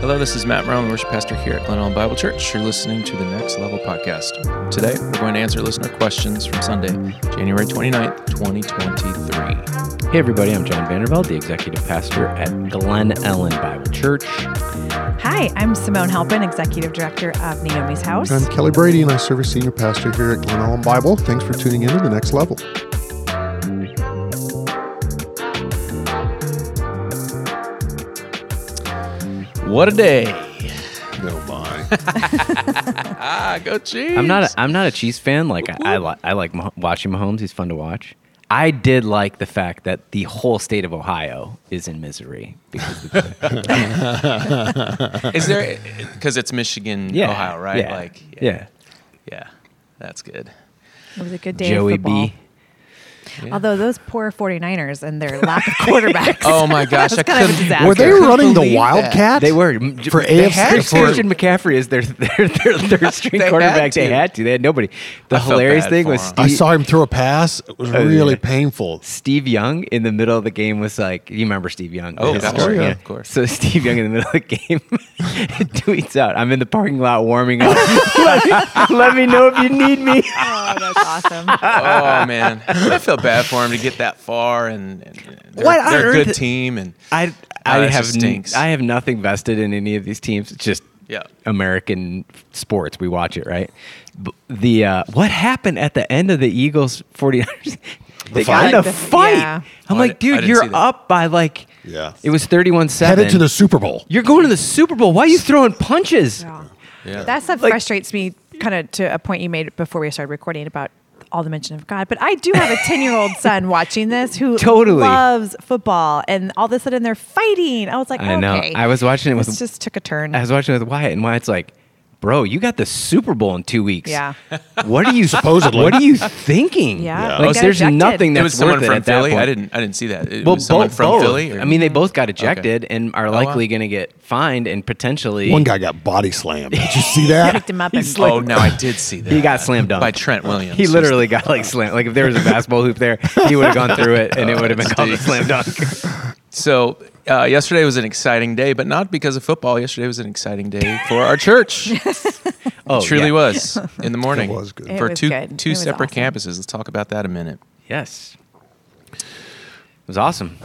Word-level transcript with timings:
Hello, 0.00 0.18
this 0.18 0.34
is 0.34 0.46
Matt 0.46 0.64
Marron, 0.64 0.88
worship 0.88 1.10
pastor 1.10 1.34
here 1.34 1.52
at 1.52 1.66
Glen 1.66 1.78
Ellyn 1.78 1.94
Bible 1.94 2.16
Church. 2.16 2.54
You're 2.54 2.62
listening 2.62 3.04
to 3.04 3.18
the 3.18 3.24
Next 3.26 3.58
Level 3.58 3.78
podcast. 3.80 4.70
Today, 4.70 4.94
we're 4.98 5.12
going 5.20 5.34
to 5.34 5.40
answer 5.40 5.60
listener 5.60 5.90
questions 5.90 6.46
from 6.46 6.62
Sunday, 6.62 6.88
January 7.36 7.66
29th, 7.66 8.26
2023. 8.28 10.10
Hey, 10.10 10.18
everybody, 10.18 10.52
I'm 10.54 10.64
John 10.64 10.88
Vandervelde, 10.88 11.26
the 11.26 11.34
executive 11.34 11.86
pastor 11.86 12.28
at 12.28 12.48
Glen 12.70 13.10
Ellyn 13.10 13.50
Bible 13.60 13.92
Church. 13.92 14.24
Hi, 14.24 15.50
I'm 15.56 15.74
Simone 15.74 16.08
Halpin, 16.08 16.42
Executive 16.42 16.94
Director 16.94 17.32
of 17.42 17.62
Naomi's 17.62 18.00
House. 18.00 18.30
I'm 18.30 18.46
Kelly 18.46 18.70
Brady, 18.70 19.02
and 19.02 19.12
I 19.12 19.18
serve 19.18 19.40
as 19.40 19.52
senior 19.52 19.70
pastor 19.70 20.12
here 20.12 20.32
at 20.32 20.40
Glen 20.40 20.60
Ellyn 20.60 20.82
Bible. 20.82 21.16
Thanks 21.16 21.44
for 21.44 21.52
tuning 21.52 21.82
in 21.82 21.90
to 21.90 21.98
the 21.98 22.08
next 22.08 22.32
level. 22.32 22.56
What 29.70 29.88
a 29.88 29.92
day! 29.92 30.24
No 31.22 31.38
my. 31.46 31.86
Ah, 33.22 33.60
go 33.62 33.78
Chiefs! 33.78 34.16
I'm 34.18 34.26
not. 34.26 34.42
A, 34.44 34.50
I'm 34.60 34.72
not 34.72 34.86
a 34.86 34.90
Chiefs 34.90 35.18
fan. 35.18 35.48
Like 35.48 35.68
I, 35.70 35.76
I, 35.94 35.98
li- 35.98 36.16
I 36.24 36.32
like 36.32 36.54
Mah- 36.54 36.70
watching 36.76 37.12
Mahomes. 37.12 37.40
He's 37.40 37.52
fun 37.52 37.68
to 37.68 37.74
watch. 37.74 38.14
I 38.50 38.72
did 38.72 39.04
like 39.04 39.38
the 39.38 39.46
fact 39.46 39.84
that 39.84 40.10
the 40.10 40.24
whole 40.24 40.58
state 40.58 40.84
of 40.84 40.92
Ohio 40.92 41.56
is 41.70 41.86
in 41.86 42.00
misery 42.00 42.56
because 42.72 43.04
of 43.04 43.14
Is 45.36 45.46
there 45.46 45.78
because 46.14 46.36
it's 46.36 46.52
Michigan, 46.52 47.14
yeah, 47.14 47.30
Ohio, 47.30 47.58
right? 47.60 47.78
Yeah, 47.78 47.94
Like, 47.94 48.42
yeah. 48.42 48.66
yeah, 49.30 49.48
that's 49.98 50.22
good. 50.22 50.50
It 51.16 51.22
was 51.22 51.32
a 51.32 51.38
good 51.38 51.56
day 51.56 51.68
Joey 51.68 51.94
of 51.94 51.98
football. 52.02 52.26
B. 52.28 52.34
Yeah. 53.42 53.52
Although 53.54 53.76
those 53.76 53.98
poor 54.06 54.30
49ers 54.32 55.02
and 55.02 55.20
their 55.20 55.40
lack 55.40 55.66
of 55.66 55.74
quarterbacks. 55.74 56.38
Oh 56.44 56.66
my 56.66 56.84
gosh, 56.84 57.10
was 57.10 57.18
I 57.20 57.22
kind 57.22 57.44
of 57.44 57.50
a 57.50 57.62
couldn't- 57.64 57.86
Were 57.86 57.94
they 57.94 58.10
running 58.10 58.48
the 58.48 58.54
believe 58.54 58.72
that. 58.72 58.76
Wildcat? 58.78 59.40
They 59.42 59.52
were 59.52 59.70
m- 59.70 59.96
For 59.98 60.22
they 60.22 60.46
AFC 60.48 60.50
had 60.50 60.84
for- 60.86 61.04
Christian 61.04 61.28
McCaffrey 61.30 61.76
as 61.78 61.88
their 61.92 62.02
their 62.02 62.48
their, 62.48 62.78
their 62.98 63.10
string 63.12 63.40
They 63.40 63.48
quarterback. 63.50 63.92
They 63.92 64.08
had 64.08 64.34
to. 64.34 64.44
They 64.44 64.52
had 64.52 64.62
nobody. 64.62 64.88
The 65.28 65.36
I 65.36 65.40
hilarious 65.40 65.86
thing 65.86 66.06
was 66.06 66.26
him. 66.28 66.34
I 66.38 66.48
saw 66.48 66.72
him 66.72 66.84
throw 66.84 67.02
a 67.02 67.06
pass. 67.06 67.60
It 67.68 67.78
was 67.78 67.90
Oh, 67.92 68.04
really 68.04 68.34
yeah. 68.34 68.38
painful. 68.42 69.00
Steve 69.02 69.46
Young 69.48 69.84
in 69.84 70.02
the 70.02 70.12
middle 70.12 70.36
of 70.36 70.44
the 70.44 70.50
game 70.50 70.80
was 70.80 70.98
like, 70.98 71.30
you 71.30 71.40
remember 71.40 71.68
Steve 71.68 71.94
Young? 71.94 72.14
Oh, 72.18 72.32
His 72.34 72.42
gosh, 72.42 72.54
story, 72.56 72.76
yeah, 72.76 72.88
of 72.90 73.04
course. 73.04 73.28
So 73.30 73.46
Steve 73.46 73.84
Young 73.84 73.98
in 73.98 74.04
the 74.04 74.10
middle 74.10 74.28
of 74.28 74.32
the 74.32 74.40
game 74.40 74.80
tweets 75.74 76.16
out, 76.16 76.36
"I'm 76.36 76.50
in 76.52 76.58
the 76.58 76.66
parking 76.66 76.98
lot 76.98 77.24
warming 77.24 77.62
up. 77.62 77.76
let, 78.18 78.90
let 78.90 79.14
me 79.16 79.26
know 79.26 79.48
if 79.48 79.58
you 79.58 79.68
need 79.68 79.98
me." 79.98 80.22
Oh, 80.36 80.74
that's 80.78 80.98
awesome. 81.06 81.46
oh 81.48 82.26
man, 82.26 82.62
I 82.68 82.98
feel 82.98 83.16
bad 83.16 83.29
for 83.44 83.64
him 83.64 83.70
to 83.72 83.78
get 83.78 83.98
that 83.98 84.18
far, 84.18 84.68
and, 84.68 85.02
and 85.06 85.16
they're, 85.54 85.64
What 85.64 85.80
on 85.80 85.92
they're 85.92 86.10
a 86.10 86.12
good 86.12 86.28
earth- 86.28 86.36
team, 86.36 86.78
and 86.78 86.94
I 87.12 87.32
I 87.66 87.80
that 87.80 87.90
have 87.90 88.04
just 88.04 88.16
n- 88.16 88.20
stinks. 88.20 88.54
I 88.54 88.68
have 88.68 88.80
nothing 88.80 89.20
vested 89.22 89.58
in 89.58 89.72
any 89.74 89.96
of 89.96 90.04
these 90.04 90.20
teams. 90.20 90.50
It's 90.52 90.64
just 90.64 90.82
yeah. 91.08 91.22
American 91.46 92.24
sports. 92.52 92.98
We 93.00 93.08
watch 93.08 93.36
it, 93.36 93.46
right? 93.46 93.70
B- 94.22 94.32
The 94.48 94.84
uh, 94.84 95.04
what 95.12 95.30
happened 95.30 95.78
at 95.78 95.94
the 95.94 96.10
end 96.10 96.30
of 96.30 96.40
the 96.40 96.48
Eagles 96.50 97.02
49ers? 97.14 97.76
They 98.32 98.44
got 98.44 98.68
in 98.68 98.74
a 98.78 98.82
The- 98.82 98.92
fight. 98.92 99.38
yeah. 99.38 99.62
I'm 99.88 99.96
Oh, 99.96 99.96
I 99.96 100.06
like, 100.06 100.18
di- 100.20 100.28
I 100.28 100.30
dude, 100.36 100.40
didn't 100.42 100.48
you're 100.48 100.68
that. 100.68 100.74
up 100.74 101.08
by 101.08 101.26
like 101.26 101.66
Yeah. 101.84 102.12
it 102.22 102.30
was 102.30 102.46
31-7. 102.46 103.06
Headed 103.06 103.30
to 103.30 103.38
the 103.38 103.48
Super 103.48 103.78
Bowl. 103.80 104.04
You're 104.08 104.22
going 104.22 104.42
to 104.42 104.48
the 104.48 104.56
Super 104.56 104.94
Bowl. 104.94 105.12
Why 105.12 105.22
are 105.24 105.26
you 105.26 105.38
throwing 105.38 105.72
punches? 105.72 106.42
Yeah. 106.42 106.64
Yeah. 107.04 107.24
That 107.24 107.42
stuff 107.42 107.60
Like- 107.62 107.72
frustrates 107.72 108.12
me 108.12 108.34
kind 108.60 108.74
of 108.74 108.90
to 108.92 109.12
a 109.12 109.18
point 109.18 109.42
you 109.42 109.48
made 109.50 109.74
before 109.76 110.00
we 110.02 110.10
started 110.12 110.30
recording 110.30 110.66
about 110.68 110.90
all 111.32 111.42
the 111.42 111.50
mention 111.50 111.76
of 111.76 111.86
God. 111.86 112.08
But 112.08 112.20
I 112.20 112.34
do 112.36 112.52
have 112.54 112.70
a 112.70 112.76
10 112.84 113.00
year 113.02 113.12
old 113.16 113.32
son 113.38 113.68
watching 113.68 114.08
this 114.08 114.36
who 114.36 114.58
Totally. 114.58 115.00
loves 115.02 115.54
football. 115.60 116.22
And 116.28 116.52
all 116.56 116.66
of 116.66 116.72
a 116.72 116.78
sudden 116.78 117.02
they're 117.02 117.14
fighting. 117.14 117.88
I 117.88 117.96
was 117.96 118.10
like, 118.10 118.20
I 118.20 118.36
know. 118.36 118.56
okay. 118.58 118.72
I 118.74 118.86
was 118.86 119.02
watching 119.02 119.32
it 119.32 119.34
with 119.36 119.46
This 119.46 119.58
just 119.58 119.80
took 119.80 119.96
a 119.96 120.00
turn. 120.00 120.34
I 120.34 120.40
was 120.40 120.50
watching 120.52 120.74
it 120.74 120.78
with 120.78 120.88
Wyatt, 120.88 121.12
and 121.12 121.22
Wyatt's 121.22 121.48
like, 121.48 121.72
"Bro, 122.20 122.44
you 122.44 122.60
got 122.60 122.76
the 122.76 122.86
Super 122.86 123.34
Bowl 123.34 123.54
in 123.56 123.64
two 123.64 123.82
weeks. 123.82 124.10
Yeah. 124.10 124.34
What 124.84 125.06
are 125.06 125.12
you 125.14 125.26
Supposedly. 125.40 125.82
What 125.82 125.94
are 125.94 126.00
you 126.02 126.16
thinking? 126.16 127.02
Yeah. 127.02 127.20
Yeah. 127.20 127.38
Like, 127.38 127.54
They 127.54 127.60
there's 127.62 127.76
ejected. 127.80 127.98
nothing 127.98 128.36
it 128.36 128.42
was 128.42 128.54
someone 128.54 128.76
worth 128.76 128.82
it 128.82 128.86
from 128.86 128.94
at 128.96 129.04
that 129.06 129.18
Philly. 129.18 129.30
point. 129.30 129.42
I 129.42 129.46
didn't. 129.46 129.74
I 129.74 129.80
didn't 129.80 129.96
see 129.96 130.06
that. 130.08 130.32
It 130.32 130.44
Well, 130.44 130.56
was 130.56 130.66
someone 130.66 130.88
both, 130.88 130.96
from 130.96 131.06
both. 131.06 131.22
Philly. 131.22 131.52
or- 131.52 131.60
I 131.60 131.64
mean, 131.64 131.80
they 131.80 131.88
hmm. 131.88 131.94
both 131.94 132.12
got 132.12 132.28
ejected 132.30 132.86
and 132.90 133.14
are 133.14 133.26
Oh, 133.26 133.32
wow. 133.32 133.44
likely 133.44 133.68
going 133.68 133.80
to 133.80 133.88
get 133.88 134.12
fined 134.22 134.66
and 134.66 134.84
potentially. 134.86 135.50
One 135.50 135.64
guy 135.64 135.78
got 135.78 136.04
body 136.04 136.30
slammed. 136.30 136.72
Did 136.72 136.94
you 136.94 137.02
see 137.02 137.28
that? 137.28 137.52
Picked 137.54 137.70
him 137.70 137.80
up 137.80 137.92
and 137.94 138.04
slammed. 138.04 138.50
oh 138.50 138.54
no, 138.54 138.56
I 138.56 138.76
did 138.76 138.96
see 138.96 139.20
that. 139.22 139.32
He 139.32 139.40
got 139.40 139.60
slammed 139.60 139.88
dunked 139.88 140.00
by 140.00 140.10
Trent 140.10 140.44
Williams. 140.44 140.76
He 140.76 140.86
literally 140.86 141.26
got 141.26 141.46
like 141.46 141.64
slammed. 141.64 141.94
Like 141.94 142.06
if 142.06 142.14
there 142.14 142.26
was 142.26 142.36
a 142.36 142.40
basketball 142.44 142.82
hoop 142.82 142.98
there, 142.98 143.18
he 143.48 143.56
would 143.56 143.66
have 143.66 143.74
gone 143.74 143.96
through 143.96 144.14
it, 144.16 144.36
and 144.36 144.50
it 144.50 144.60
would 144.60 144.70
have 144.70 144.78
been 144.78 144.88
called 144.88 145.08
a 145.10 145.16
slam 145.16 145.46
dunk. 145.46 145.66
So 146.50 146.98
uh, 147.28 147.44
yesterday 147.44 147.84
was 147.84 147.96
an 147.96 148.04
exciting 148.04 148.54
day, 148.54 148.72
but 148.72 148.86
not 148.86 149.10
because 149.10 149.36
of 149.36 149.42
football. 149.44 149.78
Yesterday 149.78 150.06
was 150.06 150.18
an 150.18 150.26
exciting 150.26 150.70
day 150.70 151.00
for 151.08 151.16
our 151.22 151.36
church. 151.36 151.90
Oh, 152.86 152.98
it 152.98 153.04
truly 153.04 153.26
yeah. 153.26 153.32
was 153.32 153.78
in 154.02 154.10
the 154.10 154.18
morning. 154.18 154.50
It 154.50 154.54
was 154.54 154.72
good. 154.72 154.90
It 154.90 154.98
for 154.98 155.10
was 155.10 155.18
two 155.18 155.28
good. 155.28 155.56
two 155.60 155.70
It 155.70 155.76
separate 155.76 156.10
awesome. 156.10 156.24
campuses. 156.24 156.56
Let's 156.56 156.66
talk 156.66 156.88
about 156.88 157.10
that 157.10 157.24
a 157.24 157.28
minute. 157.28 157.60
Yes, 157.88 158.36
it 159.12 159.22
was 160.08 160.18
awesome. 160.18 160.58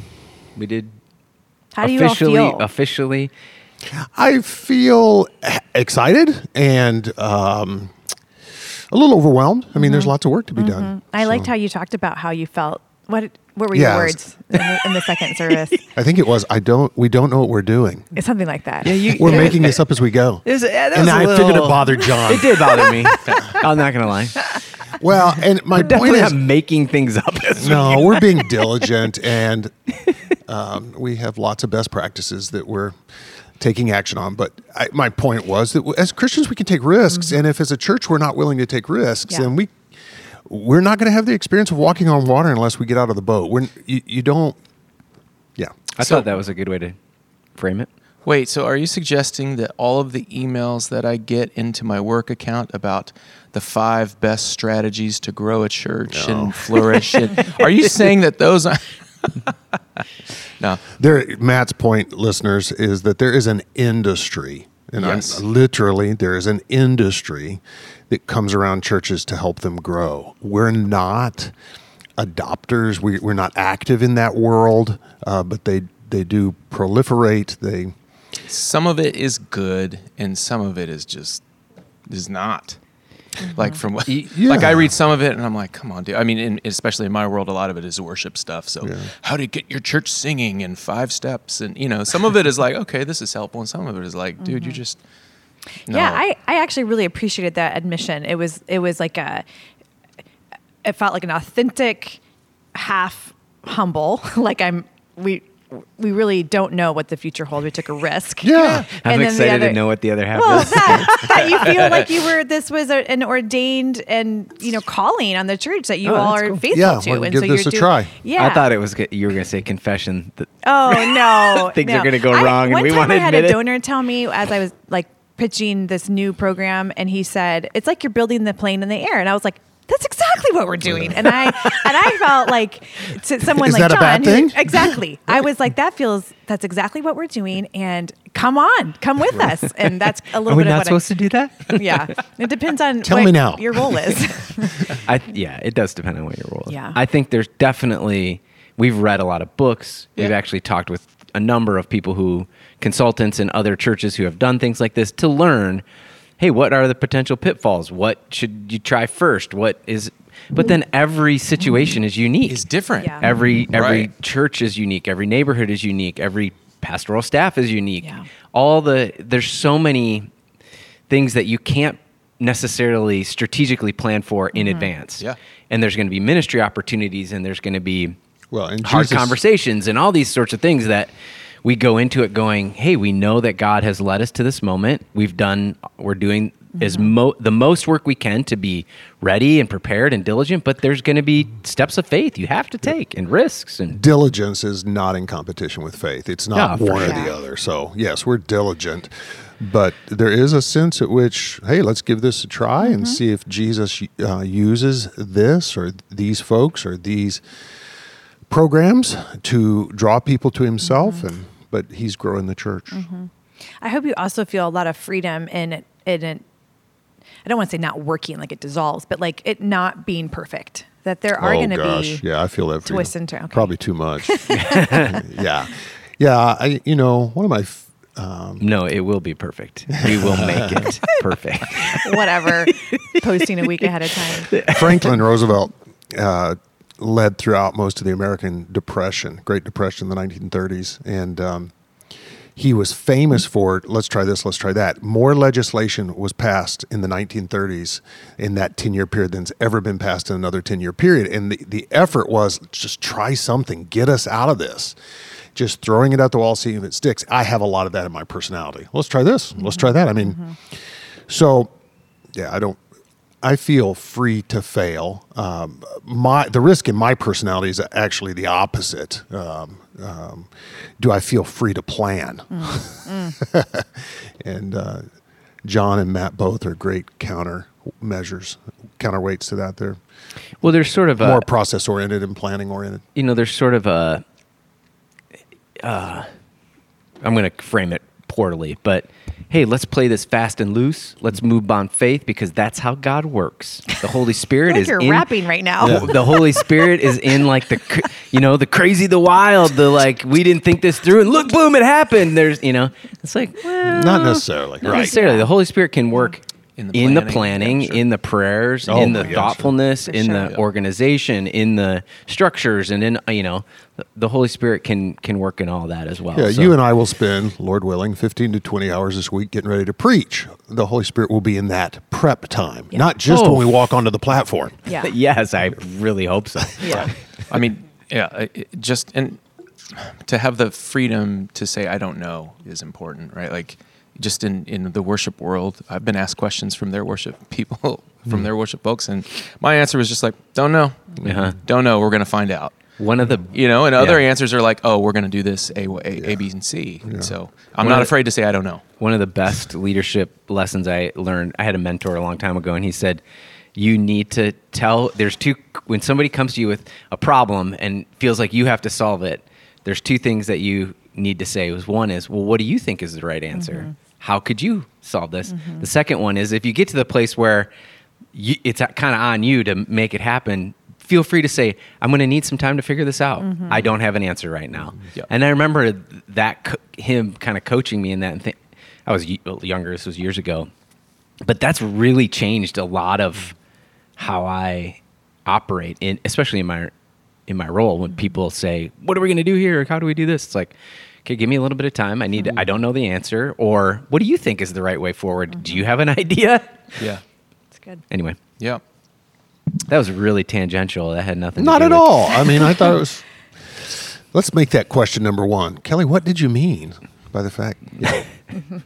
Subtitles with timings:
[0.57, 0.89] We did
[1.75, 2.57] How do you all officially feel?
[2.61, 3.31] officially.
[4.17, 5.27] I feel
[5.75, 7.91] excited and um,
[8.91, 9.67] a little overwhelmed.
[9.75, 10.83] I mean, there's lots of work to be done.
[11.01, 11.09] Mm-hmm.
[11.15, 12.81] I liked how you talked about how you felt.
[13.07, 15.71] What what were Yeah, your I words in the, in the second service?
[15.97, 16.43] I think it was.
[16.49, 16.95] I don't.
[16.97, 18.03] We don't know what we're doing.
[18.15, 18.85] It's something like that.
[18.85, 19.15] Yeah, you.
[19.19, 20.41] We're making this up as we go.
[20.45, 22.33] It was, yeah, that and was a I figured it little- bothered John.
[22.33, 23.05] It did bother me.
[23.27, 24.27] I'm not gonna lie.
[25.01, 27.35] Well, and my point Definitely is, not making things up.
[27.49, 29.69] as no, we're being diligent, and
[30.47, 32.93] um, we have lots of best practices that we're
[33.59, 34.35] taking action on.
[34.35, 37.71] But I, my point was that as Christians, we can take risks, and if as
[37.71, 39.41] a church we're not willing to take risks, Yeah.
[39.41, 39.69] then we
[40.49, 43.09] we're not going to have the experience of walking on water unless we get out
[43.09, 43.49] of the boat.
[43.49, 44.55] When you, you don't,
[45.55, 45.69] yeah.
[45.97, 46.93] I So- thought that was a good way to
[47.55, 47.89] frame it.
[48.25, 52.01] Wait, so are you suggesting that all of the emails that I get into my
[52.01, 53.11] work account about
[53.51, 56.45] the five best strategies to grow a church No.
[56.45, 58.77] and flourish, and, are you saying that those are?
[60.59, 65.39] no, There, Matt's point, listeners, is that there is an industry, and I'm- Yes.
[65.41, 67.61] literally there is an industry
[68.09, 70.35] that comes around churches to help them grow.
[70.41, 71.51] We're not
[72.17, 72.99] adopters.
[73.01, 77.57] We, we're not active in that world, uh, but they they do proliferate.
[77.59, 77.93] They
[78.47, 81.43] some of it is good, and some of it is just
[82.09, 82.77] is not.
[83.57, 86.05] Like from what, Y- like I read some of it, and I'm like, come on,
[86.05, 86.15] dude.
[86.15, 88.69] I mean, in, especially in my world, a lot of it is worship stuff.
[88.69, 88.95] So, Yeah.
[89.23, 92.45] how to get your church singing in five steps, and you know, some of it
[92.45, 94.97] is like, okay, this is helpful, and some of it is like, dude, you just
[95.87, 95.97] no.
[95.97, 98.25] Yeah, I, I actually really appreciated that admission.
[98.25, 99.43] It was it was like a
[100.83, 102.19] it felt like an authentic
[102.75, 103.33] half
[103.65, 104.21] humble.
[104.37, 104.85] like I'm
[105.15, 105.41] we
[105.97, 107.63] we really don't know what the future holds.
[107.65, 108.43] We took a risk.
[108.43, 108.85] Yeah.
[109.03, 110.69] I'm And the excited other- to know what the other half Well, is.
[110.69, 114.79] that, that you feel like you were this was a, an ordained and you know
[114.79, 116.57] calling on the church that you Oh, all are cool.
[116.57, 118.07] faithful Yeah, to, wanna and give so this you're a doing- try.
[118.23, 119.07] Yeah, I thought it was good.
[119.11, 120.31] you were going to say confession.
[120.35, 123.17] That, Oh no, Things are gonna go I- wrong and One we time wanna I
[123.17, 123.51] had admit a it.
[123.51, 125.07] donor tell me as I was like
[125.37, 128.95] pitching this new program, and he said, "It's like you're building the plane in the
[128.97, 131.13] air," and I was like, that's exactly what we're doing.
[131.13, 131.53] And I and
[131.85, 132.83] I felt like
[133.25, 135.19] to someone Is like that a John, bad who- exactly.
[135.27, 137.67] I was like, that feels that's exactly what we're doing.
[137.75, 139.63] And come on, come with us.
[139.77, 141.81] And that's a little Are we bit not of supposed what to do that?
[141.81, 142.07] Yeah.
[142.39, 143.57] It depends on Tell what me now.
[143.57, 144.17] your role is.
[145.07, 146.73] I yeah, it does depend on what your role is.
[146.73, 146.91] Yeah.
[146.95, 148.41] I think there's definitely
[148.77, 150.07] we've read a lot of books.
[150.15, 151.05] We've actually talked with
[151.35, 152.47] a number of people who
[152.85, 155.81] consultants and other churches who have done things like this to learn,
[156.37, 157.91] hey, what are the potential pitfalls?
[157.91, 159.55] What should you try first?
[159.55, 160.11] What is
[160.51, 162.51] but then every situation is unique.
[162.51, 163.07] Is different.
[163.07, 163.19] Yeah.
[163.23, 164.21] Every every Right.
[164.21, 165.07] church is unique.
[165.07, 166.19] Every neighborhood is unique.
[166.19, 168.03] Every pastoral staff is unique.
[168.03, 168.25] Yeah.
[168.53, 170.29] All the there's so many
[171.09, 171.97] things that you can't
[172.39, 174.75] necessarily strategically plan for in mm-hmm.
[174.75, 175.23] advance.
[175.23, 175.35] Yeah.
[175.71, 178.15] And there's going to be ministry opportunities and there's going to be
[178.51, 181.09] Well, and hard Jesus- conversations and all these sorts of things that
[181.65, 184.61] we go into it going, "Hey, we know that God has led us to this
[184.61, 185.03] moment.
[185.15, 187.09] We've done we're doing as mm-hmm.
[187.09, 188.85] mo- the most work we can to be
[189.19, 192.69] ready and prepared and diligent, but there's going to be steps of faith you have
[192.69, 196.29] to take and risks and diligence is not in competition with faith.
[196.29, 197.57] It's not Yeah, for one or the other.
[197.57, 199.09] So, yes, we're diligent,
[199.59, 203.13] but there is a sense at which, hey, let's give this a try and mm-hmm.
[203.13, 207.41] see if Jesus uh, uses this or these folks or these
[208.49, 211.27] programs to draw people to himself mm-hmm.
[211.27, 211.45] and
[211.75, 212.93] but he's growing the church.
[213.81, 216.41] I hope you also feel a lot of freedom in it in it
[217.45, 220.29] I don't want to say not working like it dissolves, but like it not being
[220.29, 220.85] perfect.
[221.03, 222.95] That there are oh going to be yeah, I feel that freedom.
[222.95, 223.43] twists and turns.
[223.45, 223.53] Okay.
[223.53, 224.29] Probably too much.
[224.49, 225.67] yeah,
[226.17, 226.37] yeah.
[226.37, 227.91] I, you know, one of my f-
[228.61, 229.85] no, it will be perfect.
[230.05, 231.65] We will make it perfect.
[232.11, 232.65] whatever
[233.21, 234.63] posting a week ahead of time.
[234.75, 235.73] Franklin Roosevelt
[236.17, 236.55] uh,
[236.99, 241.71] led throughout most of the American Depression, Great Depression the 1930s, and um,
[242.57, 245.03] he was famous for let's try this, let's try that.
[245.03, 247.99] More legislation was passed in the 1930s
[248.37, 251.27] in that 10 year period than's ever been passed in another 10 year period.
[251.27, 254.95] And the, the effort was just try something, get us out of this.
[255.53, 257.23] Just throwing it out the wall, seeing if it sticks.
[257.29, 258.87] I have a lot of that in my personality.
[258.91, 259.53] Let's try this.
[259.55, 260.09] Let's try that.
[260.09, 260.57] I mean,
[261.27, 261.69] so
[262.33, 262.77] yeah, I don't.
[263.45, 265.23] I feel free to fail.
[265.35, 269.21] Um, my the risk in my personality is actually the opposite.
[269.31, 270.47] Um, um,
[270.99, 272.41] do I feel free to plan?
[274.43, 275.01] and uh,
[275.63, 277.67] John and Matt both are great counter
[278.01, 278.57] measures,
[278.99, 279.77] counterweights to that.
[279.77, 279.97] They're
[280.63, 283.01] Well, there's sort of more process oriented and planning oriented.
[283.13, 284.25] you know, there's sort of a.
[285.83, 286.25] Uh,
[287.23, 289.05] I'm going to frame it poorly, but
[289.49, 291.15] hey, let's play this fast and loose.
[291.21, 293.81] Let's move on faith because that's how God works.
[294.01, 295.99] The Holy Spirit like is you're in, rapping right now.
[295.99, 299.89] The, the Holy Spirit is in like the, you know, the crazy, the wild, the
[299.89, 302.37] like, we didn't think this through and look, boom, it happened.
[302.37, 302.89] There's, you know,
[303.23, 304.79] it's like, well, Not necessarily.
[304.81, 304.99] not Right.
[304.99, 305.37] necessarily.
[305.37, 306.41] The Holy Spirit can work
[306.77, 307.95] In in the the, planning, planning, yeah, sure.
[307.95, 309.33] in the prayers, Oh in the gosh.
[309.33, 310.33] thoughtfulness, For in sure.
[310.33, 310.57] the Yeah.
[310.57, 313.63] organization, in the structures, and in you know,
[313.95, 316.37] the- the Holy Spirit can can work in all that as well.
[316.37, 319.51] Yeah, So- you and I will spend, Lord willing, 15 to 20 hours this week
[319.51, 320.47] getting ready to preach.
[320.69, 323.51] The Holy Spirit will be in that prep time, not just Oh.
[323.53, 323.69] when we oh.
[323.77, 324.71] walk onto the platform.
[324.85, 325.05] yeah.
[325.07, 326.59] yes, I really hope so.
[326.85, 327.07] Yeah.
[327.51, 328.47] I mean, yeah,
[328.79, 329.37] just and
[330.27, 333.51] to have the freedom to say I don't know is important, right?
[333.51, 333.77] Like
[334.19, 338.43] just in in the worship world, I've been asked questions from their worship people, from
[338.43, 339.25] their worship folks, and
[339.59, 340.91] my answer was just like, don't know,
[341.25, 341.51] Uh-huh.
[341.65, 341.99] don't know.
[341.99, 342.73] We're gonna find out.
[342.97, 344.29] One of the You know, and other Yeah.
[344.29, 347.01] answers are like, oh, we're gonna do this A, A, A B, and C.
[347.03, 348.81] And so I'm One not of the- afraid to say I don't know.
[348.99, 351.53] one of the best leadership lessons I learned.
[351.59, 353.21] I had a mentor a long time ago, and he said,
[353.73, 355.55] "You need to tell." There's two.
[355.87, 359.23] When somebody comes to you with a problem and feels like you have to solve
[359.23, 359.43] it,
[359.85, 361.71] there's two things that you need to say.
[361.71, 363.73] Was one is, "Well, what do you think is the right answer?
[363.73, 363.91] Mm-hmm.
[364.19, 365.79] How could you solve this?" Mm-hmm.
[365.79, 367.71] The second one is, if you get to the place where
[368.33, 370.73] you, it's kind of on you to make it happen.
[370.99, 373.41] Feel free to say, "I'm going to need some time to figure this out.
[373.41, 373.71] Mm-hmm.
[373.71, 375.27] I don't have an answer right now." Yep.
[375.29, 375.91] And I remember
[376.29, 378.33] that co- him kind of coaching me in that.
[378.33, 378.57] And th-
[379.07, 379.91] I was y- younger.
[379.91, 380.67] This was years ago,
[381.45, 383.53] but that's really changed a lot of
[384.15, 385.01] how I
[385.45, 386.89] operate in, especially in my
[387.47, 387.99] in my role.
[387.99, 388.17] When mm-hmm.
[388.17, 389.85] people say, "What are we going to do here?
[389.87, 390.75] How do we do this?" It's like,
[391.21, 392.21] okay, give me a little bit of time.
[392.21, 392.45] I need.
[392.45, 392.65] To, I mm-hmm.
[392.65, 393.55] don't know the answer.
[393.57, 395.51] Or what do you think is the right way forward?
[395.51, 395.77] Do mm-hmm.
[395.77, 396.67] you have an idea?
[397.01, 397.19] Yeah,
[397.69, 398.01] It's good.
[398.11, 398.79] Anyway, yeah.
[399.87, 401.11] that was really tangential.
[401.11, 401.63] That had nothing.
[401.63, 402.03] Not to at do with- it.
[402.03, 402.27] Not at all.
[402.41, 403.23] I mean, I thought it was.
[404.33, 405.77] Let's make that question number one.
[405.77, 406.93] Kelly, what did you mean
[407.31, 407.81] by the fact?
[407.97, 408.25] Yeah.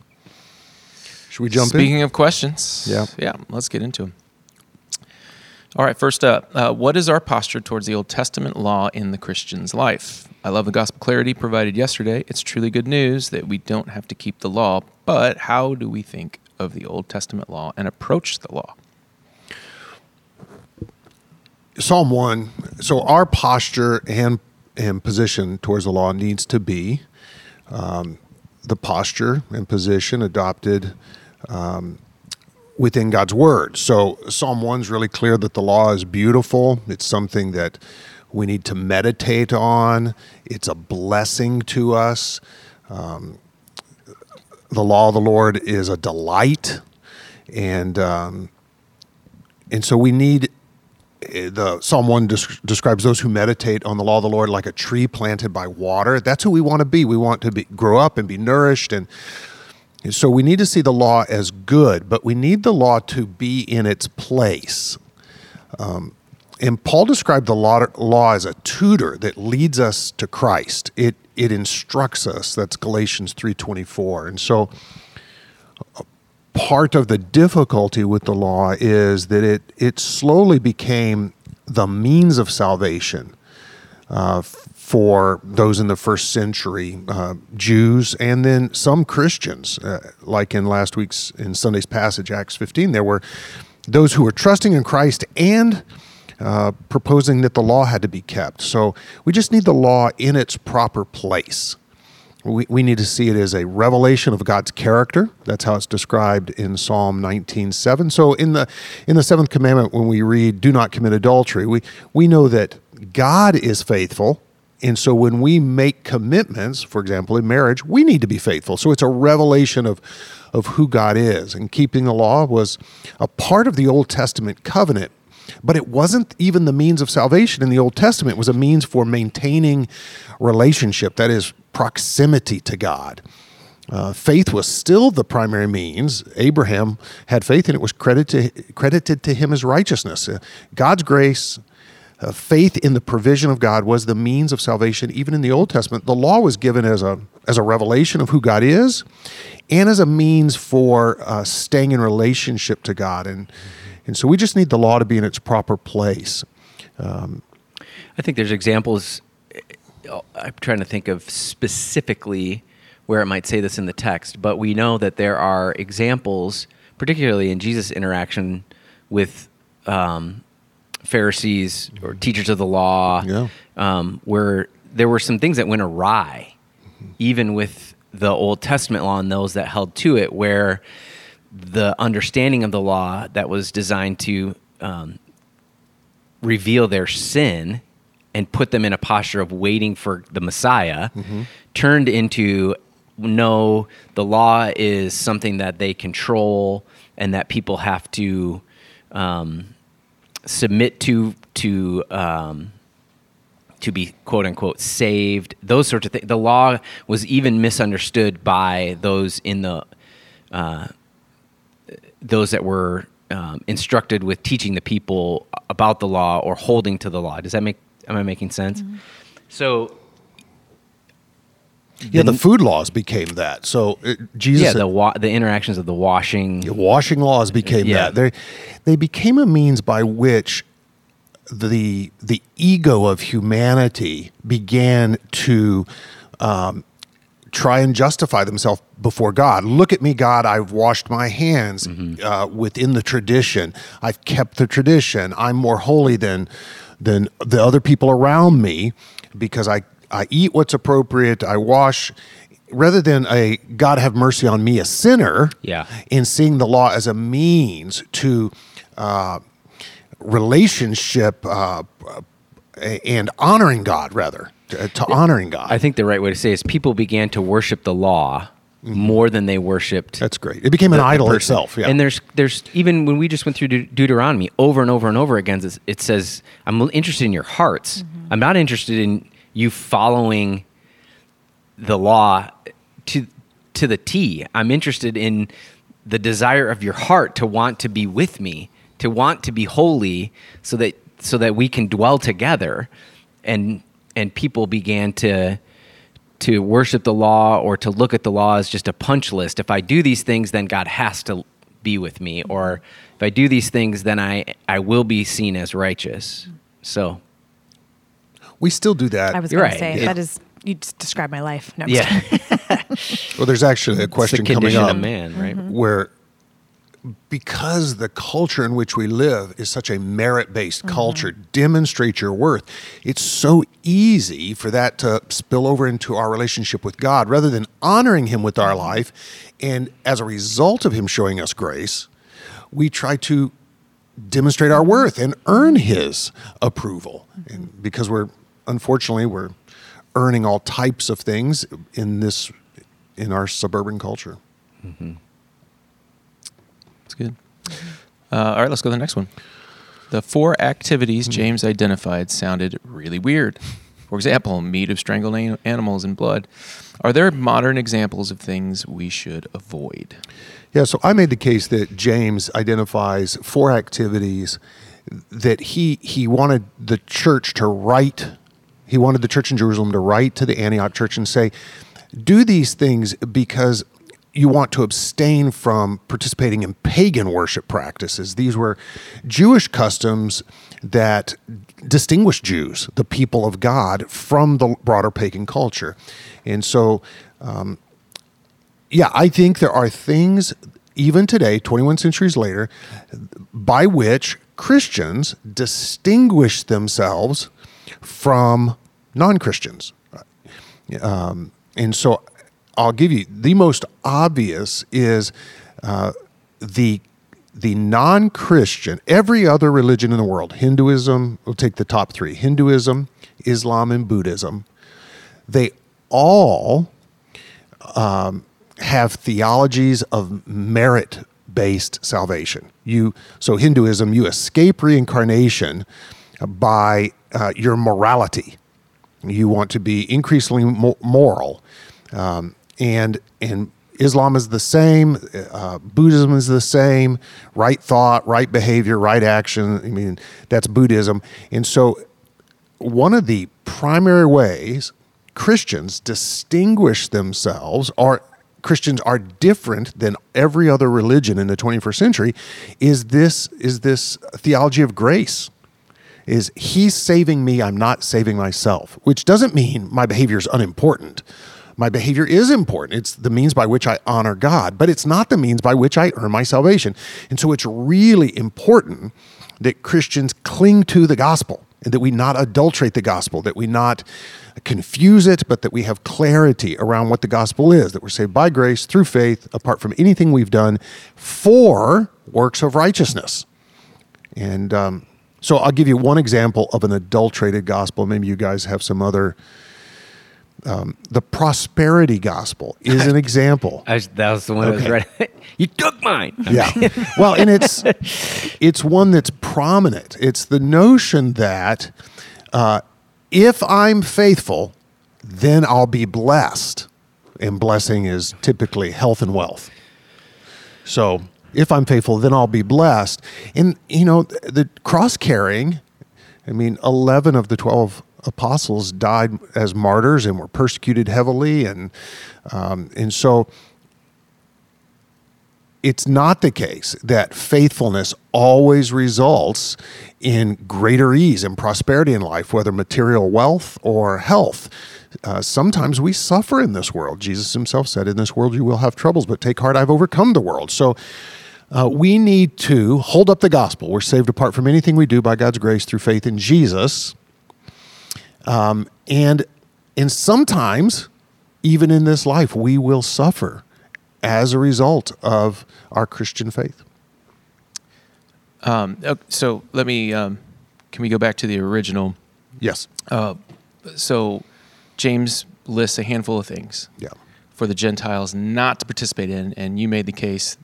[1.30, 2.04] Should we jump Speaking in?
[2.04, 3.08] of questions, Yeah.
[3.18, 4.13] yeah, let's get into them.
[5.75, 9.11] All right, first up, uh, what is our posture towards the Old Testament law in
[9.11, 10.27] the Christian's life?
[10.43, 12.23] I love the gospel clarity provided yesterday.
[12.27, 15.88] It's truly good news that we don't have to keep the law, but how do
[15.88, 18.73] we think of the Old Testament law and approach the law?
[21.77, 24.39] Psalm 1, so our posture and,
[24.75, 27.01] and position towards the law needs to be
[27.69, 28.17] um,
[28.63, 30.95] the posture and position adopted
[31.47, 31.99] um,
[32.79, 33.75] within God's word.
[33.75, 36.79] So Psalm 1 is really clear that the law is beautiful.
[36.88, 37.77] It's something that
[38.31, 40.15] we need to meditate on.
[40.45, 42.39] It's a blessing to us.
[42.89, 43.38] Um,
[44.69, 46.79] the law of the Lord is a delight,
[47.53, 48.50] and um,
[49.71, 50.50] and so we need
[51.24, 54.48] eh, the Psalm one des- describes those who meditate on the law of the Lord
[54.48, 56.19] like a tree planted by water.
[56.19, 57.03] That's who we want to be.
[57.03, 59.07] We want to be grow up and be nourished, and
[60.10, 63.25] so we need to see the law as good, but we need the law to
[63.25, 64.98] be in its place.
[65.77, 66.15] Um,
[66.62, 70.91] and Paul described the law, law as a tutor that leads us to Christ.
[70.96, 72.53] It it instructs us.
[72.53, 74.27] That's Galatians three twenty four.
[74.27, 74.70] And so,
[76.53, 81.34] part of the difficulty with the law is that it it slowly became
[81.65, 83.36] the means of salvation
[84.10, 84.41] uh,
[84.89, 90.65] for those in the first century uh, Jews and then some Christians, uh, like in
[90.65, 92.91] last week's in Sunday's passage, Acts fifteen.
[92.91, 93.22] There were
[93.88, 95.84] those who were trusting in Christ and
[96.39, 98.62] uh, proposing that the law had to be kept.
[98.62, 101.75] So we just need the law in its proper place.
[102.43, 105.29] We, we need to see it as a revelation of God's character.
[105.43, 108.12] That's how it's described in Psalm 19:7.
[108.12, 108.67] So in the
[109.05, 112.79] in the seventh commandment, when we read "Do not commit adultery," we we know that
[113.13, 114.41] God is faithful,
[114.81, 118.77] and so when we make commitments, for example, in marriage, we need to be faithful.
[118.77, 120.01] So it's a revelation of
[120.51, 122.77] of who God is, and keeping the law was
[123.19, 125.12] a part of the Old Testament covenant
[125.63, 128.36] but it wasn't even the means of salvation in the Old Testament.
[128.36, 129.88] It was a means for maintaining
[130.39, 133.21] relationship, that is, proximity to God.
[133.89, 136.24] Uh, faith was still the primary means.
[136.36, 140.29] Abraham had faith, and it was credited credited to him as righteousness.
[140.29, 140.38] Uh,
[140.75, 141.57] God's grace,
[142.21, 145.09] uh, faith in the provision of God was the means of salvation.
[145.11, 148.29] Even in the Old Testament, the law was given as a as a revelation of
[148.29, 149.03] who God is,
[149.69, 153.25] and as a means for uh, staying in relationship to God.
[153.25, 153.51] And
[154.05, 156.43] and so we just need the law to be in its proper place.
[156.97, 157.41] Um,
[158.17, 159.21] I think there's examples.
[160.09, 162.63] Uh, I'm trying to think of specifically
[163.05, 166.67] where it might say this in the text, but we know that there are examples,
[166.97, 168.63] particularly in Jesus' interaction
[169.09, 169.47] with
[169.88, 170.43] um,
[171.10, 173.48] Pharisees or teachers of the law, yeah.
[173.75, 177.12] um, where there were some things that went awry, mm-hmm.
[177.18, 180.84] even with the Old Testament law and those that held to it, where
[181.51, 185.18] the understanding of the law that was designed to um,
[186.44, 187.82] reveal their sin
[188.36, 191.42] and put them in a posture of waiting for the Messiah mm-hmm.
[191.74, 192.75] turned into
[193.18, 196.86] no, the law is something that they control
[197.18, 198.62] and that people have to
[199.12, 199.75] um,
[200.50, 202.74] submit to to um,
[203.82, 205.56] to be quote unquote saved.
[205.62, 206.27] Those sorts of things.
[206.27, 209.86] The law was even misunderstood by those in the
[210.51, 210.88] uh,
[212.22, 217.10] those that were um, instructed with teaching the people about the law or holding to
[217.10, 217.39] the law.
[217.39, 217.77] Does that make?
[218.08, 218.82] Am I making sense?
[218.82, 218.98] Mm-hmm.
[219.48, 219.96] So.
[222.01, 223.65] Yeah, the, the, food laws became that.
[223.65, 227.86] So uh, Jesus, yeah, the wa- the interactions of the washing, the washing laws became
[227.86, 228.10] yeah.
[228.10, 228.15] that.
[228.15, 228.32] They
[228.86, 230.65] they became a means by which
[231.51, 235.86] the the ego of humanity began to
[236.39, 236.84] um,
[237.51, 239.63] try and justify themselves before God.
[239.63, 240.46] Look at me, God.
[240.46, 242.24] I've washed my hands mm-hmm.
[242.24, 243.74] uh, within the tradition.
[244.01, 245.34] I've kept the tradition.
[245.38, 246.48] I'm more holy than
[247.00, 248.94] than the other people around me
[249.38, 251.44] because I I eat what's appropriate.
[251.44, 252.12] I wash.
[252.72, 256.92] Rather than a God have mercy on me, a sinner, yeah, in seeing the law
[256.92, 258.51] as a means to
[258.96, 259.39] uh,
[260.20, 261.84] relationship uh,
[263.04, 265.72] and honoring God, rather to honoring God.
[265.72, 268.50] I think the right way to say is people began to worship the law
[268.84, 268.98] mm-hmm.
[268.98, 270.20] more than they worshipped.
[270.20, 270.63] That's great.
[270.63, 271.78] It became an idol itself.
[271.78, 271.88] Yeah.
[271.88, 275.18] And there's there's even when we just went through De- Deuteronomy over and over and
[275.18, 278.04] over again, it says, "I'm interested in your hearts.
[278.04, 278.34] Mm-hmm.
[278.34, 280.65] I'm not interested in you following
[281.77, 282.50] the law
[283.08, 283.27] to
[283.74, 284.46] to the T.
[284.53, 285.48] I'm interested in
[286.06, 289.65] the desire of your heart to want to be with me, to want to be
[289.65, 292.89] holy, so that so that we can dwell together."
[293.44, 293.82] And
[294.15, 295.60] and people began to
[296.39, 299.60] to worship the law or to look at the law as just a punch list.
[299.60, 301.44] If I do these things, then God has to
[301.84, 302.82] be with me, or
[303.15, 306.48] if I do these things, then I I will be seen as righteous.
[306.82, 307.22] So
[308.60, 309.36] we still do that.
[309.36, 309.74] I was going right.
[309.74, 311.78] to say it, that is you just describe my life.
[311.78, 312.22] No, yeah.
[313.38, 315.56] well, there's actually a question the coming up, man, right?
[315.56, 315.72] Mm-hmm.
[315.72, 316.12] Where
[317.30, 320.94] because the culture in which we live is such a merit based mm-hmm.
[320.94, 322.63] culture, demonstrate your worth,
[323.04, 327.66] it's so easy for that to spill over into our relationship with God rather than
[327.82, 328.80] honoring Him with our mm-hmm.
[328.80, 329.54] life.
[329.62, 332.08] And as a result of Him showing us grace,
[332.72, 333.51] we try to
[334.28, 334.89] demonstrate our mm-hmm.
[334.89, 337.28] worth and earn His approval.
[337.48, 338.30] And because we're,
[338.69, 339.49] unfortunately, we're
[340.15, 342.51] earning all types of things in this,
[343.17, 344.38] in our suburban culture.
[347.03, 347.35] That's good.
[348.31, 349.27] Uh, all right, let's go to the next one.
[350.11, 353.59] The four activities James identified sounded really weird.
[354.07, 356.47] For example, meat of strangled an- animals and blood.
[357.01, 360.15] Are there modern examples of things we should avoid?
[360.73, 364.57] Yeah, so I made the case that James identifies four activities
[365.29, 368.31] that he he wanted the church to write.
[368.89, 371.51] He wanted the church in Jerusalem to write to the Antioch church and say,
[372.22, 373.86] "Do these things because
[374.34, 378.36] you want to abstain from participating in pagan worship practices.
[378.36, 378.77] These were
[379.25, 380.43] Jewish customs
[380.84, 381.36] that
[381.88, 385.96] distinguish Jews, the people of God, from the broader pagan culture,
[386.46, 387.01] and so."
[387.41, 387.77] Um,
[388.91, 390.53] yeah, I think there are things,
[390.96, 392.69] even today, 21 centuries later,
[393.53, 397.50] by which Christians distinguish themselves
[398.01, 398.77] from
[399.13, 399.93] non Christians.
[401.01, 402.24] Um, and so
[402.77, 405.31] I'll give you the most obvious is
[405.84, 406.13] uh,
[406.60, 407.01] the
[407.53, 413.10] the non-Christian, every other religion in the world, Hinduism, we'll take the top three: Hinduism,
[413.46, 414.65] Islam, and Buddhism.
[415.48, 415.72] They
[416.10, 416.89] all
[418.79, 421.19] have theologies of merit
[421.53, 422.72] based salvation.
[422.84, 425.86] You so Hinduism, you escape reincarnation
[426.46, 428.57] by uh, your morality.
[429.24, 431.62] You want to be increasingly mo- moral,
[432.13, 435.17] um, and and Islam is the same.
[435.51, 437.19] Uh, Buddhism is the same.
[437.53, 439.77] Right thought, right behavior, right action.
[439.83, 440.17] I mean,
[440.48, 441.21] that's Buddhism.
[441.51, 442.00] And so,
[442.77, 444.93] one of the primary ways
[445.36, 448.21] Christians distinguish themselves or
[448.62, 452.36] Christians are different than every other religion in the 21st century
[452.79, 455.49] is this is this theology of grace
[456.30, 461.24] is he's saving me I'm not saving myself which doesn't mean my behavior is unimportant.
[461.78, 463.00] My behavior is important.
[463.00, 465.98] It's the means by which I honor God but it's not the means by which
[465.98, 466.96] I earn my salvation.
[467.30, 469.13] And so it's really important
[469.60, 473.68] that Christians cling to the gospel and that we not adulterate the gospel, that we
[473.68, 474.04] not
[474.65, 478.34] confuse it, but that we have clarity around what the gospel is, that we're saved
[478.34, 480.78] by grace through faith, apart from anything we've done
[481.15, 483.46] for works of righteousness.
[484.36, 485.06] And um,
[485.41, 488.06] so I'll give you one example of an adulterated gospel.
[488.06, 489.36] Maybe you guys have some other.
[490.65, 493.84] Um, the prosperity gospel is an example.
[493.88, 495.06] I that was the one that was Okay.
[495.19, 495.32] right.
[495.58, 496.34] you took mine.
[496.52, 496.69] Yeah.
[497.17, 497.82] well, and it's
[498.60, 500.17] it's one that's prominent.
[500.19, 501.91] It's the notion that
[502.52, 502.82] uh,
[503.32, 504.73] if I'm faithful,
[505.23, 506.88] then I'll be blessed,
[507.39, 509.69] and blessing is typically health and wealth.
[510.84, 511.21] So
[511.53, 513.21] if I'm faithful, then I'll be blessed.
[513.55, 515.79] And you know the cross carrying.
[516.47, 521.91] I mean, eleven of the twelve apostles died as martyrs and were persecuted heavily, and
[522.51, 523.47] um, and so
[525.81, 529.77] it's not the case that faithfulness always results
[530.19, 534.69] in greater ease and prosperity in life, whether material wealth or health.
[535.23, 537.19] Uh, sometimes we suffer in this world.
[537.19, 540.33] Jesus himself said, In this world you will have troubles, but take heart, I've overcome
[540.33, 540.69] the world.
[540.69, 540.95] So
[541.71, 543.89] uh, we need to hold up the gospel.
[543.89, 547.15] We're saved apart from anything we do by God's grace through faith in Jesus.
[548.45, 549.45] Um, and,
[549.95, 551.10] and sometimes,
[551.62, 553.63] even in this life, we will suffer
[554.23, 556.84] as a result of our Christian faith.
[558.63, 558.97] Um,
[559.29, 560.13] so let me.
[560.13, 560.39] Um,
[560.91, 562.15] can we go back to the original?
[562.60, 562.88] Yes.
[563.95, 564.43] So
[564.97, 567.10] James lists a handful of things Yeah.
[567.53, 570.58] for the Gentiles not to participate in, and you made the case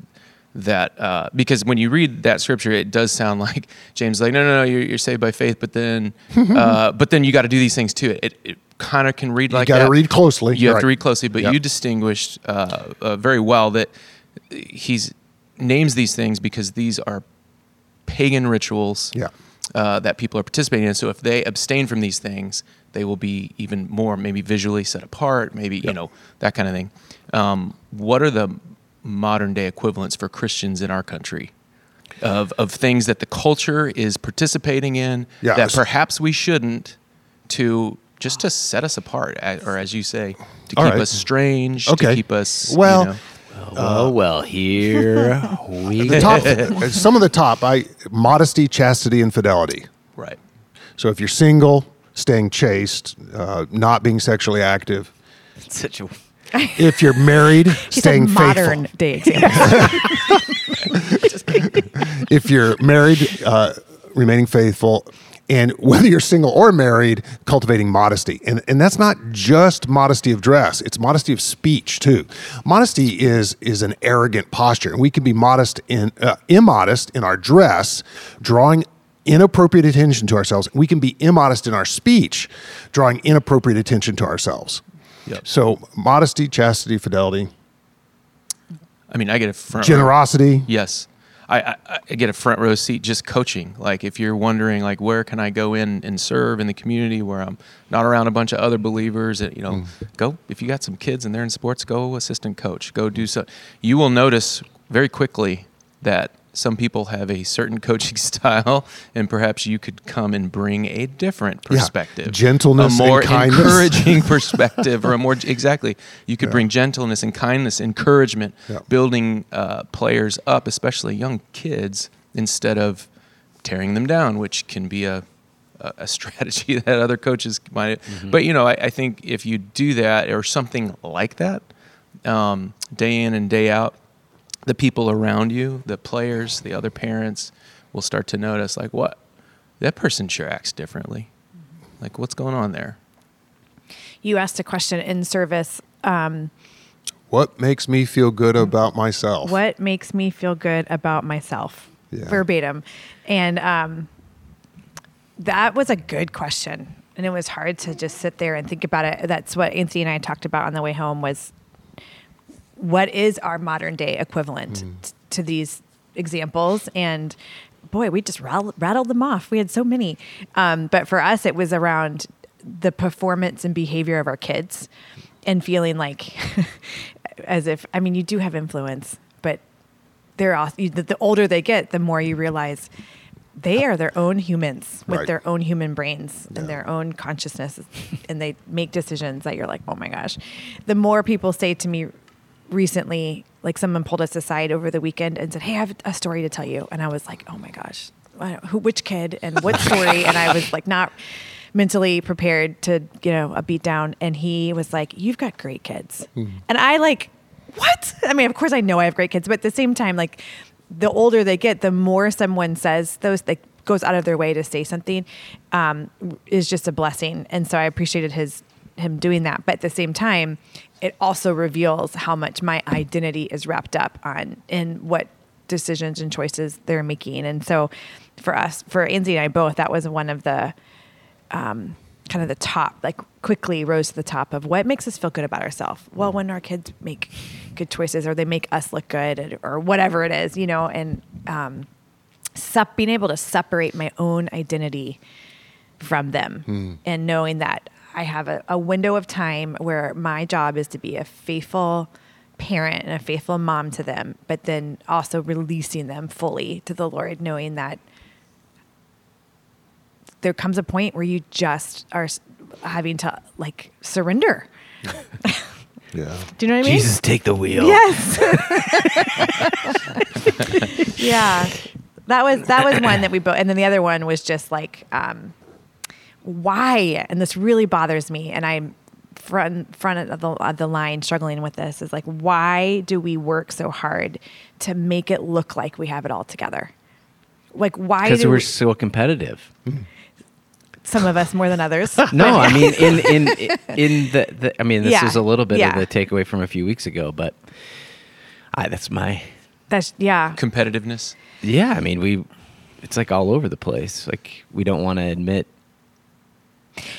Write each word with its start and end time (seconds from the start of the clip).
that 0.56 1.00
uh, 1.00 1.30
because 1.36 1.64
when 1.66 1.78
you 1.78 1.90
read 1.90 2.24
that 2.24 2.42
scripture, 2.42 2.72
it 2.72 2.90
does 2.90 3.12
sound 3.12 3.40
like 3.50 3.68
James 3.94 4.18
is 4.18 4.22
like, 4.22 4.34
no, 4.34 4.44
no, 4.44 4.58
no, 4.58 4.64
you're, 4.64 4.82
you're 4.82 4.98
saved 4.98 5.20
by 5.22 5.32
faith, 5.32 5.58
but 5.60 5.74
then, 5.74 6.14
uh, 6.36 6.92
but 6.94 7.10
then 7.10 7.24
you 7.24 7.32
got 7.32 7.42
to 7.44 7.48
do 7.50 7.60
these 7.60 7.76
things 7.76 7.94
too. 7.94 8.18
It, 8.24 8.38
it 8.44 8.58
kind 8.78 9.08
of 9.08 9.16
can 9.16 9.32
read 9.32 9.54
like 9.54 9.70
you 9.70 9.76
gotta 9.76 9.90
read 9.90 10.10
closely, 10.10 10.58
You 10.58 10.70
have 10.70 10.82
to 10.82 10.88
read 10.88 11.00
closely, 11.00 11.30
but 11.30 11.44
Yep. 11.44 11.54
you 11.54 11.60
distinguished 11.60 12.40
uh, 12.46 12.92
uh, 13.02 13.16
very 13.16 13.40
well 13.40 13.72
that 13.72 13.90
he's 14.52 15.14
names 15.58 15.96
these 15.96 16.14
things 16.16 16.40
because 16.42 16.74
these 16.74 17.00
are 17.00 17.24
pagan 18.06 18.48
rituals 18.48 19.12
Yeah. 19.16 19.30
uh, 19.74 20.00
that 20.02 20.18
people 20.18 20.40
are 20.40 20.44
participating 20.44 20.88
in. 20.88 20.94
So 20.94 21.10
if 21.10 21.22
they 21.22 21.44
abstain 21.46 21.88
from 21.88 22.02
these 22.02 22.20
things, 22.20 22.64
they 22.92 23.04
will 23.06 23.16
be 23.18 23.52
even 23.58 23.88
more 23.90 24.18
maybe 24.18 24.42
visually 24.42 24.84
set 24.84 25.04
apart, 25.04 25.56
maybe 25.56 25.80
you 25.80 25.94
know 25.94 26.12
that 26.40 26.54
kind 26.54 26.68
of 26.68 26.74
thing. 26.74 26.92
Um, 27.34 27.76
what 27.92 28.22
are 28.22 28.30
the 28.30 28.50
modern 29.06 29.54
day 29.54 29.68
equivalents 29.68 30.16
for 30.16 30.28
Christians 30.28 30.82
in 30.82 30.90
our 30.92 31.04
country 31.04 31.52
of 32.22 32.52
of 32.58 32.72
things 32.72 33.06
that 33.06 33.20
the 33.20 33.26
culture 33.26 33.88
is 33.90 34.18
participating 34.18 34.96
in 34.96 35.28
Yeah, 35.42 35.56
that 35.56 35.72
perhaps 35.74 36.20
we 36.20 36.32
shouldn't 36.32 36.98
to 37.50 37.98
just 38.20 38.40
to 38.42 38.50
set 38.50 38.84
us 38.84 38.98
apart, 38.98 39.38
or 39.66 39.78
as 39.78 39.94
you 39.94 40.02
say, 40.02 40.34
to 40.34 40.40
keep 40.76 40.80
All 40.80 40.86
right. 40.86 41.00
us 41.00 41.12
strange, 41.12 41.88
Okay. 41.90 42.08
to 42.08 42.16
keep 42.16 42.32
us 42.32 42.72
you 42.72 42.78
Well, 42.80 43.06
know- 43.06 43.16
Oh 43.78 44.10
well, 44.10 44.42
here 44.42 45.40
we 45.70 46.08
The 46.08 46.20
go. 46.20 46.20
top, 46.20 46.84
some 46.90 47.16
of 47.16 47.22
the 47.22 47.30
top, 47.30 47.64
I 47.64 47.86
modesty, 48.12 48.68
chastity, 48.68 49.22
and 49.22 49.34
fidelity. 49.34 49.86
Right. 50.18 50.38
So 50.98 51.10
if 51.10 51.20
you're 51.20 51.30
single, 51.30 51.86
staying 52.14 52.50
chaste, 52.50 53.16
uh, 53.34 53.66
not 53.72 54.02
being 54.04 54.20
sexually 54.20 54.62
active. 54.62 55.12
It's 55.58 55.78
Such 55.80 56.02
a 56.02 56.08
If 56.78 57.02
you're 57.02 57.18
married, 57.18 57.70
staying 57.90 58.32
modern 58.32 58.88
faithful. 58.88 58.98
day. 58.98 59.20
Just 61.30 61.46
kidding. 61.48 61.90
If 62.30 62.50
you're 62.50 62.76
married, 62.82 63.28
uh, 63.46 63.74
remaining 64.14 64.46
faithful. 64.46 65.06
And 65.50 65.72
whether 65.74 66.08
you're 66.08 66.20
single 66.20 66.50
or 66.50 66.72
married, 66.72 67.24
cultivating 67.46 67.90
modesty. 67.92 68.42
And, 68.48 68.64
and 68.68 68.82
that's 68.82 68.98
not 68.98 69.16
just 69.32 69.88
modesty 69.88 70.32
of 70.32 70.42
dress, 70.42 70.82
it's 70.82 70.98
modesty 71.00 71.34
of 71.34 71.42
speech 71.42 72.00
too. 72.00 72.26
Modesty 72.66 73.20
is, 73.22 73.56
is 73.62 73.82
an 73.84 73.94
arrogant 74.02 74.50
posture. 74.52 74.92
And 74.92 75.00
we 75.00 75.12
can 75.12 75.24
be 75.24 75.34
modest 75.34 75.82
in, 75.88 76.12
uh, 76.20 76.38
immodest 76.48 77.12
in 77.12 77.24
our 77.24 77.38
dress, 77.38 78.02
drawing 78.42 78.86
inappropriate 79.26 79.86
attention 79.86 80.28
to 80.28 80.36
ourselves. 80.36 80.68
We 80.74 80.88
can 80.88 81.00
be 81.00 81.16
immodest 81.20 81.68
in 81.68 81.74
our 81.74 81.86
speech, 81.86 82.50
drawing 82.92 83.20
inappropriate 83.24 83.78
attention 83.78 84.16
to 84.18 84.24
ourselves. 84.24 84.82
Yep. 85.28 85.48
So, 85.48 85.80
modesty, 85.98 86.48
chastity, 86.48 86.98
fidelity, 86.98 87.50
I 89.10 89.18
mean, 89.18 89.30
I 89.30 89.38
get 89.38 89.50
a 89.50 89.54
front 89.54 89.88
row- 89.88 89.96
generosity. 89.96 90.64
Yes. 90.68 91.08
I, 91.48 91.62
I, 91.62 92.00
I 92.10 92.16
get 92.16 92.30
a 92.30 92.34
front 92.34 92.60
row 92.60 92.74
seat 92.76 93.02
just 93.04 93.26
coaching. 93.26 93.76
Like 93.78 94.04
if 94.04 94.20
you're 94.20 94.36
wondering 94.36 94.82
like 94.82 95.00
where 95.00 95.24
can 95.24 95.40
I 95.40 95.52
go 95.52 95.76
in 95.76 96.04
and 96.04 96.20
serve 96.20 96.60
in 96.60 96.66
the 96.66 96.74
community 96.74 97.22
where 97.22 97.42
I'm 97.42 97.58
not 97.92 98.04
around 98.04 98.28
a 98.28 98.32
bunch 98.32 98.52
of 98.52 98.60
other 98.60 98.80
believers, 98.80 99.42
and, 99.42 99.56
you 99.56 99.62
know, 99.62 99.74
mm. 99.74 100.18
go 100.18 100.38
if 100.50 100.62
you 100.62 100.68
got 100.68 100.82
some 100.82 100.98
kids 100.98 101.24
and 101.24 101.36
they're 101.36 101.44
in 101.44 101.52
sports, 101.52 101.86
go 101.86 102.16
assistant 102.16 102.58
coach, 102.58 102.94
go 102.94 103.10
do 103.10 103.28
so. 103.28 103.46
You 103.80 103.98
will 103.98 104.10
notice 104.10 104.64
very 104.90 105.08
quickly 105.08 105.68
that 106.02 106.32
some 106.56 106.76
people 106.78 107.06
have 107.06 107.30
a 107.30 107.44
certain 107.44 107.80
coaching 107.90 108.18
style, 108.18 108.86
and 109.14 109.30
perhaps 109.30 109.66
you 109.66 109.78
could 109.80 110.06
come 110.06 110.34
and 110.34 110.52
bring 110.52 110.86
a 110.86 111.06
different 111.06 111.62
Yeah. 111.70 111.80
perspective, 111.80 112.32
Gentleness 112.32 113.00
a 113.00 113.04
more 113.06 113.22
encouraging 113.22 114.22
perspective, 114.34 115.06
or 115.06 115.14
a 115.14 115.18
more 115.18 115.34
exactly. 115.34 115.96
You 116.26 116.38
could 116.38 116.52
bring 116.52 116.70
gentleness 116.70 117.24
and 117.24 117.34
kindness, 117.34 117.80
encouragement, 117.82 118.54
Yeah. 118.70 118.80
building 118.90 119.46
uh, 119.52 119.84
players 119.92 120.40
up, 120.48 120.68
especially 120.68 121.16
young 121.16 121.42
kids, 121.54 122.10
instead 122.34 122.78
of 122.78 123.08
tearing 123.64 123.94
them 123.94 124.06
down, 124.08 124.38
which 124.38 124.68
can 124.68 124.88
be 124.88 125.06
a 125.06 125.24
a, 125.98 126.08
strategy 126.18 126.80
that 126.80 127.00
other 127.00 127.18
coaches 127.18 127.60
might. 127.72 128.00
But 128.24 128.46
you 128.46 128.54
know, 128.54 128.66
I, 128.66 128.74
I 128.74 128.90
think 128.90 129.20
if 129.26 129.46
you 129.46 129.58
do 129.58 129.94
that 129.96 130.30
or 130.30 130.42
something 130.42 130.96
like 131.04 131.36
that, 131.36 131.62
um, 132.24 132.74
day 132.96 133.22
in 133.24 133.34
and 133.34 133.50
day 133.50 133.70
out, 133.70 133.94
the 134.66 134.76
people 134.76 135.10
around 135.10 135.52
you, 135.52 135.84
the 135.86 135.98
players, 135.98 136.62
the 136.62 136.74
other 136.74 136.90
parents, 136.90 137.52
will 137.94 138.02
start 138.02 138.28
to 138.28 138.38
notice 138.38 138.76
like, 138.78 138.94
what 138.94 139.18
that 139.80 139.96
person 139.96 140.28
sure 140.28 140.50
acts 140.50 140.72
differently. 140.72 141.30
Like, 142.02 142.20
what's 142.20 142.34
going 142.34 142.54
on 142.56 142.72
there? 142.72 142.98
You 144.22 144.38
asked 144.38 144.60
a 144.60 144.64
question 144.64 145.00
in 145.00 145.24
service. 145.24 145.82
Um, 146.04 146.50
What 147.30 147.60
makes 147.60 147.88
me 147.88 148.06
feel 148.06 148.32
good 148.32 148.56
about 148.56 148.96
myself? 148.96 149.50
what 149.52 149.80
makes 149.80 150.14
me 150.14 150.30
feel 150.30 150.56
good 150.56 150.88
about 150.90 151.24
myself? 151.24 151.90
Yeah. 152.12 152.26
Verbatim. 152.26 152.84
And 153.28 153.60
um, 153.60 154.08
that 155.40 155.76
was 155.76 155.90
a 155.90 155.96
good 155.96 156.34
question. 156.34 156.96
And 157.18 157.26
it 157.26 157.30
was 157.30 157.48
hard 157.50 157.78
to 157.80 157.96
just 157.96 158.18
sit 158.18 158.40
there 158.40 158.56
and 158.56 158.68
think 158.68 158.84
about 158.84 159.06
it. 159.06 159.28
That's 159.28 159.56
what 159.56 159.74
Anthony 159.74 160.02
and 160.02 160.10
I 160.10 160.18
talked 160.18 160.46
about 160.46 160.66
on 160.66 160.74
the 160.74 160.82
way 160.82 160.92
home 160.94 161.22
was 161.22 161.54
what 162.76 163.10
is 163.10 163.38
our 163.40 163.58
modern 163.58 163.96
day 163.96 164.18
equivalent 164.18 164.84
t- 165.02 165.12
to 165.32 165.44
these 165.44 165.82
examples? 166.16 166.90
And 166.96 167.36
boy, 167.92 168.10
we 168.10 168.22
just 168.22 168.40
rattled, 168.42 168.76
rattled 168.80 169.08
them 169.08 169.24
off. 169.24 169.52
We 169.52 169.58
had 169.58 169.70
so 169.72 169.84
many. 169.84 170.18
Um, 170.56 170.88
but 170.88 171.08
for 171.08 171.22
us, 171.22 171.46
it 171.46 171.56
was 171.56 171.72
around 171.74 172.26
the 172.82 172.92
performance 172.92 173.64
and 173.64 173.74
behavior 173.76 174.20
of 174.20 174.28
our 174.28 174.38
kids 174.38 174.90
and 175.46 175.64
feeling 175.64 175.98
like 175.98 176.36
as 177.46 177.68
if, 177.68 177.86
I 177.94 178.00
mean, 178.00 178.16
you 178.16 178.24
do 178.24 178.40
have 178.40 178.56
influence, 178.56 179.18
but 179.42 179.60
they're 180.38 180.56
all, 180.56 180.70
you, 180.78 180.90
the, 180.90 181.04
the 181.04 181.18
older 181.20 181.48
they 181.48 181.62
get, 181.62 181.92
the 181.92 182.00
more 182.00 182.20
you 182.22 182.36
realize 182.36 182.90
they 183.62 183.86
are 183.86 183.96
their 183.96 184.18
own 184.18 184.38
humans 184.40 185.06
with 185.08 185.20
Right. 185.20 185.28
their 185.28 185.48
own 185.48 185.62
human 185.62 185.94
brains 185.94 186.48
and 186.56 186.68
their 186.68 186.86
own 186.90 187.14
consciousness, 187.14 187.80
and 188.28 188.42
they 188.42 188.56
make 188.68 188.92
decisions 188.92 189.44
that 189.46 189.56
you're 189.56 189.68
like, 189.68 189.82
oh 189.88 189.96
my 189.96 190.10
gosh. 190.10 190.38
The 190.88 190.96
more 190.96 191.24
people 191.24 191.54
say 191.54 191.74
to 191.76 191.88
me 191.88 192.08
recently, 192.70 193.46
like 193.64 193.78
someone 193.78 194.04
pulled 194.04 194.22
us 194.22 194.36
aside 194.36 194.72
over 194.72 194.92
the 194.92 195.02
weekend 195.02 195.38
and 195.38 195.52
said, 195.54 195.62
"Hey, 195.64 195.74
I 195.76 195.80
have 195.80 195.96
a 196.06 196.14
story 196.14 196.42
to 196.42 196.50
tell 196.50 196.66
you," 196.66 196.88
and 196.92 197.02
I 197.02 197.08
was 197.08 197.28
like, 197.28 197.44
"Oh 197.48 197.58
my 197.58 197.70
gosh, 197.70 198.12
who, 198.70 198.78
which 198.78 199.04
kid, 199.04 199.40
and 199.42 199.60
what 199.62 199.80
story?" 199.90 200.26
and 200.26 200.38
I 200.38 200.54
was 200.54 200.72
like, 200.74 200.88
not 200.88 201.12
mentally 201.74 202.22
prepared 202.22 202.82
to, 202.84 203.02
you 203.22 203.32
know, 203.32 203.54
a 203.54 203.62
beat 203.62 203.84
down. 203.84 204.16
And 204.22 204.36
he 204.36 204.72
was 204.74 204.94
like, 204.94 205.14
"You've 205.18 205.38
got 205.38 205.58
great 205.58 205.84
kids," 205.84 206.28
and 206.36 206.78
I 206.78 206.98
like, 206.98 207.30
what? 207.76 208.14
I 208.24 208.34
mean, 208.34 208.50
of 208.50 208.56
course, 208.56 208.74
I 208.74 208.82
know 208.82 209.00
I 209.00 209.06
have 209.06 209.16
great 209.16 209.32
kids, 209.32 209.48
but 209.48 209.56
at 209.56 209.62
the 209.62 209.72
same 209.72 209.94
time, 209.94 210.16
like, 210.16 210.42
the 210.90 211.10
older 211.10 211.44
they 211.44 211.58
get, 211.58 211.82
the 211.82 211.92
more 211.92 212.32
someone 212.32 212.76
says 212.76 213.18
those, 213.18 213.44
like, 213.48 213.62
goes 213.86 214.04
out 214.04 214.16
of 214.16 214.24
their 214.26 214.38
way 214.38 214.54
to 214.54 214.64
say 214.64 214.84
something, 214.84 215.26
um, 215.72 216.10
is 216.48 216.70
just 216.70 216.88
a 216.88 216.92
blessing. 216.92 217.46
And 217.50 217.68
so 217.68 217.78
I 217.78 217.84
appreciated 217.84 218.32
his 218.32 218.64
him 218.98 219.18
doing 219.18 219.44
that. 219.44 219.66
But 219.66 219.74
at 219.74 219.82
the 219.82 219.90
same 219.90 220.14
time, 220.14 220.58
it 221.02 221.16
also 221.20 221.54
reveals 221.54 222.16
how 222.16 222.36
much 222.36 222.62
my 222.62 222.82
identity 222.88 223.44
is 223.44 223.68
wrapped 223.68 223.96
up 223.96 224.20
on 224.24 224.62
in 224.68 225.08
what 225.08 225.28
decisions 225.68 226.22
and 226.22 226.32
choices 226.32 226.80
they're 226.86 227.04
making. 227.04 227.46
And 227.46 227.66
so 227.66 227.90
for 228.38 228.56
us, 228.56 228.84
for 228.88 229.08
Anzi 229.08 229.30
and 229.34 229.40
I 229.40 229.48
both, 229.48 229.76
that 229.76 229.92
was 229.92 230.08
one 230.08 230.30
of 230.30 230.44
the 230.44 230.74
um, 231.52 231.96
kind 232.30 232.42
of 232.42 232.48
the 232.48 232.56
top, 232.56 232.98
like 233.04 233.20
quickly 233.42 233.84
rose 233.84 234.10
to 234.10 234.16
the 234.16 234.24
top 234.24 234.54
of 234.54 234.66
what 234.66 234.86
makes 234.86 235.08
us 235.08 235.18
feel 235.18 235.30
good 235.30 235.46
about 235.46 235.62
ourselves. 235.62 236.02
Well, 236.14 236.32
when 236.32 236.50
our 236.50 236.60
kids 236.62 236.94
make 237.02 237.30
good 237.76 237.90
choices 237.90 238.26
or 238.26 238.34
they 238.34 238.46
make 238.46 238.68
us 238.72 238.94
look 238.94 239.08
good 239.08 239.60
or 239.64 239.80
whatever 239.80 240.24
it 240.24 240.32
is, 240.32 240.58
you 240.58 240.68
know, 240.68 240.88
and 240.88 241.22
um, 241.48 241.88
sep- 242.54 242.96
being 242.96 243.10
able 243.10 243.28
to 243.28 243.38
separate 243.38 243.94
my 243.94 244.12
own 244.18 244.50
identity 244.54 245.20
from 246.00 246.32
them 246.32 247.00
and 247.06 247.26
knowing 247.26 247.60
that 247.60 247.90
I 248.16 248.24
have 248.24 248.48
a, 248.48 248.64
a 248.68 248.78
window 248.78 249.16
of 249.16 249.28
time 249.28 249.76
where 249.80 250.14
my 250.14 250.46
job 250.46 250.78
is 250.78 250.88
to 250.90 250.98
be 250.98 251.18
a 251.18 251.26
faithful 251.26 252.10
parent 252.58 253.04
and 253.04 253.14
a 253.14 253.20
faithful 253.20 253.58
mom 253.58 253.92
to 253.92 254.04
them, 254.04 254.36
but 254.48 254.64
then 254.64 254.98
also 255.08 255.42
releasing 255.42 256.08
them 256.08 256.30
fully 256.30 256.82
to 256.86 256.94
the 256.94 257.10
Lord, 257.10 257.42
knowing 257.42 257.76
that 257.76 258.00
there 260.42 260.54
comes 260.54 260.78
a 260.78 260.84
point 260.84 261.14
where 261.14 261.24
you 261.24 261.42
just 261.52 262.06
are 262.14 262.28
having 262.82 263.18
to 263.18 263.42
like 263.58 263.92
surrender. 264.02 264.68
Yeah. 266.14 266.38
Do 266.58 266.66
you 266.66 266.72
know 266.72 266.78
what 266.78 266.86
I 266.86 266.90
mean? 266.90 267.00
Jesus, 267.00 267.20
take 267.20 267.44
the 267.44 267.54
wheel. 267.54 267.86
Yes. 267.86 268.38
yeah. 271.20 271.68
That 272.28 272.44
was 272.44 272.62
that 272.68 272.86
was 272.86 273.02
one 273.02 273.20
that 273.20 273.32
we 273.32 273.40
both 273.40 273.58
and 273.58 273.70
then 273.70 273.76
the 273.76 273.84
other 273.84 274.02
one 274.02 274.26
was 274.26 274.42
just 274.42 274.72
like 274.72 275.06
um 275.12 275.54
why 276.46 277.26
and 277.30 277.42
this 277.42 277.58
really 277.58 277.86
bothers 277.86 278.30
me 278.30 278.52
and 278.52 278.66
I'm 278.66 278.94
front 279.36 279.96
front 279.96 280.30
of 280.30 280.40
the, 280.40 280.50
of 280.50 280.78
the 280.78 280.88
line 280.88 281.22
struggling 281.22 281.62
with 281.62 281.74
this 281.74 282.02
is 282.02 282.14
like 282.14 282.24
why 282.26 283.02
do 283.02 283.20
we 283.20 283.36
work 283.36 283.72
so 283.72 283.90
hard 283.92 284.40
to 284.80 284.94
make 284.94 285.30
it 285.32 285.42
look 285.42 285.76
like 285.76 285.98
we 285.98 286.08
have 286.08 286.24
it 286.26 286.32
all 286.32 286.44
together? 286.44 286.92
Like 287.74 287.98
why 287.98 288.30
Because 288.30 288.46
we're 288.46 288.54
we, 288.54 288.60
so 288.62 288.94
competitive. 288.94 289.72
some 291.04 291.26
of 291.26 291.36
us 291.38 291.54
more 291.54 291.68
than 291.70 291.80
others? 291.80 292.18
No, 292.34 292.46
I 292.60 292.72
mean 292.74 292.94
in 293.00 293.20
in 293.20 293.48
in 293.98 294.32
the, 294.32 294.48
the 294.60 294.82
I 294.82 294.84
mean 294.84 295.04
this 295.04 295.12
Yeah. 295.14 295.26
is 295.26 295.36
a 295.36 295.42
little 295.42 295.66
bit 295.66 295.80
Yeah. 295.80 296.00
of 296.00 296.00
the 296.00 296.08
takeaway 296.08 296.46
from 296.46 296.62
a 296.62 296.68
few 296.68 296.86
weeks 296.86 297.06
ago, 297.06 297.32
but 297.32 297.54
I 298.76 298.88
that's 298.88 299.10
my 299.12 299.42
That's 299.90 300.14
yeah. 300.18 300.54
Competitiveness. 300.58 301.36
yeah. 301.62 301.94
I 301.98 302.00
mean 302.02 302.20
we 302.22 302.46
it's 303.02 303.18
like 303.18 303.32
all 303.32 303.52
over 303.52 303.68
the 303.68 303.78
place. 303.78 304.28
Like 304.28 304.64
we 304.72 304.84
don't 304.84 305.04
want 305.04 305.20
to 305.20 305.24
admit 305.26 305.68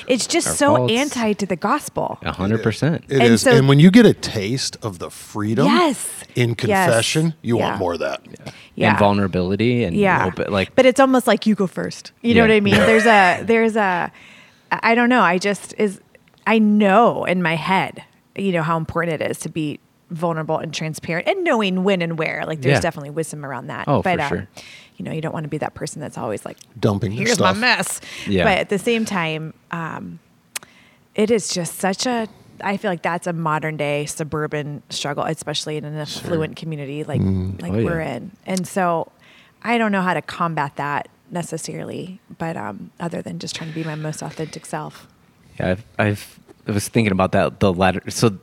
It's 0.07 0.25
just 0.27 0.47
Our 0.47 0.53
so 0.55 0.75
faults. 0.77 0.93
anti 0.93 1.33
to 1.33 1.45
the 1.45 1.55
gospel. 1.55 2.17
a 2.23 2.31
hundred 2.31 2.63
percent. 2.63 3.03
It 3.09 3.21
And 3.21 3.33
is, 3.33 3.41
so- 3.41 3.51
and 3.51 3.67
when 3.67 3.79
you 3.79 3.91
get 3.91 4.05
a 4.05 4.13
taste 4.13 4.77
of 4.81 4.99
the 4.99 5.09
freedom 5.09 5.65
Yes. 5.67 6.07
in 6.35 6.49
Yes. 6.49 6.57
confession, 6.57 7.33
you 7.41 7.57
Yeah. 7.57 7.67
want 7.69 7.79
more 7.79 7.93
of 7.93 7.99
that. 7.99 8.21
Yeah. 8.75 8.89
And 8.91 8.99
vulnerability 8.99 9.83
and 9.83 9.95
yeah 9.95 10.25
open- 10.27 10.51
like 10.51 10.75
but 10.75 10.85
it's 10.85 10.99
almost 10.99 11.25
like 11.27 11.45
you 11.47 11.55
go 11.55 11.65
first 11.67 12.11
you 12.21 12.35
know 12.35 12.41
what 12.41 12.51
i 12.51 12.59
mean 12.59 12.75
there's 12.75 13.07
a 13.07 13.41
there's 13.43 13.75
a 13.75 14.11
i 14.71 14.93
don't 14.93 15.09
know 15.09 15.21
i 15.21 15.39
just 15.39 15.73
is 15.79 15.99
i 16.45 16.59
know 16.59 17.23
in 17.25 17.41
my 17.41 17.55
head 17.55 18.03
you 18.35 18.51
know 18.51 18.61
how 18.61 18.77
important 18.77 19.19
it 19.19 19.31
is 19.31 19.39
to 19.39 19.49
be 19.49 19.79
vulnerable 20.11 20.59
and 20.59 20.73
transparent 20.75 21.27
and 21.27 21.43
knowing 21.43 21.83
when 21.83 22.03
and 22.03 22.19
where 22.19 22.43
like 22.45 22.61
there's 22.61 22.75
Yeah. 22.75 22.79
definitely 22.81 23.09
wisdom 23.09 23.43
around 23.43 23.65
that 23.67 23.85
Oh, 23.87 24.03
but 24.03 24.17
for 24.19 24.23
um, 24.23 24.29
sure. 24.29 24.47
You 24.97 25.05
know 25.05 25.11
you 25.11 25.21
don't 25.21 25.33
want 25.33 25.43
to 25.43 25.49
be 25.49 25.57
that 25.59 25.73
person 25.73 26.01
that's 26.01 26.17
always 26.17 26.43
like 26.45 26.57
Dumping 26.79 27.11
the 27.11 27.17
here's 27.17 27.33
stuff. 27.33 27.55
my 27.55 27.59
mess 27.59 28.01
Yeah. 28.27 28.43
but 28.43 28.57
at 28.57 28.69
the 28.69 28.79
same 28.79 29.05
time 29.05 29.53
um 29.71 30.19
it 31.15 31.31
is 31.31 31.49
just 31.49 31.77
such 31.79 32.05
a 32.05 32.27
I 32.59 32.77
feel 32.77 32.89
like 32.89 33.03
that's 33.03 33.27
a 33.27 33.33
modern 33.33 33.77
day 33.77 34.07
suburban 34.07 34.81
struggle, 34.89 35.23
especially 35.25 35.77
in 35.77 35.85
an 35.85 35.95
affluent 35.95 36.55
community 36.55 37.03
like 37.03 37.21
like 37.61 37.71
Oh, 37.71 37.83
we're 37.85 37.99
in. 38.01 38.31
And 38.47 38.67
so 38.67 39.11
I 39.61 39.77
don't 39.77 39.91
know 39.91 40.01
how 40.01 40.15
to 40.15 40.23
combat 40.23 40.75
that 40.77 41.07
necessarily, 41.29 42.19
but 42.39 42.57
um, 42.57 42.89
other 42.99 43.21
than 43.21 43.37
just 43.37 43.55
trying 43.55 43.69
to 43.69 43.75
be 43.75 43.83
my 43.83 43.93
most 43.95 44.23
authentic 44.23 44.65
self. 44.65 45.07
Yeah, 45.59 45.71
I've, 45.71 45.85
I've 45.99 46.39
I 46.67 46.71
was 46.71 46.87
thinking 46.87 47.11
about 47.11 47.31
that 47.33 47.59
the 47.59 47.71
letter. 47.71 48.01
So 48.09 48.37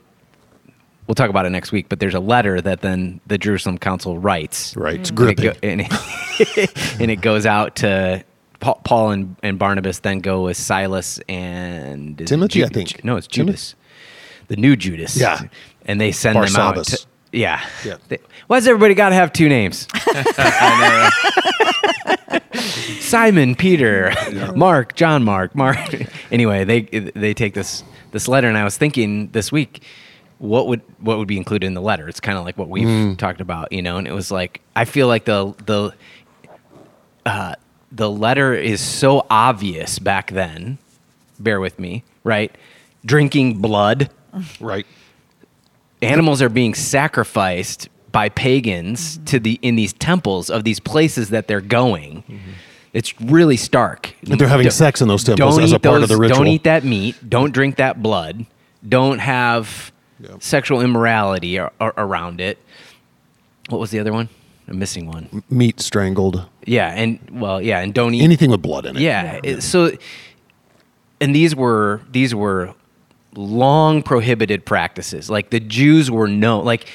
we'll 1.07 1.15
talk 1.15 1.31
about 1.31 1.47
it 1.47 1.51
next 1.51 1.73
week. 1.73 1.89
But 1.89 2.01
there's 2.01 2.15
a 2.15 2.21
letter 2.21 2.61
that 2.61 2.81
then 2.81 3.21
the 3.27 3.39
Jerusalem 3.39 3.79
Council 3.79 4.19
writes. 4.19 4.77
Right. 4.77 5.01
It's 5.01 5.11
And 5.11 5.19
it, 5.19 5.23
gripping. 5.23 5.45
go- 5.45 5.59
and, 5.63 5.81
it, 6.39 6.97
and 7.01 7.11
it 7.11 7.21
goes 7.21 7.47
out 7.47 7.77
to 7.77 8.25
Paul, 8.61 8.81
Paul 8.85 9.11
and, 9.11 9.37
and 9.43 9.59
Barnabas. 9.59 10.01
Then 10.01 10.21
go 10.21 10.45
with 10.45 10.57
Silas 10.57 11.21
and 11.29 12.19
Timothy, 12.27 12.61
Ju- 12.61 12.65
I 12.67 12.69
think. 12.69 13.05
No, 13.05 13.17
it's 13.17 13.27
Timothy? 13.27 13.53
Judas, 13.53 13.75
the 14.49 14.57
new 14.57 14.77
Judas. 14.77 15.17
Yeah. 15.17 15.41
and 15.87 16.01
they 16.01 16.13
send 16.13 16.37
them 16.37 16.57
out. 16.57 16.85
To, 16.85 17.07
yeah. 17.33 17.65
Yeah. 17.85 17.97
They- 18.09 18.19
why's 18.47 18.67
everybody 18.67 18.95
got 18.95 19.09
to 19.11 19.15
have 19.15 19.33
two 19.33 19.49
names? 19.49 19.87
Simon, 23.01 23.55
Peter, 23.55 24.13
Mark, 24.57 24.95
John, 24.97 25.23
Mark, 25.25 25.55
Mark. 25.55 25.79
anyway, 26.33 26.65
they 26.65 26.81
they 26.83 27.35
take 27.35 27.55
this 27.55 27.85
this 28.13 28.27
letter, 28.29 28.49
and 28.49 28.57
I 28.57 28.65
was 28.65 28.77
thinking 28.77 29.29
this 29.31 29.53
week, 29.53 29.83
what 30.45 30.67
would 30.69 30.83
what 31.01 31.19
would 31.19 31.27
be 31.29 31.37
included 31.37 31.67
in 31.67 31.75
the 31.75 31.81
letter? 31.81 32.09
It's 32.09 32.21
kind 32.21 32.37
of 32.39 32.45
like 32.45 32.57
what 32.59 32.69
we've 32.69 32.87
Mm. 32.87 33.17
talked 33.19 33.41
about, 33.41 33.73
you 33.73 33.83
know. 33.83 33.97
And 33.97 34.07
it 34.07 34.13
was 34.13 34.31
like 34.31 34.61
I 34.77 34.85
feel 34.85 35.09
like 35.09 35.25
the 35.25 35.55
the 35.67 35.93
uh, 37.27 37.55
the 37.91 38.11
letter 38.11 38.55
is 38.55 38.81
so 38.81 39.27
obvious 39.31 39.99
back 39.99 40.31
then. 40.31 40.79
Bear 41.39 41.61
with 41.61 41.79
me, 41.79 42.05
right? 42.23 42.55
Drinking 43.05 43.59
blood, 43.61 44.11
Right. 44.61 44.87
animals 46.03 46.41
are 46.43 46.49
being 46.49 46.75
sacrificed 46.75 47.89
by 48.13 48.29
pagans 48.29 49.19
to 49.27 49.41
the 49.41 49.59
in 49.63 49.77
these 49.77 49.93
temples 49.95 50.51
of 50.51 50.65
these 50.65 50.79
places 50.81 51.31
that 51.31 51.49
they're 51.49 51.61
going. 51.61 52.23
It's 52.93 53.19
really 53.21 53.57
stark. 53.57 54.15
And 54.29 54.39
they're 54.39 54.47
having 54.47 54.65
Don't- 54.65 54.73
sex 54.73 55.01
in 55.01 55.09
those 55.09 55.25
temples 55.25 55.59
as 55.59 55.73
a 55.73 55.77
eat 55.77 55.83
part 55.83 56.03
of 56.03 56.09
the 56.09 56.17
ritual. 56.17 56.39
Don't 56.39 56.47
eat 56.47 56.63
that 56.65 56.85
meat. 56.85 57.17
Don't 57.29 57.53
drink 57.53 57.77
that 57.77 58.01
blood. 58.03 58.47
Don't 58.89 59.19
have 59.19 59.91
Sexual 60.41 60.81
immorality 60.81 61.59
ar- 61.59 61.73
ar- 61.81 61.95
around 61.97 62.41
it. 62.41 62.59
What 63.69 63.79
was 63.81 63.91
the 63.91 63.99
other 63.99 64.13
one? 64.13 64.29
I'm 64.69 64.79
missing 64.79 65.07
one. 65.07 65.43
Meat 65.51 65.81
strangled. 65.81 66.47
Yeah, 66.65 66.89
and 66.89 67.19
well, 67.33 67.61
yeah, 67.61 67.81
and 67.81 67.93
don't 67.93 68.15
eat 68.15 68.23
Anything 68.23 68.51
with 68.51 68.63
blood 68.63 68.87
in 68.87 68.97
it. 68.97 69.03
yeah. 69.03 69.41
it- 69.43 69.63
so, 69.63 69.93
and 71.21 71.35
these 71.35 71.55
were 71.55 72.01
these 72.11 72.35
were 72.35 72.75
long 73.35 74.03
prohibited 74.03 74.65
practices. 74.65 75.29
Like 75.29 75.51
the 75.51 75.61
Jews 75.61 76.11
were 76.11 76.29
known. 76.29 76.65
Like 76.65 76.87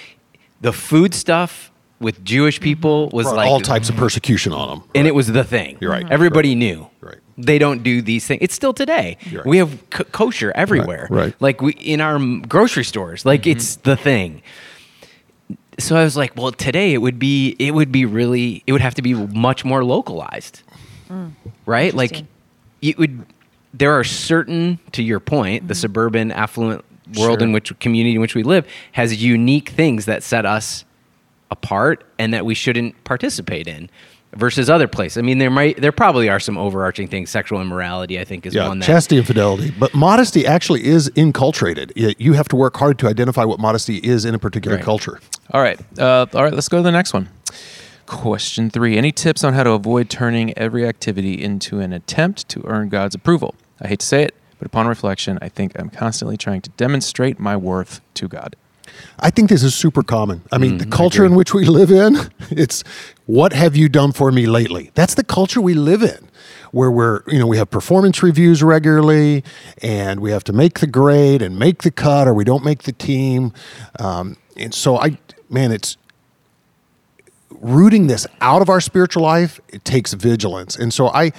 the 0.61 0.73
food 0.73 1.13
stuff 1.13 1.71
with 1.99 2.23
Jewish 2.23 2.59
people 2.59 3.09
was 3.09 3.25
Brought 3.25 3.35
like 3.35 3.49
all 3.49 3.59
types 3.59 3.89
of 3.89 3.95
persecution 3.97 4.53
on 4.53 4.69
them. 4.79 4.89
and 4.95 5.05
it 5.07 5.13
was 5.13 5.27
the 5.27 5.43
thing. 5.43 5.77
You're 5.81 5.91
right. 5.91 6.09
Everybody 6.09 6.55
knew. 6.55 6.89
Right. 7.01 7.18
They 7.41 7.57
don't 7.57 7.83
do 7.83 8.01
these 8.01 8.27
things. 8.27 8.39
It's 8.41 8.53
still 8.53 8.73
today. 8.73 9.17
Right. 9.31 9.45
We 9.45 9.57
have 9.59 9.89
k- 9.89 10.03
kosher 10.11 10.51
everywhere. 10.55 11.07
right. 11.09 11.33
Like 11.39 11.61
we 11.61 11.71
in 11.73 12.01
our 12.01 12.19
grocery 12.47 12.83
stores. 12.83 13.25
Like 13.25 13.41
Mm-hmm. 13.43 13.51
it's 13.51 13.75
the 13.77 13.95
thing. 13.95 14.41
So 15.77 15.95
I 15.95 16.03
was 16.03 16.17
like, 16.17 16.35
well, 16.35 16.51
today 16.51 16.93
it 16.93 16.97
would 16.97 17.17
be 17.19 17.55
it 17.57 17.73
would 17.73 17.91
be 17.91 18.05
really 18.05 18.63
it 18.67 18.73
would 18.73 18.81
have 18.81 18.95
to 18.95 19.01
be 19.01 19.13
much 19.13 19.63
more 19.63 19.83
localized. 19.85 20.61
Right? 21.65 21.93
Like 21.93 22.23
it 22.81 22.97
would 22.97 23.25
there 23.73 23.93
are 23.97 24.03
certain 24.03 24.79
to 24.91 25.01
your 25.03 25.19
point, 25.19 25.67
the 25.67 25.75
suburban 25.75 26.31
affluent 26.31 26.83
world 27.17 27.39
Sure. 27.39 27.47
in 27.47 27.53
which 27.53 27.77
community 27.79 28.15
in 28.15 28.21
which 28.21 28.35
we 28.35 28.43
live 28.43 28.67
has 28.91 29.23
unique 29.23 29.69
things 29.69 30.05
that 30.05 30.21
set 30.23 30.45
us 30.45 30.85
apart 31.49 32.03
and 32.19 32.33
that 32.33 32.45
we 32.45 32.53
shouldn't 32.53 33.01
participate 33.03 33.67
in 33.67 33.89
versus 34.35 34.69
other 34.69 34.87
places. 34.87 35.17
I 35.17 35.21
mean, 35.21 35.37
there 35.39 35.49
might 35.49 35.77
there 35.81 35.91
probably 35.91 36.29
are 36.29 36.39
some 36.39 36.57
overarching 36.57 37.07
things. 37.07 37.29
Sexual 37.29 37.61
immorality, 37.61 38.19
I 38.19 38.23
think, 38.25 38.45
is 38.45 38.53
Yeah, 38.53 38.67
one 38.67 38.79
that 38.79 38.85
chastity 38.85 39.17
and 39.17 39.25
fidelity. 39.27 39.71
But 39.71 39.93
modesty 39.93 40.45
actually 40.45 40.85
is 40.85 41.09
inculturated. 41.15 41.91
You 42.19 42.33
have 42.33 42.47
to 42.49 42.55
work 42.55 42.77
hard 42.77 42.99
to 42.99 43.07
identify 43.07 43.43
what 43.43 43.59
modesty 43.59 43.97
is 43.97 44.25
in 44.25 44.35
a 44.35 44.39
particular 44.39 44.77
Right. 44.77 44.85
culture. 44.85 45.19
All 45.51 45.61
right. 45.61 45.79
Uh, 45.97 46.25
all 46.33 46.43
right. 46.43 46.53
Let's 46.53 46.69
go 46.69 46.77
to 46.77 46.83
the 46.83 46.91
next 46.91 47.13
one. 47.13 47.29
Question 48.05 48.69
three 48.69 48.97
Any 48.97 49.11
tips 49.11 49.43
on 49.43 49.53
how 49.53 49.63
to 49.63 49.71
avoid 49.71 50.09
turning 50.09 50.57
every 50.57 50.85
activity 50.87 51.41
into 51.43 51.79
an 51.79 51.93
attempt 51.93 52.47
to 52.49 52.63
earn 52.65 52.89
God's 52.89 53.15
approval? 53.15 53.55
I 53.81 53.87
hate 53.87 53.99
to 53.99 54.05
say 54.05 54.23
it, 54.23 54.35
but 54.57 54.65
upon 54.65 54.87
reflection, 54.87 55.37
I 55.41 55.49
think 55.49 55.73
I'm 55.79 55.89
constantly 55.89 56.35
trying 56.37 56.61
to 56.61 56.69
demonstrate 56.71 57.39
my 57.39 57.55
worth 57.55 58.01
to 58.15 58.27
God. 58.27 58.55
I 59.19 59.29
think 59.29 59.49
this 59.49 59.63
is 59.63 59.75
super 59.75 60.03
common. 60.03 60.41
I 60.51 60.57
mean, 60.57 60.77
the 60.77 60.85
Mm, 60.85 60.93
I 60.93 60.97
culture 60.97 61.25
in 61.25 61.35
which 61.35 61.53
we 61.53 61.65
live 61.65 61.91
in, 61.91 62.17
it's 62.49 62.83
what 63.25 63.53
have 63.53 63.75
you 63.75 63.89
done 63.89 64.11
for 64.11 64.31
me 64.31 64.45
lately? 64.45 64.91
That's 64.95 65.15
the 65.15 65.23
culture 65.23 65.61
we 65.61 65.73
live 65.73 66.03
in. 66.03 66.27
Where 66.71 66.91
we're, 66.91 67.23
you 67.25 67.39
know, 67.39 67.47
we 67.47 67.57
have 67.57 67.71
performance 67.71 68.21
reviews 68.21 68.61
regularly 68.61 69.43
and 69.81 70.19
we 70.19 70.29
have 70.29 70.43
to 70.43 70.53
make 70.53 70.79
the 70.79 70.87
grade 70.87 71.41
and 71.41 71.57
make 71.57 71.81
the 71.81 71.89
cut 71.89 72.27
or 72.27 72.33
we 72.33 72.43
don't 72.43 72.63
make 72.63 72.83
the 72.83 72.91
team. 72.91 73.53
Um, 73.99 74.37
and 74.55 74.71
so 74.71 74.97
I, 74.97 75.17
man, 75.49 75.71
it's 75.71 75.97
rooting 77.49 78.05
this 78.07 78.27
out 78.39 78.61
of 78.61 78.69
our 78.69 78.79
spiritual 78.81 79.23
life, 79.23 79.59
it 79.69 79.83
takes 79.83 80.13
vigilance. 80.13 80.75
And 80.75 80.93
so 80.93 81.07
I 81.09 81.31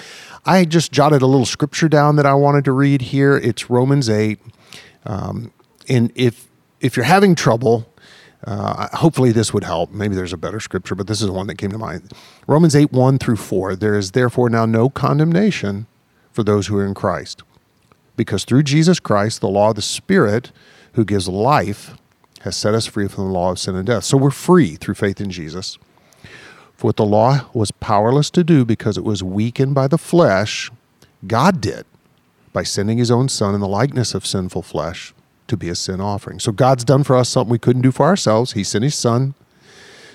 I 0.46 0.64
just 0.64 0.90
jotted 0.90 1.22
a 1.22 1.26
little 1.26 1.46
scripture 1.46 1.88
down 1.88 2.16
that 2.16 2.26
I 2.26 2.34
wanted 2.34 2.64
to 2.64 2.72
read 2.72 3.02
here. 3.02 3.36
It's 3.36 3.70
Romans 3.70 4.08
8. 4.08 4.40
Um, 5.06 5.52
and 5.88 6.10
if 6.14 6.48
if 6.80 6.96
you're 6.96 7.04
having 7.04 7.34
trouble, 7.34 7.86
uh, 8.44 8.88
hopefully 8.96 9.32
this 9.32 9.52
would 9.52 9.64
help. 9.64 9.90
Maybe 9.90 10.14
there's 10.14 10.32
a 10.32 10.38
better 10.38 10.60
scripture, 10.60 10.94
but 10.94 11.06
this 11.06 11.20
is 11.20 11.30
one 11.30 11.46
that 11.48 11.58
came 11.58 11.70
to 11.70 11.78
mind. 11.78 12.12
Romans 12.46 12.74
8, 12.74 12.92
1 12.92 13.18
through 13.18 13.36
4. 13.36 13.76
There 13.76 13.96
is 13.96 14.12
therefore 14.12 14.48
now 14.48 14.66
no 14.66 14.88
condemnation 14.88 15.86
for 16.32 16.42
those 16.42 16.66
who 16.66 16.76
are 16.78 16.86
in 16.86 16.94
Christ. 16.94 17.42
Because 18.16 18.44
through 18.44 18.62
Jesus 18.62 18.98
Christ, 18.98 19.40
the 19.40 19.48
law 19.48 19.70
of 19.70 19.76
the 19.76 19.82
Spirit 19.82 20.52
who 20.94 21.04
gives 21.04 21.28
life 21.28 21.96
has 22.40 22.56
set 22.56 22.74
us 22.74 22.86
free 22.86 23.08
from 23.08 23.24
the 23.24 23.30
law 23.30 23.50
of 23.50 23.58
sin 23.58 23.76
and 23.76 23.86
death. 23.86 24.04
So 24.04 24.16
we're 24.16 24.30
free 24.30 24.76
through 24.76 24.94
faith 24.94 25.20
in 25.20 25.30
Jesus. 25.30 25.78
For 26.74 26.88
what 26.88 26.96
the 26.96 27.04
law 27.04 27.46
was 27.52 27.70
powerless 27.70 28.30
to 28.30 28.42
do 28.42 28.64
because 28.64 28.96
it 28.96 29.04
was 29.04 29.22
weakened 29.22 29.74
by 29.74 29.86
the 29.86 29.98
flesh, 29.98 30.70
God 31.26 31.60
did 31.60 31.84
by 32.54 32.62
sending 32.62 32.96
his 32.96 33.10
own 33.10 33.28
son 33.28 33.54
in 33.54 33.60
the 33.60 33.68
likeness 33.68 34.14
of 34.14 34.26
sinful 34.26 34.62
flesh 34.62 35.12
to 35.50 35.56
be 35.56 35.68
a 35.68 35.74
sin 35.74 36.00
offering. 36.00 36.40
So 36.40 36.52
God's 36.52 36.84
done 36.84 37.04
for 37.04 37.14
us 37.16 37.28
something 37.28 37.50
we 37.50 37.58
couldn't 37.58 37.82
do 37.82 37.92
for 37.92 38.06
ourselves. 38.06 38.52
He 38.52 38.64
sent 38.64 38.84
his 38.84 38.94
son 38.94 39.34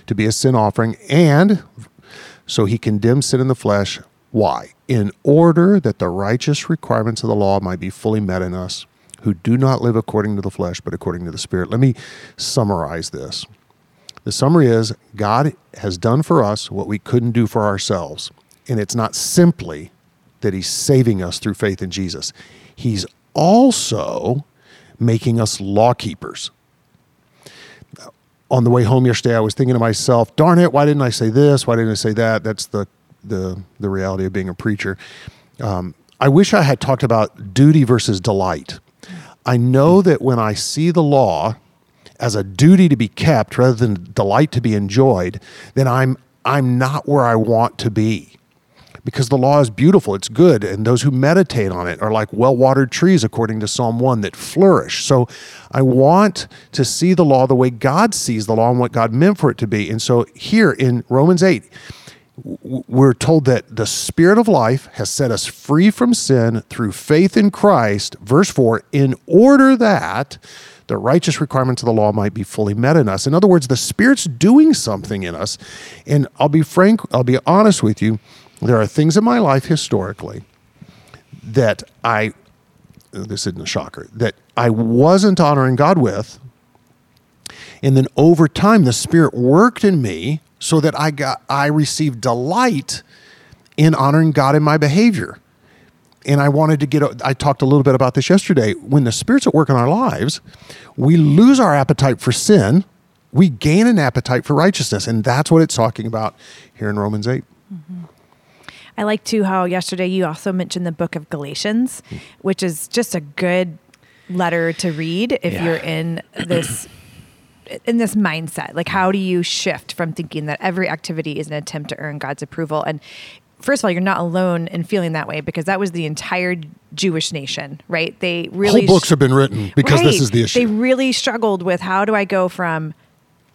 to 0.08 0.16
be 0.16 0.26
a 0.26 0.32
sin 0.32 0.56
offering 0.56 0.96
and 1.10 1.64
so 2.48 2.66
he 2.66 2.78
condemned 2.78 3.26
sin 3.26 3.42
in 3.42 3.48
the 3.48 3.56
flesh. 3.56 4.00
Why? 4.32 4.74
In 4.88 5.12
order 5.24 5.80
that 5.80 6.00
the 6.00 6.10
righteous 6.10 6.70
requirements 6.70 7.24
of 7.24 7.30
the 7.30 7.36
law 7.36 7.60
might 7.60 7.80
be 7.80 7.90
fully 7.90 8.20
met 8.20 8.42
in 8.42 8.54
us 8.54 8.86
who 9.22 9.34
do 9.34 9.58
not 9.58 9.82
live 9.82 9.96
according 9.96 10.36
to 10.36 10.42
the 10.42 10.52
flesh 10.52 10.80
but 10.80 10.94
according 10.94 11.26
to 11.26 11.32
the 11.32 11.38
spirit. 11.38 11.70
Let 11.70 11.80
me 11.80 11.96
summarize 12.38 13.10
this. 13.10 13.46
The 14.24 14.32
summary 14.32 14.68
is 14.68 14.94
God 15.16 15.54
has 15.76 15.98
done 15.98 16.24
for 16.24 16.44
us 16.44 16.72
what 16.72 16.88
we 16.88 16.98
couldn't 16.98 17.32
do 17.32 17.46
for 17.46 17.64
ourselves. 17.64 18.32
And 18.68 18.80
it's 18.80 18.96
not 18.96 19.16
simply 19.16 19.92
that 20.42 20.54
He's 20.54 20.68
saving 20.68 21.22
us 21.22 21.40
through 21.40 21.54
faith 21.56 21.82
in 21.82 21.92
Jesus, 21.92 22.34
He's 22.76 23.06
also 23.34 24.46
making 25.00 25.40
us 25.40 25.60
law 25.60 25.94
keepers. 25.94 26.52
On 28.52 28.64
the 28.64 28.70
way 28.70 28.84
home 28.84 29.06
yesterday, 29.06 29.36
I 29.36 29.40
was 29.40 29.54
thinking 29.54 29.74
to 29.74 29.80
myself, 29.80 30.36
darn 30.36 30.60
it, 30.60 30.72
why 30.72 30.86
didn't 30.86 31.02
I 31.02 31.10
say 31.10 31.30
this? 31.30 31.66
Why 31.66 31.76
didn't 31.76 31.92
I 31.92 31.96
say 31.96 32.14
that? 32.14 32.44
That's 32.44 32.68
the, 32.68 32.88
the, 33.24 33.62
the 33.80 33.90
reality 33.90 34.26
of 34.26 34.34
being 34.34 34.50
a 34.50 34.54
preacher. 34.54 34.98
Um, 35.60 35.96
I 36.20 36.30
wish 36.30 36.54
I 36.54 36.62
had 36.62 36.80
talked 36.80 37.04
about 37.04 37.54
duty 37.54 37.84
versus 37.84 38.22
delight. 38.22 38.80
I 39.46 39.58
know 39.58 40.02
that 40.02 40.22
when 40.22 40.40
I 40.40 40.54
see 40.54 40.92
the 40.92 41.04
law, 41.04 41.56
as 42.20 42.36
a 42.36 42.44
duty 42.44 42.88
to 42.90 42.96
be 42.96 43.08
kept 43.08 43.58
rather 43.58 43.74
than 43.74 44.12
delight 44.14 44.52
to 44.54 44.62
be 44.62 44.74
enjoyed, 44.74 45.42
then 45.74 45.88
I'm 45.88 46.18
I'm 46.46 46.78
not 46.78 47.08
where 47.08 47.26
I 47.26 47.36
want 47.36 47.78
to 47.80 47.90
be. 47.90 48.35
Because 49.06 49.30
the 49.30 49.38
law 49.38 49.62
is 49.62 49.70
beautiful, 49.70 50.16
it's 50.16 50.28
good, 50.28 50.64
and 50.64 50.84
those 50.84 51.04
who 51.04 51.12
meditate 51.12 51.72
on 51.72 51.88
it 51.88 52.02
are 52.02 52.12
like 52.12 52.34
well-watered 52.34 52.92
trees 52.92 53.24
according 53.24 53.60
to 53.60 53.68
Psalm 53.68 54.00
1 54.00 54.22
that 54.22 54.36
flourish. 54.36 55.06
So 55.06 55.28
I 55.72 55.84
want 55.84 56.48
to 56.72 56.84
see 56.84 57.14
the 57.14 57.24
law 57.24 57.46
the 57.46 57.56
way 57.56 57.70
God 57.70 58.16
sees 58.16 58.48
the 58.48 58.56
law 58.56 58.72
and 58.72 58.80
what 58.80 58.92
God 58.92 59.14
meant 59.14 59.38
for 59.38 59.52
it 59.52 59.60
to 59.60 59.68
be. 59.68 59.92
And 59.92 60.02
so 60.02 60.26
here 60.34 60.72
in 60.72 61.04
Romans 61.08 61.44
8, 61.44 61.70
we're 62.44 63.14
told 63.14 63.46
that 63.46 63.76
the 63.76 63.86
spirit 63.86 64.38
of 64.40 64.48
life 64.48 64.88
has 64.94 65.10
set 65.10 65.30
us 65.32 65.46
free 65.46 65.92
from 65.92 66.14
sin 66.14 66.62
through 66.70 66.92
faith 66.92 67.38
in 67.38 67.52
Christ, 67.52 68.16
verse 68.20 68.50
4, 68.50 68.84
in 68.92 69.16
order 69.28 69.78
that 69.78 70.38
the 70.88 70.98
righteous 70.98 71.40
requirements 71.40 71.82
of 71.82 71.86
the 71.86 71.94
law 71.94 72.12
might 72.12 72.34
be 72.34 72.44
fully 72.44 72.74
met 72.74 72.98
in 72.98 73.08
us. 73.08 73.26
In 73.26 73.34
other 73.34 73.48
words, 73.48 73.68
the 73.68 73.78
spirit's 73.78 74.26
doing 74.26 74.74
something 74.74 75.24
in 75.24 75.34
us. 75.34 75.58
And 76.06 76.28
I'll 76.38 76.50
be 76.50 76.62
frank, 76.62 77.02
I'll 77.14 77.24
be 77.24 77.40
honest 77.46 77.82
with 77.84 78.02
you, 78.02 78.20
there 78.62 78.80
are 78.80 78.88
things 78.88 79.18
in 79.18 79.24
my 79.24 79.40
life 79.40 79.66
historically 79.66 80.44
that 81.44 81.84
I 82.04 82.34
this 83.12 83.48
isn't 83.48 83.62
a 83.62 83.66
shocker, 83.66 84.08
that 84.14 84.36
I 84.58 84.70
wasn't 84.70 85.40
honoring 85.40 85.76
God 85.76 85.98
with. 85.98 86.40
And 87.82 87.96
then 87.96 88.08
over 88.18 88.48
time, 88.48 88.84
the 88.84 88.94
Spirit 88.94 89.34
worked 89.34 89.84
in 89.84 90.02
me 90.02 90.42
so 90.60 90.80
that 90.82 91.00
I 91.00 91.12
got 91.12 91.42
I 91.50 91.68
received 91.68 92.22
delight 92.22 93.04
in 93.78 93.96
honoring 93.96 94.32
God 94.32 94.56
in 94.56 94.64
my 94.64 94.78
behavior. 94.78 95.40
And 96.26 96.42
I 96.42 96.50
wanted 96.50 96.80
to 96.80 96.88
get, 96.88 97.04
I 97.24 97.34
talked 97.34 97.62
a 97.62 97.66
little 97.66 97.84
bit 97.84 97.94
about 97.94 98.16
this 98.16 98.30
yesterday. 98.30 98.74
When 98.74 99.04
the 99.04 99.12
Spirit's 99.12 99.46
at 99.46 99.54
work 99.54 99.70
in 99.70 99.76
our 99.76 99.88
lives, 99.88 100.42
we 100.98 101.18
lose 101.18 101.60
our 101.60 101.76
appetite 101.76 102.20
for 102.20 102.32
sin, 102.32 102.84
we 103.32 103.50
gain 103.50 103.86
an 103.86 104.00
appetite 104.00 104.44
for 104.44 104.56
righteousness. 104.56 105.06
And 105.06 105.24
that's 105.24 105.52
what 105.52 105.62
it's 105.62 105.76
talking 105.76 106.08
about 106.08 106.36
here 106.74 106.90
in 106.90 106.98
Romans 106.98 107.28
8. 107.28 107.44
Mm-hmm. 107.72 108.04
I 108.98 109.04
like 109.04 109.24
too 109.24 109.44
how 109.44 109.66
yesterday 109.66 110.08
you 110.08 110.26
also 110.26 110.52
mentioned 110.54 110.86
the 110.86 110.92
book 110.92 111.16
of 111.16 111.30
Galatians, 111.30 112.02
which 112.42 112.64
is 112.64 112.88
just 112.88 113.14
a 113.16 113.20
good 113.20 113.78
letter 114.30 114.74
to 114.74 114.92
read 114.92 115.38
if 115.44 115.54
Yeah. 115.54 115.64
you're 115.66 115.78
in 115.78 116.22
this 116.48 116.88
in 117.86 117.98
this 117.98 118.14
mindset. 118.16 118.76
Like 118.76 118.88
how 118.88 119.12
do 119.12 119.18
you 119.18 119.42
shift 119.42 119.94
from 119.94 120.14
thinking 120.14 120.46
that 120.46 120.60
every 120.62 120.88
activity 120.88 121.40
is 121.40 121.48
an 121.48 121.54
attempt 121.54 121.90
to 121.90 121.98
earn 122.00 122.18
God's 122.20 122.42
approval 122.44 122.84
and 122.84 123.00
First 123.62 123.82
of 123.82 123.86
all, 123.86 123.92
you're 123.92 124.02
not 124.02 124.18
alone 124.20 124.68
in 124.68 124.84
feeling 124.84 125.14
that 125.14 125.28
way 125.28 125.40
because 125.42 125.66
that 125.66 125.80
was 125.80 125.92
the 125.92 126.06
entire 126.06 126.56
Jewish 126.94 127.32
nation, 127.32 127.82
right? 127.88 128.14
They 128.20 128.50
really 128.52 128.86
Whole 128.86 128.98
books 128.98 129.10
have 129.10 129.18
been 129.18 129.34
written 129.34 129.72
because 129.76 130.04
this 130.04 130.22
is 130.22 130.30
the 130.30 130.44
issue. 130.44 130.60
They 130.60 130.66
really 130.68 131.12
struggled 131.14 131.64
with 131.64 131.80
how 131.82 132.06
do 132.06 132.14
I 132.14 132.26
go 132.26 132.48
from 132.50 132.94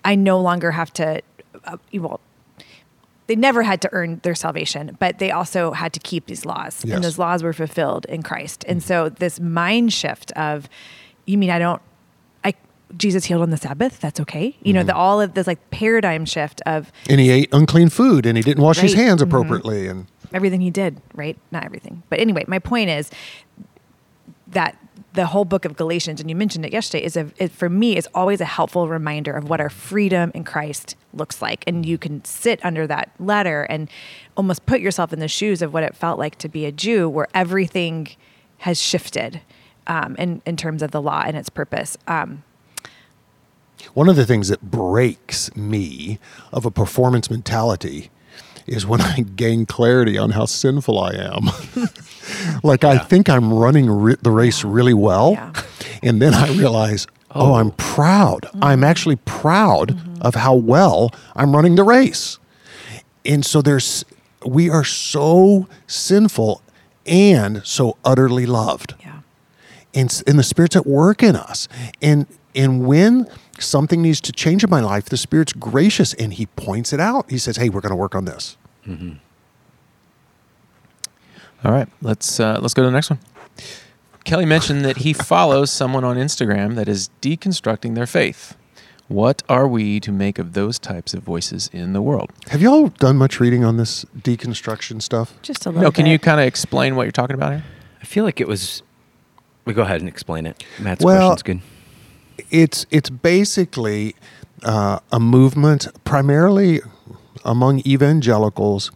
I 0.05 0.15
no 0.17 0.41
longer 0.41 0.71
have 0.73 0.93
to 0.95 1.21
uh, 1.65 1.77
well 1.93 2.19
they 3.31 3.37
never 3.37 3.63
had 3.63 3.81
to 3.81 3.89
earn 3.93 4.19
their 4.25 4.35
salvation, 4.35 4.97
but 4.99 5.21
they 5.21 5.31
also 5.31 5.71
had 5.71 5.93
to 5.93 6.01
keep 6.01 6.27
these 6.27 6.45
laws. 6.45 6.83
Yes. 6.85 6.97
And 6.97 7.05
those 7.05 7.17
laws 7.17 7.45
were 7.45 7.53
fulfilled 7.53 8.05
in 8.07 8.25
Christ. 8.25 8.65
And 8.67 8.83
so 8.83 9.09
this 9.09 9.39
mind 9.39 9.93
shift 9.93 10.33
of 10.33 10.69
you 11.27 11.39
mean 11.39 11.49
I 11.49 11.61
don't 11.61 11.81
I 12.43 12.55
Jesus 12.97 13.27
healed 13.27 13.43
on 13.43 13.51
the 13.51 13.57
Sabbath, 13.57 14.01
that's 14.01 14.19
okay. 14.19 14.57
You 14.65 14.73
know, 14.73 14.83
the 14.83 14.97
all 14.97 15.21
of 15.21 15.35
this 15.35 15.47
like 15.47 15.71
paradigm 15.71 16.25
shift 16.25 16.61
of 16.67 16.91
and 17.09 17.21
he 17.21 17.31
ate 17.31 17.49
unclean 17.53 17.89
food 17.89 18.27
and 18.27 18.37
he 18.37 18.43
didn't 18.43 18.65
wash 18.65 18.79
his 18.81 18.97
Right. 18.97 19.05
hands 19.05 19.23
Mhm. 19.23 19.27
appropriately. 19.27 19.87
And 19.87 20.07
everything 20.35 20.61
he 20.61 20.71
did, 20.73 21.01
right? 21.15 21.39
Not 21.53 21.65
everything. 21.65 22.03
But 22.11 22.19
anyway, 22.19 22.45
my 22.49 22.59
point 22.59 22.91
is 22.91 23.11
that 24.49 24.77
the 25.13 25.27
whole 25.27 25.45
book 25.45 25.65
of 25.65 25.77
Galatians, 25.77 26.21
and 26.21 26.31
you 26.31 26.37
mentioned 26.37 26.65
it 26.65 26.73
yesterday, 26.73 27.05
is 27.05 27.17
a, 27.17 27.31
it, 27.37 27.51
for 27.51 27.69
me 27.69 27.97
is 27.97 28.09
always 28.15 28.41
a 28.41 28.45
helpful 28.45 28.89
reminder 28.89 29.33
of 29.33 29.49
what 29.49 29.61
our 29.61 29.71
freedom 29.71 30.31
in 30.35 30.45
Christ 30.45 30.97
looks 31.13 31.43
like, 31.43 31.65
and 31.67 31.85
you 31.85 31.99
can 31.99 32.25
sit 32.25 32.65
under 32.65 32.87
that 32.87 33.11
letter 33.19 33.63
and 33.65 33.91
almost 34.37 34.67
put 34.67 34.81
yourself 34.81 35.13
in 35.13 35.19
the 35.19 35.29
shoes 35.29 35.63
of 35.63 35.73
what 35.73 35.83
it 35.83 35.97
felt 35.97 36.19
like 36.19 36.37
to 36.39 36.49
be 36.49 36.65
a 36.65 36.73
Jew, 36.73 37.09
where 37.09 37.29
everything 37.35 38.09
has 38.59 38.81
shifted 38.81 39.41
um, 39.87 40.15
in 40.17 40.43
in 40.47 40.57
terms 40.57 40.83
of 40.83 40.93
the 40.93 41.03
law 41.03 41.23
and 41.27 41.37
its 41.37 41.49
purpose. 41.49 41.97
Um, 42.07 42.45
One 43.95 44.09
of 44.09 44.17
the 44.17 44.27
things 44.27 44.49
that 44.49 44.63
breaks 44.63 45.55
me 45.57 46.19
of 46.53 46.65
a 46.65 46.71
performance 46.71 47.31
mentality 47.31 48.11
is 48.67 48.87
when 48.87 49.01
I 49.01 49.21
gain 49.37 49.67
clarity 49.67 50.17
on 50.17 50.31
how 50.31 50.45
sinful 50.45 50.99
I 50.99 51.13
am. 51.15 51.51
like 52.63 52.85
I 52.85 52.99
think 52.99 53.29
I'm 53.29 53.53
running 53.53 53.91
re- 53.91 54.17
the 54.21 54.31
race 54.31 54.65
really 54.65 54.95
well, 54.95 55.33
Yeah. 55.33 55.53
and 56.03 56.21
then 56.21 56.35
I 56.35 56.49
realize, 56.53 57.07
oh. 57.31 57.53
oh, 57.53 57.55
I'm 57.55 57.73
proud. 57.73 58.47
I'm 58.61 58.85
actually 58.85 59.17
proud 59.17 59.97
mm-hmm. 59.97 60.23
of 60.23 60.35
how 60.35 60.55
well 60.55 61.11
I'm 61.35 61.55
running 61.55 61.75
the 61.77 61.85
race. 61.85 62.39
And 63.25 63.45
so 63.45 63.63
there's 63.63 64.05
we 64.45 64.71
are 64.71 64.85
so 64.85 65.69
sinful 65.87 66.63
and 67.07 67.65
so 67.65 67.97
utterly 68.05 68.47
loved. 68.47 68.95
Yeah. 69.01 69.21
and, 69.95 70.23
and 70.27 70.39
the 70.39 70.43
spirit's 70.43 70.77
at 70.77 70.87
work 70.87 71.23
in 71.23 71.37
us. 71.37 71.69
And 72.01 72.27
and 72.55 72.87
when 72.87 73.27
something 73.59 74.01
needs 74.03 74.21
to 74.23 74.33
change 74.33 74.65
in 74.65 74.71
my 74.71 74.81
life 74.81 75.05
the 75.05 75.17
spirit's 75.17 75.53
gracious 75.53 76.15
and 76.15 76.35
he 76.35 76.47
points 76.47 76.93
it 76.93 77.01
out. 77.01 77.31
He 77.31 77.39
says 77.39 77.57
hey 77.57 77.69
we're 77.69 77.81
going 77.81 77.91
to 77.91 77.97
work 77.97 78.15
on 78.15 78.25
this 78.25 78.57
mm-hmm. 78.87 79.15
All 81.65 81.73
right, 81.73 81.89
let's 82.03 82.41
uh, 82.41 82.59
let's 82.61 82.75
go 82.75 82.83
to 82.83 82.87
the 82.89 82.93
next 82.93 83.11
one. 83.11 83.19
Kelly 84.25 84.45
mentioned 84.47 84.85
that 84.85 84.99
he 84.99 85.13
follows 85.13 85.71
someone 85.71 86.05
on 86.05 86.17
Instagram 86.17 86.75
that 86.77 86.89
is 86.89 87.11
deconstructing 87.23 87.95
their 87.95 88.07
faith. 88.07 88.57
What 89.09 89.43
are 89.49 89.67
we 89.67 89.99
to 90.01 90.13
make 90.13 90.39
of 90.39 90.53
those 90.53 90.79
types 90.79 91.15
of 91.15 91.23
voices 91.25 91.69
in 91.73 91.93
the 91.95 92.01
world? 92.03 92.31
have 92.49 92.63
y'all 92.63 92.89
done 92.89 93.17
much 93.17 93.41
reading 93.41 93.65
on 93.65 93.77
this 93.77 94.05
deconstruction 94.19 95.03
stuff 95.03 95.35
Just 95.43 95.67
a 95.67 95.71
little. 95.71 95.83
No, 95.83 95.91
can 95.91 96.05
bit. 96.05 96.13
you 96.13 96.19
kind 96.19 96.41
of 96.41 96.47
explain 96.47 96.95
what 96.97 97.03
you're 97.05 97.11
talking 97.13 97.35
about 97.35 97.53
here? 97.53 97.65
I 98.01 98.05
feel 98.05 98.25
like 98.25 98.41
it 98.41 98.47
was. 98.49 98.83
We 99.65 99.75
go 99.75 99.83
ahead 99.83 100.01
and 100.01 100.09
explain 100.09 100.47
it. 100.47 100.63
Matt's 100.79 101.05
Well- 101.05 101.31
question's 101.37 101.43
good. 102.39 102.47
it's 102.51 102.87
it's 102.91 103.11
basically 103.11 104.15
uh, 104.63 105.01
a 105.11 105.19
movement 105.21 105.89
primarily 106.05 106.81
among 107.45 107.81
evangelicals 107.87 108.91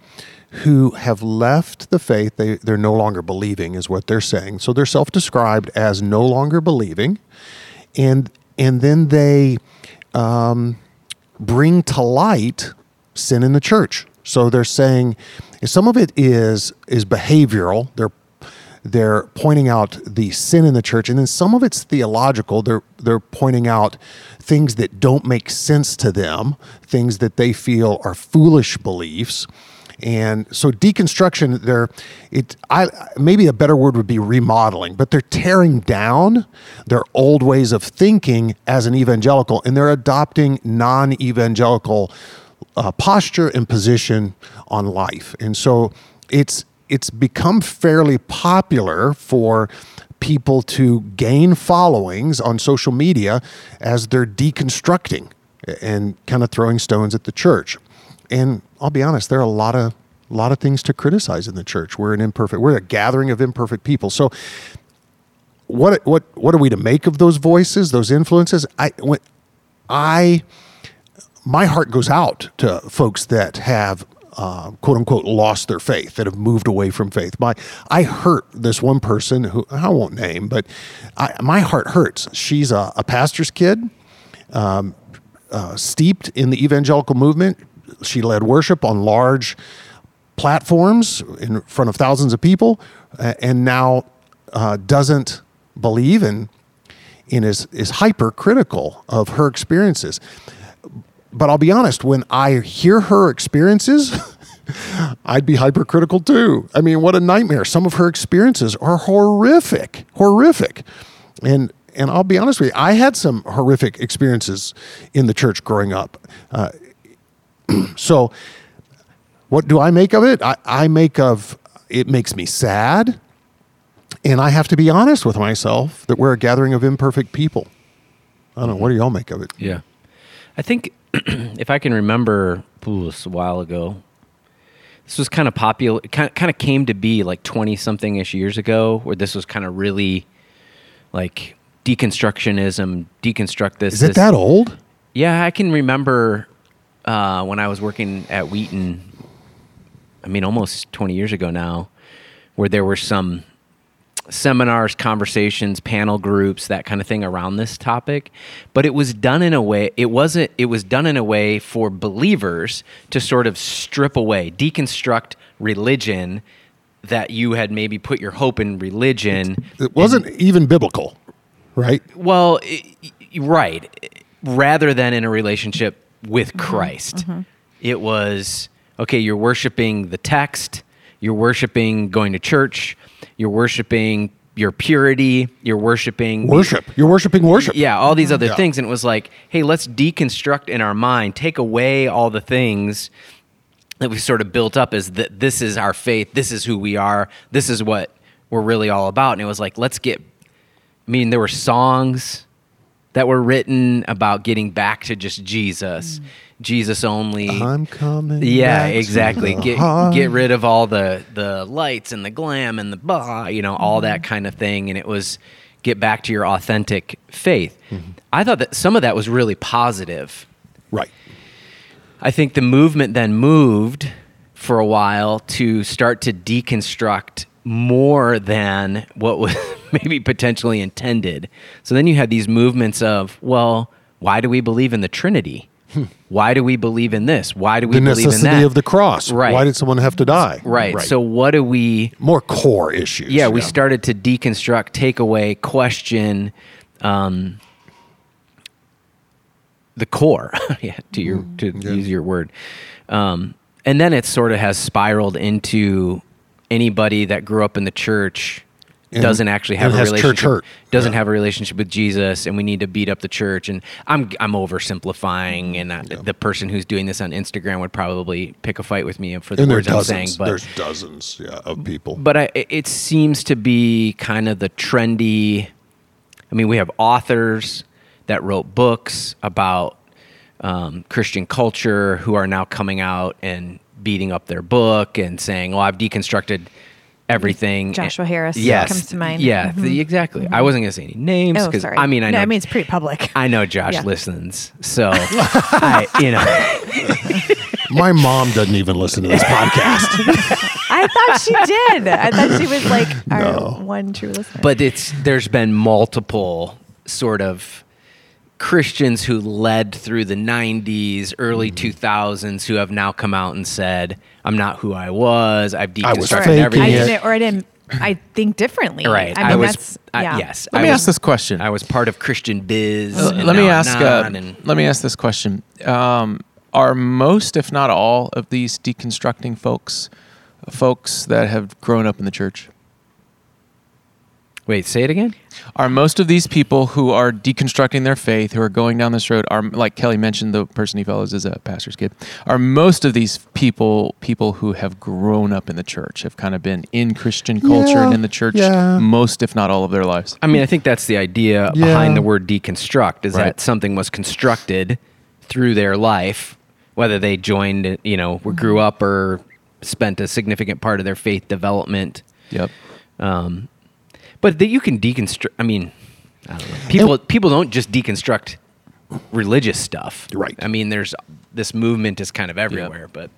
who 0.62 0.90
have 0.90 1.20
left 1.22 1.90
the 1.90 1.98
faith 1.98 2.36
they, 2.36 2.56
they're 2.56 2.76
no 2.76 2.92
longer 2.92 3.22
believing 3.22 3.74
is 3.74 3.88
what 3.88 4.06
they're 4.06 4.20
saying. 4.20 4.60
So 4.60 4.72
they're 4.72 4.86
self-described 4.86 5.70
as 5.74 6.00
no 6.00 6.24
longer 6.24 6.60
believing. 6.60 7.18
And 7.96 8.30
and 8.56 8.80
then 8.80 9.08
they 9.08 9.56
um, 10.14 10.78
bring 11.40 11.82
to 11.84 12.02
light 12.02 12.72
sin 13.14 13.42
in 13.42 13.52
the 13.52 13.60
church. 13.60 14.06
So 14.22 14.48
they're 14.48 14.64
saying 14.64 15.16
some 15.64 15.88
of 15.88 15.96
it 15.96 16.12
is 16.16 16.72
is 16.86 17.04
behavioral. 17.04 17.88
They're 17.96 18.12
they're 18.84 19.24
pointing 19.34 19.66
out 19.66 19.98
the 20.06 20.30
sin 20.30 20.64
in 20.64 20.74
the 20.74 20.82
church. 20.82 21.08
And 21.08 21.18
then 21.18 21.26
some 21.26 21.54
of 21.54 21.62
it's 21.64 21.82
theological. 21.82 22.62
They're 22.62 22.82
they're 22.98 23.18
pointing 23.18 23.66
out 23.66 23.96
things 24.38 24.76
that 24.76 25.00
don't 25.00 25.24
make 25.24 25.50
sense 25.50 25.96
to 25.96 26.12
them 26.12 26.54
things 26.82 27.18
that 27.18 27.36
they 27.36 27.52
feel 27.52 28.00
are 28.04 28.14
foolish 28.14 28.76
beliefs 28.76 29.46
and 30.02 30.46
so 30.54 30.70
deconstruction 30.70 31.60
they're 31.62 31.88
it 32.30 32.56
i 32.70 32.88
maybe 33.16 33.46
a 33.46 33.52
better 33.52 33.76
word 33.76 33.96
would 33.96 34.06
be 34.06 34.18
remodeling 34.18 34.94
but 34.94 35.10
they're 35.10 35.20
tearing 35.20 35.80
down 35.80 36.46
their 36.86 37.02
old 37.14 37.42
ways 37.42 37.70
of 37.70 37.82
thinking 37.82 38.56
as 38.66 38.86
an 38.86 38.94
evangelical 38.94 39.62
and 39.64 39.76
they're 39.76 39.90
adopting 39.90 40.58
non-evangelical 40.64 42.10
uh, 42.76 42.92
posture 42.92 43.48
and 43.48 43.68
position 43.68 44.34
on 44.68 44.86
life. 44.86 45.34
And 45.40 45.56
so 45.56 45.92
it's 46.30 46.64
it's 46.88 47.10
become 47.10 47.60
fairly 47.60 48.18
popular 48.18 49.14
for 49.14 49.68
people 50.20 50.60
to 50.62 51.00
gain 51.16 51.54
followings 51.54 52.40
on 52.40 52.58
social 52.58 52.92
media 52.92 53.40
as 53.80 54.08
they're 54.08 54.26
deconstructing 54.26 55.30
and 55.80 56.14
kind 56.26 56.42
of 56.42 56.50
throwing 56.50 56.78
stones 56.78 57.14
at 57.14 57.24
the 57.24 57.32
church. 57.32 57.78
And 58.30 58.60
I'll 58.84 58.90
be 58.90 59.02
honest, 59.02 59.30
there 59.30 59.38
are 59.38 59.42
a 59.42 59.46
lot 59.46 59.74
of 59.74 59.94
a 60.30 60.34
lot 60.34 60.52
of 60.52 60.58
things 60.58 60.82
to 60.82 60.92
criticize 60.92 61.48
in 61.48 61.54
the 61.54 61.64
church. 61.64 61.98
We're 61.98 62.12
an 62.12 62.20
imperfect, 62.20 62.60
we're 62.60 62.76
a 62.76 62.82
gathering 62.82 63.30
of 63.30 63.40
imperfect 63.40 63.82
people. 63.82 64.10
So 64.10 64.30
what 65.68 66.04
what 66.04 66.22
what 66.36 66.54
are 66.54 66.58
we 66.58 66.68
to 66.68 66.76
make 66.76 67.06
of 67.06 67.16
those 67.16 67.38
voices, 67.38 67.92
those 67.92 68.10
influences? 68.10 68.66
I 68.78 68.92
when 69.00 69.20
I 69.88 70.42
my 71.46 71.64
heart 71.64 71.90
goes 71.90 72.10
out 72.10 72.50
to 72.58 72.80
folks 72.80 73.24
that 73.26 73.56
have 73.56 74.06
uh, 74.34 74.72
quote 74.82 74.98
unquote 74.98 75.24
lost 75.24 75.68
their 75.68 75.80
faith 75.80 76.16
that 76.16 76.26
have 76.26 76.36
moved 76.36 76.66
away 76.66 76.90
from 76.90 77.08
faith 77.08 77.38
my 77.38 77.54
i 77.88 78.02
hurt 78.02 78.44
this 78.52 78.82
one 78.82 78.98
person 78.98 79.44
who 79.44 79.64
i 79.70 79.88
won't 79.88 80.12
name 80.12 80.48
but 80.48 80.66
I, 81.16 81.36
my 81.40 81.60
heart 81.60 81.88
hurts 81.88 82.26
she's 82.36 82.72
a, 82.72 82.92
a 82.96 83.04
pastor's 83.04 83.52
kid 83.52 83.88
um, 84.52 84.96
uh, 85.52 85.76
steeped 85.76 86.30
in 86.30 86.50
the 86.50 86.64
evangelical 86.64 87.14
movement 87.14 87.58
she 88.02 88.22
led 88.22 88.42
worship 88.42 88.84
on 88.84 89.02
large 89.02 89.56
platforms 90.36 91.22
in 91.40 91.60
front 91.62 91.88
of 91.88 91.96
thousands 91.96 92.32
of 92.32 92.40
people 92.40 92.80
uh, 93.18 93.34
and 93.40 93.64
now 93.64 94.04
uh, 94.52 94.76
doesn't 94.76 95.42
believe 95.80 96.22
and 96.22 96.48
and 97.30 97.44
is 97.44 97.66
is 97.72 97.90
hypercritical 97.90 99.04
of 99.08 99.30
her 99.30 99.46
experiences 99.46 100.20
but 101.34 101.50
I'll 101.50 101.58
be 101.58 101.72
honest, 101.72 102.04
when 102.04 102.22
I 102.30 102.60
hear 102.60 103.00
her 103.00 103.28
experiences, 103.28 104.16
I'd 105.26 105.44
be 105.44 105.56
hypercritical 105.56 106.20
too. 106.20 106.68
I 106.74 106.80
mean, 106.80 107.00
what 107.00 107.16
a 107.16 107.20
nightmare. 107.20 107.64
Some 107.64 107.84
of 107.84 107.94
her 107.94 108.06
experiences 108.06 108.76
are 108.76 108.96
horrific, 108.98 110.06
horrific. 110.14 110.84
And 111.42 111.72
and 111.96 112.10
I'll 112.10 112.24
be 112.24 112.38
honest 112.38 112.60
with 112.60 112.70
you, 112.70 112.72
I 112.74 112.92
had 112.92 113.16
some 113.16 113.42
horrific 113.42 114.00
experiences 114.00 114.74
in 115.12 115.26
the 115.26 115.34
church 115.34 115.62
growing 115.62 115.92
up. 115.92 116.26
Uh, 116.50 116.70
so, 117.96 118.32
what 119.48 119.68
do 119.68 119.80
I 119.80 119.90
make 119.90 120.12
of 120.12 120.24
it? 120.24 120.42
I, 120.42 120.56
I 120.64 120.88
make 120.88 121.18
of 121.18 121.58
it 121.88 122.08
makes 122.08 122.34
me 122.34 122.46
sad, 122.46 123.20
and 124.24 124.40
I 124.40 124.50
have 124.50 124.68
to 124.68 124.76
be 124.76 124.90
honest 124.90 125.24
with 125.24 125.36
myself 125.36 126.06
that 126.06 126.18
we're 126.18 126.32
a 126.32 126.38
gathering 126.38 126.74
of 126.74 126.82
imperfect 126.82 127.32
people. 127.32 127.66
I 128.56 128.60
don't 128.60 128.70
know. 128.70 128.76
What 128.76 128.88
do 128.88 128.94
y'all 128.94 129.10
make 129.10 129.30
of 129.30 129.42
it? 129.42 129.52
Yeah. 129.58 129.80
I 130.56 130.62
think 130.62 130.92
if 131.12 131.70
I 131.70 131.78
can 131.78 131.92
remember, 131.92 132.62
ooh, 132.86 133.08
a 133.08 133.28
while 133.28 133.60
ago. 133.60 134.02
This 135.04 135.18
was 135.18 135.28
kind 135.28 135.46
of 135.46 135.54
popular. 135.54 136.00
Kind 136.00 136.34
kind 136.34 136.50
of 136.50 136.56
came 136.56 136.86
to 136.86 136.94
be 136.94 137.22
like 137.24 137.42
twenty 137.42 137.76
something 137.76 138.16
ish 138.16 138.32
years 138.32 138.56
ago, 138.56 139.00
where 139.04 139.14
this 139.14 139.34
was 139.34 139.44
kind 139.44 139.66
of 139.66 139.76
really 139.76 140.26
like 141.12 141.56
deconstructionism, 141.84 143.04
deconstruct 143.22 143.78
this. 143.78 143.94
Is 143.94 144.02
it 144.02 144.06
this. 144.08 144.16
that 144.16 144.32
old? 144.32 144.78
Yeah, 145.12 145.44
I 145.44 145.50
can 145.50 145.70
remember 145.70 146.48
uh, 147.04 147.44
when 147.44 147.58
I 147.58 147.68
was 147.68 147.80
working 147.80 148.24
at 148.30 148.48
Wheaton. 148.48 149.00
I 150.22 150.28
mean, 150.28 150.44
almost 150.44 150.90
20 150.92 151.14
years 151.14 151.32
ago 151.32 151.50
now, 151.50 151.88
where 152.56 152.68
there 152.68 152.84
were 152.84 152.96
some 152.96 153.44
seminars, 154.30 154.94
conversations, 154.94 155.80
panel 155.80 156.16
groups, 156.18 156.66
that 156.68 156.86
kind 156.86 157.00
of 157.00 157.06
thing 157.06 157.22
around 157.22 157.56
this 157.56 157.76
topic. 157.76 158.30
But 158.72 158.86
it 158.86 158.94
was 158.94 159.12
done 159.12 159.42
in 159.42 159.52
a 159.52 159.60
way. 159.60 159.90
It 159.98 160.06
wasn't. 160.06 160.50
It 160.56 160.66
was 160.66 160.82
done 160.82 161.04
in 161.04 161.16
a 161.18 161.24
way 161.24 161.58
for 161.58 161.90
believers 161.90 162.84
to 163.10 163.20
sort 163.20 163.46
of 163.46 163.58
strip 163.58 164.16
away, 164.16 164.50
deconstruct 164.50 165.34
religion 165.60 166.40
that 167.02 167.28
you 167.30 167.52
had 167.52 167.70
maybe 167.70 167.98
put 167.98 168.18
your 168.18 168.30
hope 168.30 168.58
in 168.58 168.78
religion. 168.78 169.62
It 169.78 169.94
wasn't 169.94 170.26
even 170.40 170.64
biblical, 170.64 171.18
right? 171.74 172.02
Well, 172.16 172.60
i- 172.62 172.94
i- 173.04 173.38
right. 173.38 174.14
Rather 174.42 174.94
than 174.94 175.12
in 175.12 175.22
a 175.24 175.28
relationship 175.28 176.02
with 176.28 176.48
mm-hmm. 176.48 176.58
Christ, 176.58 177.16
mm-hmm. 177.16 177.42
it 177.80 178.00
was 178.00 178.68
okay, 178.98 179.18
you're 179.18 179.36
worshiping 179.36 180.08
the 180.08 180.18
text, 180.18 180.82
you're 181.20 181.34
worshiping 181.34 182.10
going 182.10 182.32
to 182.32 182.38
church, 182.38 182.96
you're 183.36 183.50
worshiping 183.50 184.30
your 184.56 184.70
purity, 184.70 185.48
you're 185.62 185.76
worshiping 185.76 186.46
Worship. 186.46 186.84
You're 186.96 187.08
worshiping 187.08 187.42
worship. 187.42 187.74
yeah, 187.74 187.98
all 187.98 188.14
these 188.14 188.30
other 188.30 188.46
Yeah. 188.46 188.54
things. 188.54 188.78
And 188.78 188.86
it 188.86 188.90
was 188.90 189.04
like, 189.04 189.30
hey, 189.48 189.62
let's 189.62 189.86
deconstruct 189.86 190.68
in 190.68 190.80
our 190.80 190.94
mind, 190.94 191.34
take 191.34 191.58
away 191.58 192.06
all 192.06 192.30
the 192.30 192.40
things 192.40 193.10
that 193.98 194.10
we 194.10 194.18
sort 194.18 194.40
of 194.40 194.52
built 194.52 194.76
up 194.76 194.94
as 194.94 195.12
that 195.12 195.40
this 195.40 195.60
is 195.60 195.76
our 195.76 195.92
faith, 195.92 196.34
this 196.34 196.52
is 196.52 196.64
who 196.64 196.78
we 196.78 196.96
are, 196.96 197.28
this 197.50 197.68
is 197.68 197.82
what 197.82 198.14
we're 198.50 198.60
really 198.60 198.90
all 198.90 199.08
about. 199.08 199.32
And 199.32 199.40
it 199.40 199.46
was 199.46 199.58
like, 199.58 199.76
let's 199.76 199.98
get, 199.98 200.20
I 200.20 201.10
mean, 201.10 201.30
there 201.30 201.40
were 201.40 201.48
songs 201.48 202.43
that 203.14 203.26
were 203.26 203.42
written 203.42 204.04
about 204.06 204.42
getting 204.42 204.70
back 204.70 205.04
to 205.04 205.16
just 205.16 205.42
Jesus, 205.42 206.18
mm. 206.18 206.24
Jesus 206.60 207.02
only. 207.04 207.48
I'm 207.48 207.86
coming. 207.86 208.42
Yeah, 208.42 208.86
back 208.86 208.94
exactly. 208.96 209.54
the 209.54 209.62
Get 209.62 209.78
heart. 209.78 210.14
get 210.14 210.30
rid 210.30 210.50
of 210.50 210.64
all 210.64 210.86
the 210.86 211.24
the 211.32 211.64
lights 211.64 212.12
and 212.12 212.24
the 212.24 212.30
glam 212.30 212.78
and 212.78 212.92
the 212.92 212.96
blah, 212.96 213.46
you 213.46 213.62
know, 213.62 213.76
all 213.76 214.02
that 214.02 214.20
mm-hmm. 214.20 214.28
kind 214.28 214.46
of 214.46 214.54
thing. 214.54 214.90
And 214.90 214.98
it 214.98 215.06
was 215.06 215.38
get 215.82 215.98
back 215.98 216.24
to 216.24 216.32
your 216.32 216.46
authentic 216.46 217.18
faith. 217.28 217.76
Mm-hmm. 217.90 218.12
I 218.32 218.44
thought 218.44 218.58
that 218.58 218.74
some 218.74 218.96
of 218.96 219.02
that 219.02 219.14
was 219.14 219.28
really 219.28 219.54
positive. 219.54 220.46
Right. 220.90 221.10
I 222.20 222.30
think 222.30 222.54
the 222.54 222.62
movement 222.62 223.14
then 223.14 223.34
moved 223.34 224.10
for 224.54 224.78
a 224.78 224.86
while 224.86 225.40
to 225.40 225.84
start 225.84 226.22
to 226.22 226.32
deconstruct 226.32 227.44
more 227.64 228.38
than 228.38 229.06
what 229.14 229.38
was 229.38 229.54
maybe 229.94 230.20
potentially 230.20 230.80
intended. 230.80 231.48
So 231.82 231.94
then 231.94 232.06
you 232.06 232.14
had 232.14 232.30
these 232.30 232.48
movements 232.48 233.02
of, 233.02 233.38
well, 233.40 233.90
why 234.18 234.40
do 234.40 234.48
we 234.48 234.60
believe 234.60 234.92
in 234.92 235.00
the 235.00 235.08
Trinity? 235.08 235.68
Why 236.28 236.54
do 236.54 236.64
we 236.64 236.76
believe 236.76 237.14
in 237.14 237.26
this? 237.26 237.54
Why 237.54 237.80
do 237.80 237.86
we. 237.86 237.94
The 237.94 238.00
believe 238.00 238.18
in 238.18 238.30
necessity 238.30 238.56
that? 238.56 238.66
of 238.66 238.74
the 238.74 238.82
cross. 238.82 239.30
Right. 239.30 239.52
Why 239.52 239.64
did 239.64 239.76
someone 239.76 239.98
have 239.98 240.16
to 240.16 240.24
die? 240.24 240.60
Right. 240.64 240.98
So 241.00 241.20
what 241.20 241.52
do 241.52 241.62
we 241.62 242.12
more 242.18 242.40
core 242.40 242.92
issues. 242.92 243.32
yeah, 243.32 243.48
we 243.48 243.60
started 243.60 244.02
to 244.04 244.14
deconstruct, 244.14 244.90
take 244.90 245.18
away, 245.18 245.54
question 245.54 246.52
um, 247.00 247.60
the 249.96 250.06
core. 250.06 250.52
yeah, 250.80 250.98
to 251.12 251.22
your 251.22 251.38
Mm, 251.38 251.58
to 251.58 251.94
use 251.94 252.08
your 252.08 252.22
word. 252.22 252.50
Um, 253.08 253.54
and 253.84 254.00
then 254.00 254.12
it 254.12 254.24
sort 254.24 254.52
of 254.52 254.58
has 254.58 254.78
spiraled 254.78 255.36
into 255.36 256.22
anybody 256.70 257.26
that 257.26 257.44
grew 257.44 257.64
up 257.64 257.76
in 257.76 257.84
the 257.84 257.90
church 257.90 258.64
doesn't 259.12 259.46
actually 259.48 259.76
have 259.76 259.92
a 259.94 259.98
church 259.98 260.06
relationship 260.08 260.44
hurt. 260.44 260.64
doesn't 260.90 261.12
Yeah. 261.12 261.18
have 261.18 261.28
a 261.28 261.30
relationship 261.30 261.76
with 261.76 261.88
Jesus 261.88 262.46
and 262.46 262.56
we 262.56 262.62
need 262.62 262.80
to 262.80 262.86
beat 262.88 263.08
up 263.08 263.20
the 263.20 263.28
church 263.28 263.68
and 263.68 263.80
I'm 264.06 264.30
I'm 264.40 264.52
oversimplifying 264.52 265.76
and 265.76 265.92
I, 265.92 266.02
the 266.02 266.34
person 266.34 266.68
who's 266.68 266.84
doing 266.84 267.06
this 267.06 267.20
on 267.20 267.30
Instagram 267.30 267.80
would 267.80 267.92
probably 267.92 268.54
pick 268.62 268.78
a 268.78 268.82
fight 268.82 269.04
with 269.04 269.20
me 269.20 269.38
for 269.38 269.54
the 269.56 269.62
And 269.62 269.72
words 269.72 269.88
I'm 269.88 270.02
saying 270.02 270.28
but 270.38 270.46
There's 270.46 270.66
dozens. 270.74 271.40
Yeah, 271.40 271.60
of 271.64 271.84
people. 271.84 272.16
but 272.16 272.36
I, 272.36 272.48
it- 272.54 272.66
it 272.70 272.86
seems 272.88 273.44
to 273.44 273.56
be 273.56 274.14
kind 274.18 274.48
of 274.48 274.58
the 274.58 274.68
trendy. 274.70 275.68
I 276.50 276.54
mean, 276.54 276.66
we 276.68 276.76
have 276.78 276.90
authors 276.98 277.84
that 278.26 278.42
wrote 278.42 278.74
books 278.74 279.34
about 279.42 279.98
um, 280.60 281.04
Christian 281.08 281.46
culture 281.46 282.16
who 282.18 282.34
are 282.34 282.46
now 282.46 282.64
coming 282.64 283.00
out 283.00 283.36
and 283.42 283.78
beating 284.02 284.32
up 284.32 284.46
their 284.46 284.62
book 284.62 285.18
and 285.18 285.40
saying, 285.40 285.72
"Well, 285.72 285.80
I've 285.80 285.98
deconstructed 285.98 286.66
everything." 287.28 287.92
Joshua 287.92 288.24
Harris 288.24 288.56
yes, 288.56 288.88
comes 288.88 289.06
to 289.06 289.16
mind. 289.16 289.42
Yeah, 289.42 289.72
Mhm. 289.72 289.82
the- 289.82 290.00
exactly. 290.00 290.46
I 290.50 290.62
wasn't 290.62 290.82
going 290.82 290.88
to 290.88 290.92
say 290.92 291.04
any 291.04 291.14
names 291.16 291.58
Oh, 291.62 291.66
because 291.66 291.82
sorry. 291.82 291.96
I 291.98 292.06
mean, 292.06 292.22
I 292.24 292.30
no, 292.30 292.38
know. 292.38 292.42
I 292.42 292.46
mean 292.46 292.56
it's 292.58 292.66
pretty 292.66 292.88
public. 292.88 293.30
I 293.36 293.48
know 293.48 293.66
Josh 293.66 293.94
Yeah. 293.94 294.02
listens, 294.02 294.72
so 294.80 295.10
I, 295.14 296.06
you 296.20 296.30
know. 296.30 296.44
My 297.90 298.12
mom 298.12 298.50
doesn't 298.52 298.74
even 298.74 298.96
listen 298.96 299.22
to 299.22 299.28
this 299.28 299.42
podcast. 299.44 300.08
I 300.90 301.06
thought 301.06 301.40
she 301.40 301.52
did. 301.66 302.08
I 302.08 302.30
thought 302.30 302.60
she 302.60 302.66
was 302.66 302.84
like 302.90 303.08
our 303.30 303.40
No. 303.42 303.78
one 303.82 304.12
true 304.12 304.30
listener. 304.30 304.60
but 304.62 304.80
it's 304.80 305.12
there's 305.22 305.48
been 305.48 305.72
multiple 305.74 306.78
sort 307.06 307.40
of 307.42 307.83
Christians 308.64 309.22
who 309.24 309.40
led 309.40 309.94
through 309.94 310.24
the 310.24 310.34
90s, 310.34 311.34
early 311.36 311.70
Mm-hmm. 311.70 312.06
2000s 312.06 312.64
who 312.64 312.74
have 312.76 312.90
now 312.90 313.12
come 313.12 313.34
out 313.34 313.54
and 313.56 313.68
said, 313.68 314.18
I'm 314.42 314.56
not 314.56 314.78
who 314.78 314.94
I 314.94 315.10
was. 315.10 315.74
I've 315.74 315.92
deconstructed 315.92 316.44
faking 316.44 316.52
I 316.52 316.64
everything. 316.64 316.88
it. 316.94 317.06
didn't, 317.06 317.24
or 317.26 317.32
I 317.32 317.38
didn't. 317.38 317.66
I 317.90 318.14
think 318.32 318.56
differently. 318.56 319.06
Right. 319.06 319.38
I 319.38 319.50
mean, 319.50 319.58
was, 319.58 319.72
that's 319.74 319.98
I- 320.14 320.22
yes. 320.38 320.66
Let 320.72 320.78
I 320.78 320.82
me 320.82 320.88
was- 320.88 321.00
ask 321.00 321.06
this 321.06 321.18
question. 321.18 321.60
I 321.60 321.68
was 321.68 321.82
part 321.82 322.08
of 322.08 322.18
Christian 322.18 322.60
Biz. 322.60 323.18
Uh, 323.18 323.32
let 323.44 323.54
me 323.54 323.68
ask. 323.68 323.98
Uh, 323.98 324.30
and- 324.34 324.56
let 324.66 324.78
me 324.78 324.86
ask 324.86 325.02
this 325.02 325.14
question: 325.14 325.62
um, 325.84 326.40
Are 326.72 326.94
most, 326.94 327.58
if 327.58 327.70
not 327.70 327.90
all, 327.90 328.30
of 328.32 328.48
these 328.48 328.78
deconstructing 328.78 329.58
folks, 329.58 330.08
folks 330.70 331.26
that 331.26 331.50
have 331.50 331.78
grown 331.82 332.06
up 332.06 332.18
in 332.18 332.24
the 332.24 332.30
church? 332.30 332.70
wait, 334.66 334.86
say 334.86 335.02
it 335.02 335.10
again? 335.10 335.34
Are 335.76 335.88
most 335.88 336.20
of 336.20 336.28
these 336.28 336.46
people 336.46 336.86
who 336.88 337.10
are 337.10 337.32
deconstructing 337.32 338.04
their 338.04 338.16
faith, 338.16 338.52
who 338.52 338.60
are 338.60 338.68
going 338.68 338.98
down 338.98 339.12
this 339.12 339.28
road, 339.30 339.44
are 339.50 339.62
like 339.62 339.96
Kelly 339.96 340.16
mentioned, 340.16 340.54
the 340.54 340.66
person 340.66 340.98
he 340.98 341.04
follows 341.04 341.32
is 341.32 341.44
a 341.44 341.58
pastor's 341.60 341.96
kid. 341.96 342.12
Are 342.46 342.58
most 342.58 343.04
of 343.04 343.14
these 343.14 343.38
people 343.54 344.14
people 344.20 344.52
who 344.54 344.72
have 344.74 345.00
grown 345.00 345.52
up 345.52 345.68
in 345.70 345.76
the 345.76 345.82
church, 345.82 346.22
have 346.22 346.36
kind 346.36 346.54
of 346.54 346.62
been 346.62 346.84
in 346.92 347.14
Christian 347.14 347.60
culture 347.60 347.90
Yeah, 347.98 348.04
and 348.06 348.14
in 348.14 348.22
the 348.22 348.28
church 348.28 348.54
yeah. 348.56 348.98
most, 348.98 349.42
if 349.42 349.54
not 349.54 349.70
all, 349.70 349.84
of 349.84 349.90
their 349.90 350.04
lives? 350.04 350.36
I 350.42 350.46
mean, 350.46 350.62
I 350.62 350.66
think 350.66 350.84
that's 350.84 351.06
the 351.06 351.16
idea 351.16 351.70
Yeah. 351.74 351.86
behind 351.86 352.16
the 352.16 352.22
word 352.22 352.46
deconstruct 352.46 353.24
is 353.24 353.34
Right. 353.34 353.44
that 353.44 353.60
something 353.60 353.94
was 353.94 354.10
constructed 354.10 354.98
through 355.42 355.74
their 355.74 355.96
life, 355.96 356.56
whether 356.94 357.18
they 357.18 357.36
joined, 357.36 357.98
you 358.04 358.16
know, 358.16 358.38
grew 358.38 358.78
up 358.78 359.02
or 359.02 359.40
spent 359.82 360.20
a 360.20 360.28
significant 360.28 360.80
part 360.80 361.00
of 361.00 361.04
their 361.04 361.14
faith 361.14 361.46
development. 361.48 362.22
Yep. 362.50 362.70
Um, 363.18 363.68
but 364.44 364.58
that 364.58 364.66
you 364.66 364.78
can 364.78 364.98
deconstruct. 364.98 365.54
I 365.58 365.62
mean, 365.62 365.90
I 366.50 366.58
don't 366.58 366.68
know. 366.68 366.76
people 366.90 367.16
people 367.16 367.48
don't 367.48 367.70
just 367.70 367.90
deconstruct 367.90 368.56
religious 369.32 369.80
stuff, 369.80 370.28
Right. 370.34 370.54
I 370.60 370.68
mean, 370.68 370.90
there's 370.90 371.14
this 371.54 371.72
movement 371.72 372.20
is 372.20 372.30
kind 372.30 372.50
of 372.50 372.58
everywhere, 372.58 373.08
but 373.10 373.30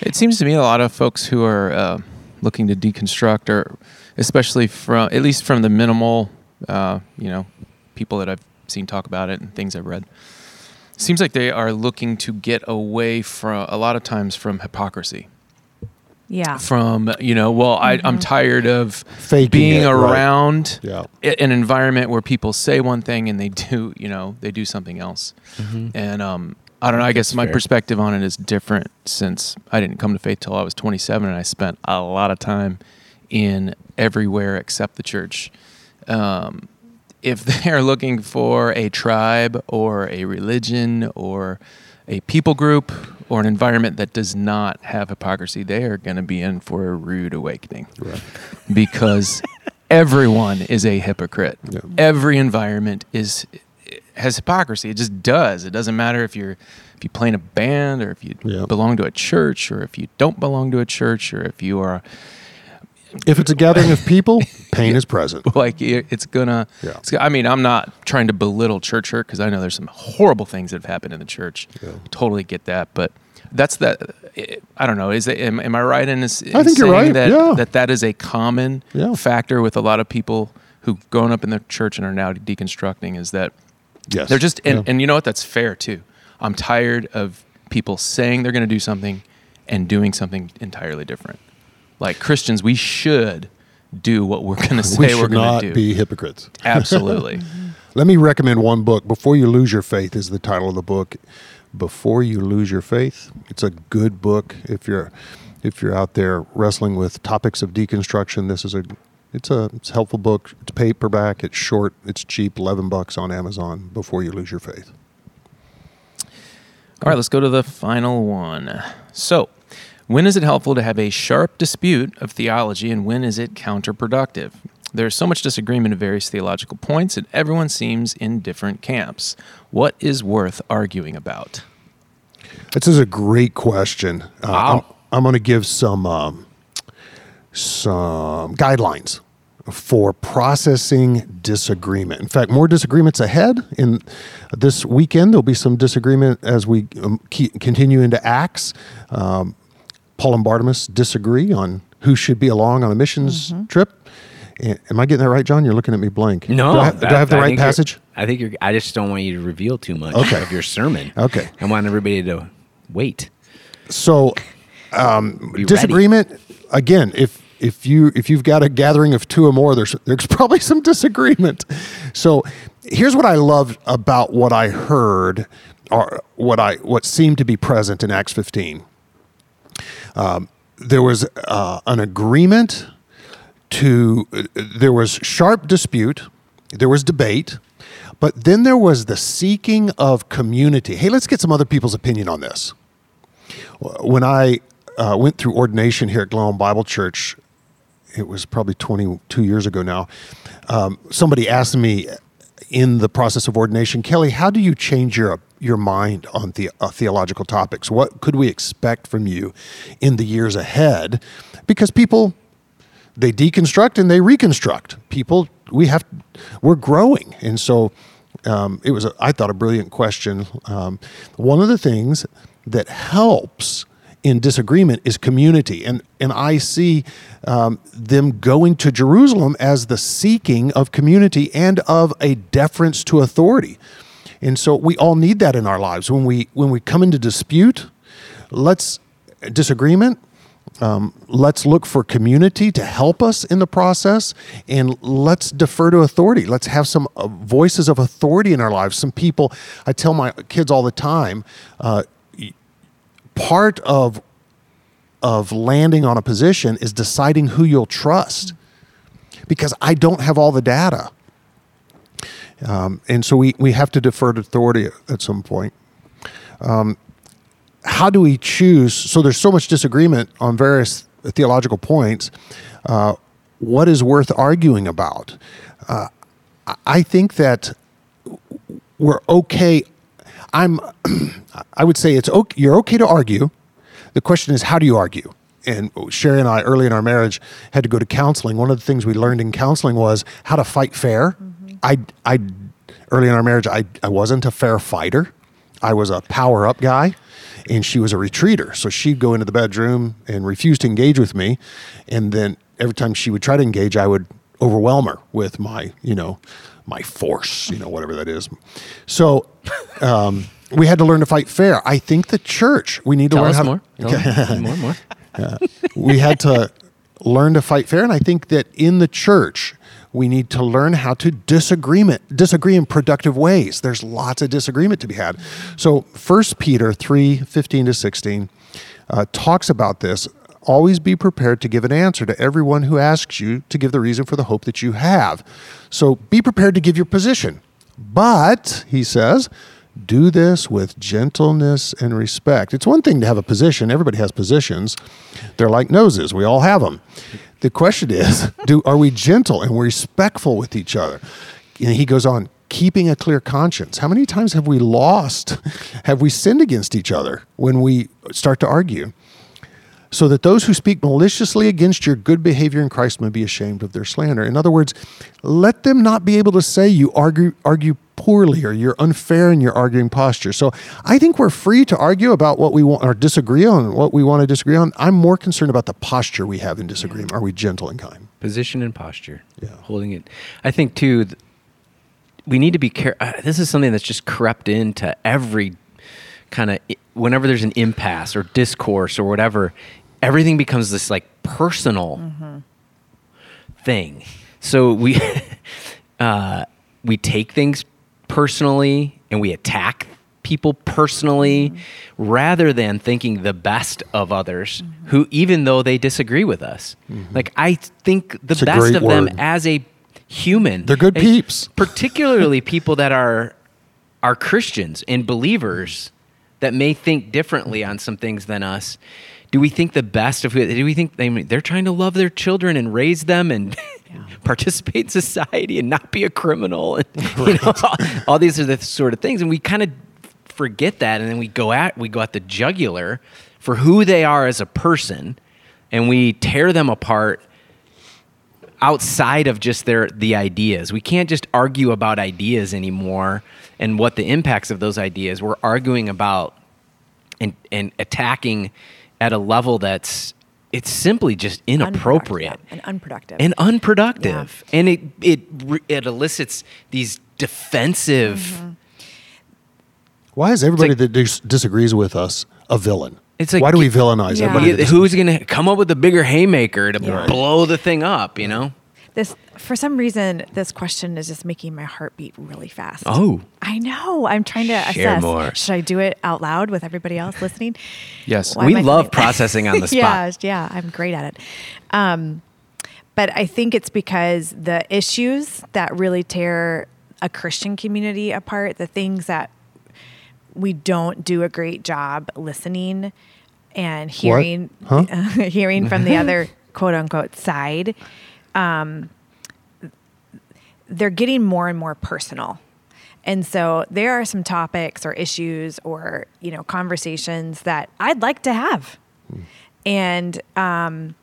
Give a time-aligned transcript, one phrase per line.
[0.00, 1.98] It seems to me a lot of folks who are uh,
[2.40, 3.76] looking to deconstruct, or
[4.16, 6.30] especially from at least from the minimal,
[6.66, 7.44] uh, you know,
[7.94, 10.06] people that I've seen talk about it and things I've read,
[10.96, 15.28] seems like they are looking to get away from a lot of times from hypocrisy.
[16.34, 16.56] Yeah.
[16.56, 20.12] From you know, well, I, I'm tired of Faking being it, right.
[20.12, 21.04] around Yeah.
[21.22, 24.98] an environment where people say one thing and they do, you know, they do something
[24.98, 25.34] else.
[25.94, 27.06] And um, I don't know.
[27.06, 27.52] I guess my fair.
[27.52, 31.28] perspective on it is different since I didn't come to faith till I was 27,
[31.28, 32.78] and I spent a lot of time
[33.28, 35.50] in everywhere except the church.
[36.08, 36.66] Um,
[37.22, 41.60] if they're looking for a tribe or a religion or
[42.08, 42.90] a people group
[43.32, 46.86] or an environment that does not have hypocrisy, they are going to be in for
[46.88, 47.86] a rude awakening
[48.70, 49.40] because
[49.90, 51.58] everyone is a hypocrite.
[51.70, 51.80] Yeah.
[51.96, 53.46] Every environment is
[54.16, 54.90] has hypocrisy.
[54.90, 55.64] It just does.
[55.64, 56.52] It doesn't matter if you're
[56.96, 58.66] if you play in a band or if you Yeah.
[58.66, 61.80] belong to a church or if you don't belong to a church or if you
[61.80, 62.02] are
[63.26, 64.40] If it's a gathering of people,
[64.72, 65.54] pain is present.
[65.56, 66.66] like it's gonna.
[66.82, 66.90] Yeah.
[66.90, 69.88] it's- I mean, I'm not trying to belittle church hurt because I know there's some
[69.90, 71.66] horrible things that have happened in the church.
[71.82, 71.90] Yeah.
[72.10, 73.10] Totally get that, but
[73.52, 74.00] that's that.
[74.76, 75.10] I don't know.
[75.10, 75.38] Is it?
[75.38, 76.42] Am, am I right in this?
[76.42, 77.54] I think you're saying right, That, yeah.
[77.56, 79.14] that that is a common Yeah.
[79.14, 82.32] factor with a lot of people who've grown up in the church and are now
[82.32, 83.16] deconstructing.
[83.18, 83.52] Is that
[84.08, 84.28] Yes.
[84.28, 84.84] they're just and, Yeah.
[84.86, 85.24] and you know what?
[85.24, 86.00] That's fair too.
[86.40, 89.22] I'm tired of people saying they're going to do something
[89.68, 91.38] and doing something entirely different.
[92.00, 93.48] Like Christians, we should
[94.02, 95.72] do what we're going to say we are going to do.
[95.74, 96.50] be hypocrites.
[96.64, 97.40] Absolutely.
[97.94, 99.06] Let me recommend one book.
[99.06, 101.16] Before You Lose Your Faith is the title of the book.
[101.76, 103.30] Before You Lose Your Faith.
[103.48, 105.10] It's a good book if you're
[105.62, 108.48] if you're out there wrestling with topics of deconstruction.
[108.48, 108.84] This is a
[109.32, 110.54] it's a it's a helpful book.
[110.60, 111.42] It's paperback.
[111.42, 111.94] It's short.
[112.04, 112.58] It's cheap.
[112.58, 113.90] Eleven bucks on Amazon.
[113.92, 114.92] Before You Lose Your Faith.
[117.02, 118.80] All right, let's go to the final one.
[119.12, 119.48] So,
[120.06, 123.54] when is it helpful to have a sharp dispute of theology and when is it
[123.54, 124.52] counterproductive?
[124.94, 129.36] There's so much disagreement of various theological points and everyone seems in different camps.
[129.70, 131.62] What is worth arguing about?
[132.72, 134.22] This is a great question.
[134.42, 134.84] Uh, Wow.
[135.10, 136.46] I'm, I'm going to give some um,
[137.52, 139.20] some guidelines
[139.70, 142.20] for processing disagreement.
[142.20, 143.60] In fact, more disagreements ahead.
[143.78, 144.00] In
[144.56, 148.72] this weekend, there'll be some disagreement as we um, keep, continue into Acts.
[149.10, 149.54] Um,
[150.16, 154.08] Paul and Bartimaeus disagree on who should be along on a missions trip.
[154.62, 155.64] Am I getting that right, John?
[155.64, 156.48] You're looking at me blank.
[156.48, 157.98] No, do I, do I have the right passage?
[158.14, 158.52] I think you're.
[158.60, 160.40] I just don't want you to reveal too much Okay.
[160.40, 161.12] of your sermon.
[161.16, 161.48] Okay.
[161.60, 162.48] I want everybody to
[162.88, 163.30] wait.
[163.88, 164.34] So
[164.92, 165.64] ready.
[165.64, 166.40] disagreement
[166.70, 170.26] again if if you if you've got a gathering of two or more there's there's
[170.30, 171.64] probably some disagreement
[172.12, 172.42] so
[172.84, 175.46] here's what i love about what i heard
[175.90, 178.84] or what i what seemed to be present in acts 15
[180.14, 182.86] um, there was uh, an agreement
[183.72, 186.28] to there was sharp dispute
[186.70, 187.58] there was debate
[188.20, 192.28] but then there was the seeking of community hey let's get some other people's opinion
[192.28, 192.74] on this
[194.00, 194.60] when I
[194.98, 197.36] uh, went through ordination here at Glen Ellyn Bible Church,
[198.16, 200.06] it was probably 22 years ago now.
[200.68, 202.08] Um, somebody asked me
[202.70, 206.68] in the process of ordination, Kelly, how do you change your your mind on the,
[206.80, 207.88] uh, theological topics?
[207.88, 209.54] What could we expect from you
[210.00, 211.22] in the years ahead?
[211.68, 212.34] Because people
[213.16, 214.96] they deconstruct and they reconstruct.
[215.08, 216.04] People, we have,
[216.60, 217.92] we're growing, and so
[218.44, 220.46] um, it was, a, I thought, a brilliant question.
[220.64, 220.98] Um,
[221.36, 222.26] one of the things
[222.66, 223.84] that helps
[224.22, 227.04] in disagreement is community, and and I see
[227.46, 233.20] um, them going to Jerusalem as the seeking of community and of a deference to
[233.20, 233.78] authority,
[234.40, 237.18] and so we all need that in our lives when we when we come into
[237.18, 237.88] dispute.
[238.50, 239.00] Let's
[239.52, 240.20] disagreement
[240.82, 244.34] um, let's look for community to help us in the process
[244.66, 246.44] and let's defer to authority.
[246.44, 248.96] Let's have some uh, voices of authority in our lives.
[248.96, 249.52] Some people
[249.86, 251.44] i tell my kids all the time
[251.78, 252.02] uh,
[253.36, 254.20] part of
[255.22, 258.52] of landing on a position is deciding who you'll trust.
[259.46, 261.10] Because i don't have all the data.
[262.66, 265.72] Um, and so we, we have to defer to authority at some point
[267.84, 268.94] how do we choose?
[268.94, 272.30] So there's so much disagreement on various theological points.
[272.86, 273.14] Uh,
[273.58, 275.36] what is worth arguing about?
[275.88, 276.08] Uh,
[276.86, 277.72] I- think that
[278.98, 279.82] we're okay.
[280.52, 280.80] I'm.
[281.74, 282.60] I would say it's okay.
[282.60, 283.50] You're okay to argue.
[284.14, 285.32] The question is, how do you argue?
[285.66, 287.40] And Sherry and I, early in our marriage,
[287.72, 288.56] had to go to counseling.
[288.56, 291.36] One of the things we learned in counseling was how to fight fair.
[291.82, 292.38] I, I,
[293.10, 295.32] early in our marriage, I, I wasn't a fair fighter.
[295.82, 297.14] I was a power up guy,
[297.70, 298.74] and she was a retreater.
[298.74, 301.58] So she'd go into the bedroom and refuse to engage with me,
[302.08, 304.26] and then every time she would try to engage, I would
[304.60, 306.38] overwhelm her with my, you know,
[306.86, 308.48] my force, you know, whatever that is.
[309.06, 309.48] So
[310.00, 311.86] um, we had to learn to fight fair.
[311.86, 313.82] I think the church we need to Tell learn how more.
[313.98, 314.60] to.
[314.60, 315.58] More, more.
[315.96, 316.70] we had to
[317.24, 319.74] learn to fight fair, and I think that in the church
[320.12, 323.80] we need to learn how to disagreement disagree in productive ways.
[323.80, 325.38] There's lots of disagreement to be had.
[325.76, 328.50] So First Peter three fifteen to sixteen
[329.08, 330.28] uh, talks about this.
[330.64, 333.98] Always be prepared to give an answer to everyone who asks you to give the
[333.98, 335.44] reason for the hope that you have.
[335.90, 337.60] So be prepared to give your position.
[337.98, 339.48] But, he says,
[340.06, 342.72] do this with gentleness and respect.
[342.72, 343.90] It's one thing to have a position.
[343.90, 344.96] Everybody has positions.
[345.56, 346.32] They're like noses.
[346.32, 347.00] We all have them.
[347.62, 351.20] The question is, do are we gentle and respectful with each other?
[351.80, 353.98] And he goes on, keeping a clear conscience.
[353.98, 355.58] How many times have we lost?
[356.04, 359.12] Have we sinned against each other when we start to argue?
[360.12, 363.82] so that those who speak maliciously against your good behavior in Christ may be ashamed
[363.82, 364.44] of their slander.
[364.44, 364.92] In other words,
[365.42, 369.60] let them not be able to say you argue argue poorly or you're unfair in
[369.60, 370.52] your arguing posture.
[370.52, 370.70] So
[371.04, 374.22] I think we're free to argue about what we want or disagree on what we
[374.22, 374.92] want to disagree on.
[374.96, 377.32] I'm more concerned about the posture we have in disagreement.
[377.32, 378.28] Are we gentle and kind?
[378.38, 379.42] Position and posture.
[379.60, 379.70] Yeah.
[379.82, 380.30] Holding it.
[380.62, 381.24] I think too.
[381.24, 381.38] th-
[382.46, 383.26] We need to be careful.
[383.26, 385.74] Uh, this is something that's just crept into every
[386.50, 386.78] kind of
[387.14, 389.72] whenever there's an impasse or discourse or whatever,
[390.22, 392.20] everything becomes this like personal
[393.84, 394.22] thing.
[394.60, 395.20] So we
[396.20, 396.64] uh,
[397.04, 397.84] we take things
[398.32, 400.06] personally and we attack
[400.42, 401.70] people personally
[402.16, 406.96] rather than thinking the best of others who even though they disagree with us.
[407.10, 407.34] Mm-hmm.
[407.34, 409.84] Like I think the It's best of them as a
[410.26, 410.86] human.
[410.86, 411.68] They're good peeps.
[411.76, 413.54] Particularly people that are
[414.22, 416.10] are Christians and believers
[416.60, 418.96] that may think differently on some things than us.
[419.50, 420.66] Do we think the best of who?
[420.66, 423.76] Do we think they, they're trying to love their children and raise them and
[424.44, 426.96] participate in society and not be a criminal?
[426.96, 427.06] And,
[427.38, 427.96] you know, all,
[428.28, 429.90] all these are the sort of things, and we kind of
[430.44, 433.20] forget that, and then we go at we go at the jugular
[433.58, 435.38] for who they are as a person,
[435.90, 437.42] and we tear them apart
[438.80, 440.92] outside of just their the ideas.
[440.92, 443.42] We can't just argue about ideas anymore
[443.78, 445.40] and what the impacts of those ideas.
[445.40, 446.56] We're arguing about
[447.40, 448.70] and and attacking
[449.20, 450.34] at a level that's
[450.72, 453.36] it's simply just inappropriate Unproductive, and unproductive.
[453.40, 454.64] and unproductive.
[454.72, 455.40] And it it
[455.88, 458.68] it elicits these defensive mm-hmm.
[460.34, 463.18] Why is everybody like- that dis- disagrees with us a villain?
[463.38, 464.54] It's like why do we villainize Yeah.
[464.54, 464.84] everybody?
[464.84, 467.26] Who's going to come up with a bigger haymaker to Yeah.
[467.26, 468.72] blow the thing up, you know?
[469.14, 473.02] This for some reason this question is just making my heart beat really fast.
[473.06, 473.40] Oh.
[473.60, 474.26] I know.
[474.26, 475.22] I'm trying to Share assess.
[475.22, 475.54] more.
[475.54, 477.76] Should I do it out loud with everybody else listening?
[478.26, 478.54] Yes.
[478.56, 479.92] Why we love processing on the spot.
[479.98, 481.38] yeah, yeah, I'm great at it.
[481.90, 482.40] Um,
[483.14, 486.86] but I think it's because the issues that really tear
[487.20, 489.50] a Christian community apart, the things that
[490.54, 493.12] we don't do a great job listening
[493.74, 495.02] and hearing Huh?
[495.04, 497.94] hearing from the other quote unquote side
[498.54, 499.10] um,
[500.88, 502.58] they're getting more and more personal.
[503.24, 508.42] And so there are some topics or issues or you know conversations that i'd like
[508.42, 508.98] to have.
[509.86, 511.14] And um,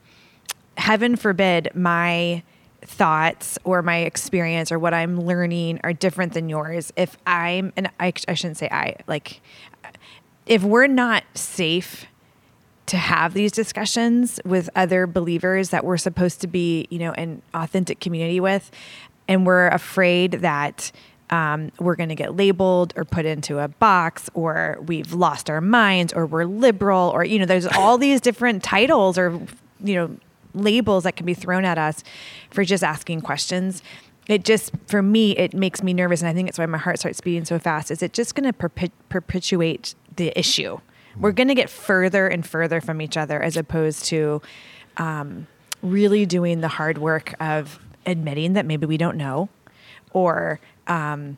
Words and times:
heaven 0.78 1.16
forbid 1.16 1.70
my 1.76 2.44
thoughts 2.82 3.58
or 3.64 3.82
my 3.82 3.98
experience 3.98 4.72
or 4.72 4.80
what 4.80 4.94
i'm 4.94 5.20
learning 5.22 5.80
are 5.84 5.94
different 5.94 6.34
than 6.34 6.50
yours. 6.50 6.94
If 6.96 7.18
i'm 7.28 7.74
and 7.76 7.90
i, 8.00 8.14
I 8.28 8.34
shouldn't 8.34 8.58
say 8.58 8.70
i 8.72 8.96
like 9.08 9.42
if 10.46 10.64
we're 10.64 10.88
not 10.88 11.24
safe 11.36 12.06
to 12.90 12.98
have 12.98 13.34
these 13.34 13.52
discussions 13.52 14.40
with 14.46 14.70
other 14.76 15.06
believers 15.06 15.70
that 15.70 15.86
we're 15.86 15.98
supposed 15.98 16.42
to 16.42 16.48
be, 16.48 16.88
you 16.90 17.00
know, 17.00 17.14
in 17.14 17.42
authentic 17.54 18.00
community 18.00 18.40
with, 18.40 18.72
and 19.28 19.46
we're 19.46 19.68
afraid 19.68 20.34
that 20.34 20.92
um, 21.30 21.72
we're 21.80 21.96
going 21.96 22.10
to 22.10 22.16
get 22.16 22.36
labeled 22.36 22.94
or 22.96 23.06
put 23.06 23.26
into 23.26 23.60
a 23.60 23.68
box, 23.68 24.30
or 24.34 24.80
we've 24.88 25.14
lost 25.14 25.50
our 25.50 25.62
minds, 25.62 26.14
or 26.14 26.26
we're 26.26 26.46
liberal, 26.46 27.12
or 27.14 27.24
you 27.24 27.38
know, 27.38 27.46
there's 27.46 27.68
all 27.78 27.98
these 27.98 28.22
different 28.22 28.64
titles 28.64 29.18
or 29.18 29.40
you 29.84 29.96
know 29.96 30.18
labels 30.56 31.04
that 31.04 31.16
can 31.16 31.28
be 31.28 31.36
thrown 31.36 31.64
at 31.64 31.78
us 31.78 32.04
for 32.50 32.64
just 32.64 32.84
asking 32.84 33.22
questions. 33.22 33.84
It 34.28 34.46
just, 34.46 34.72
for 34.88 35.02
me, 35.02 35.32
it 35.38 35.54
makes 35.54 35.82
me 35.82 35.94
nervous, 35.94 36.22
and 36.22 36.30
I 36.30 36.34
think 36.34 36.50
it's 36.50 36.60
why 36.60 36.66
my 36.66 36.78
heart 36.78 37.00
starts 37.00 37.22
beating 37.22 37.46
so 37.46 37.58
fast. 37.60 37.90
Is 37.90 38.04
it 38.04 38.14
just 38.14 38.36
going 38.36 38.46
to 38.46 38.54
perpet- 38.54 38.92
perpetuate 39.10 39.96
the 40.16 40.38
issue? 40.38 40.80
We're 41.18 41.32
going 41.32 41.48
to 41.48 41.56
get 41.56 41.70
further 41.70 42.28
and 42.28 42.46
further 42.46 42.82
from 42.82 43.02
each 43.02 43.18
other 43.18 43.42
as 43.42 43.56
opposed 43.58 44.06
to 44.06 44.42
um, 44.98 45.48
really 45.82 46.26
doing 46.26 46.62
the 46.62 46.68
hard 46.68 46.98
work 46.98 47.34
of 47.40 47.80
admitting 48.06 48.54
that 48.54 48.66
maybe 48.66 48.86
we 48.86 48.98
don't 48.98 49.18
know 49.18 49.50
or 50.14 50.60
um, 50.88 51.38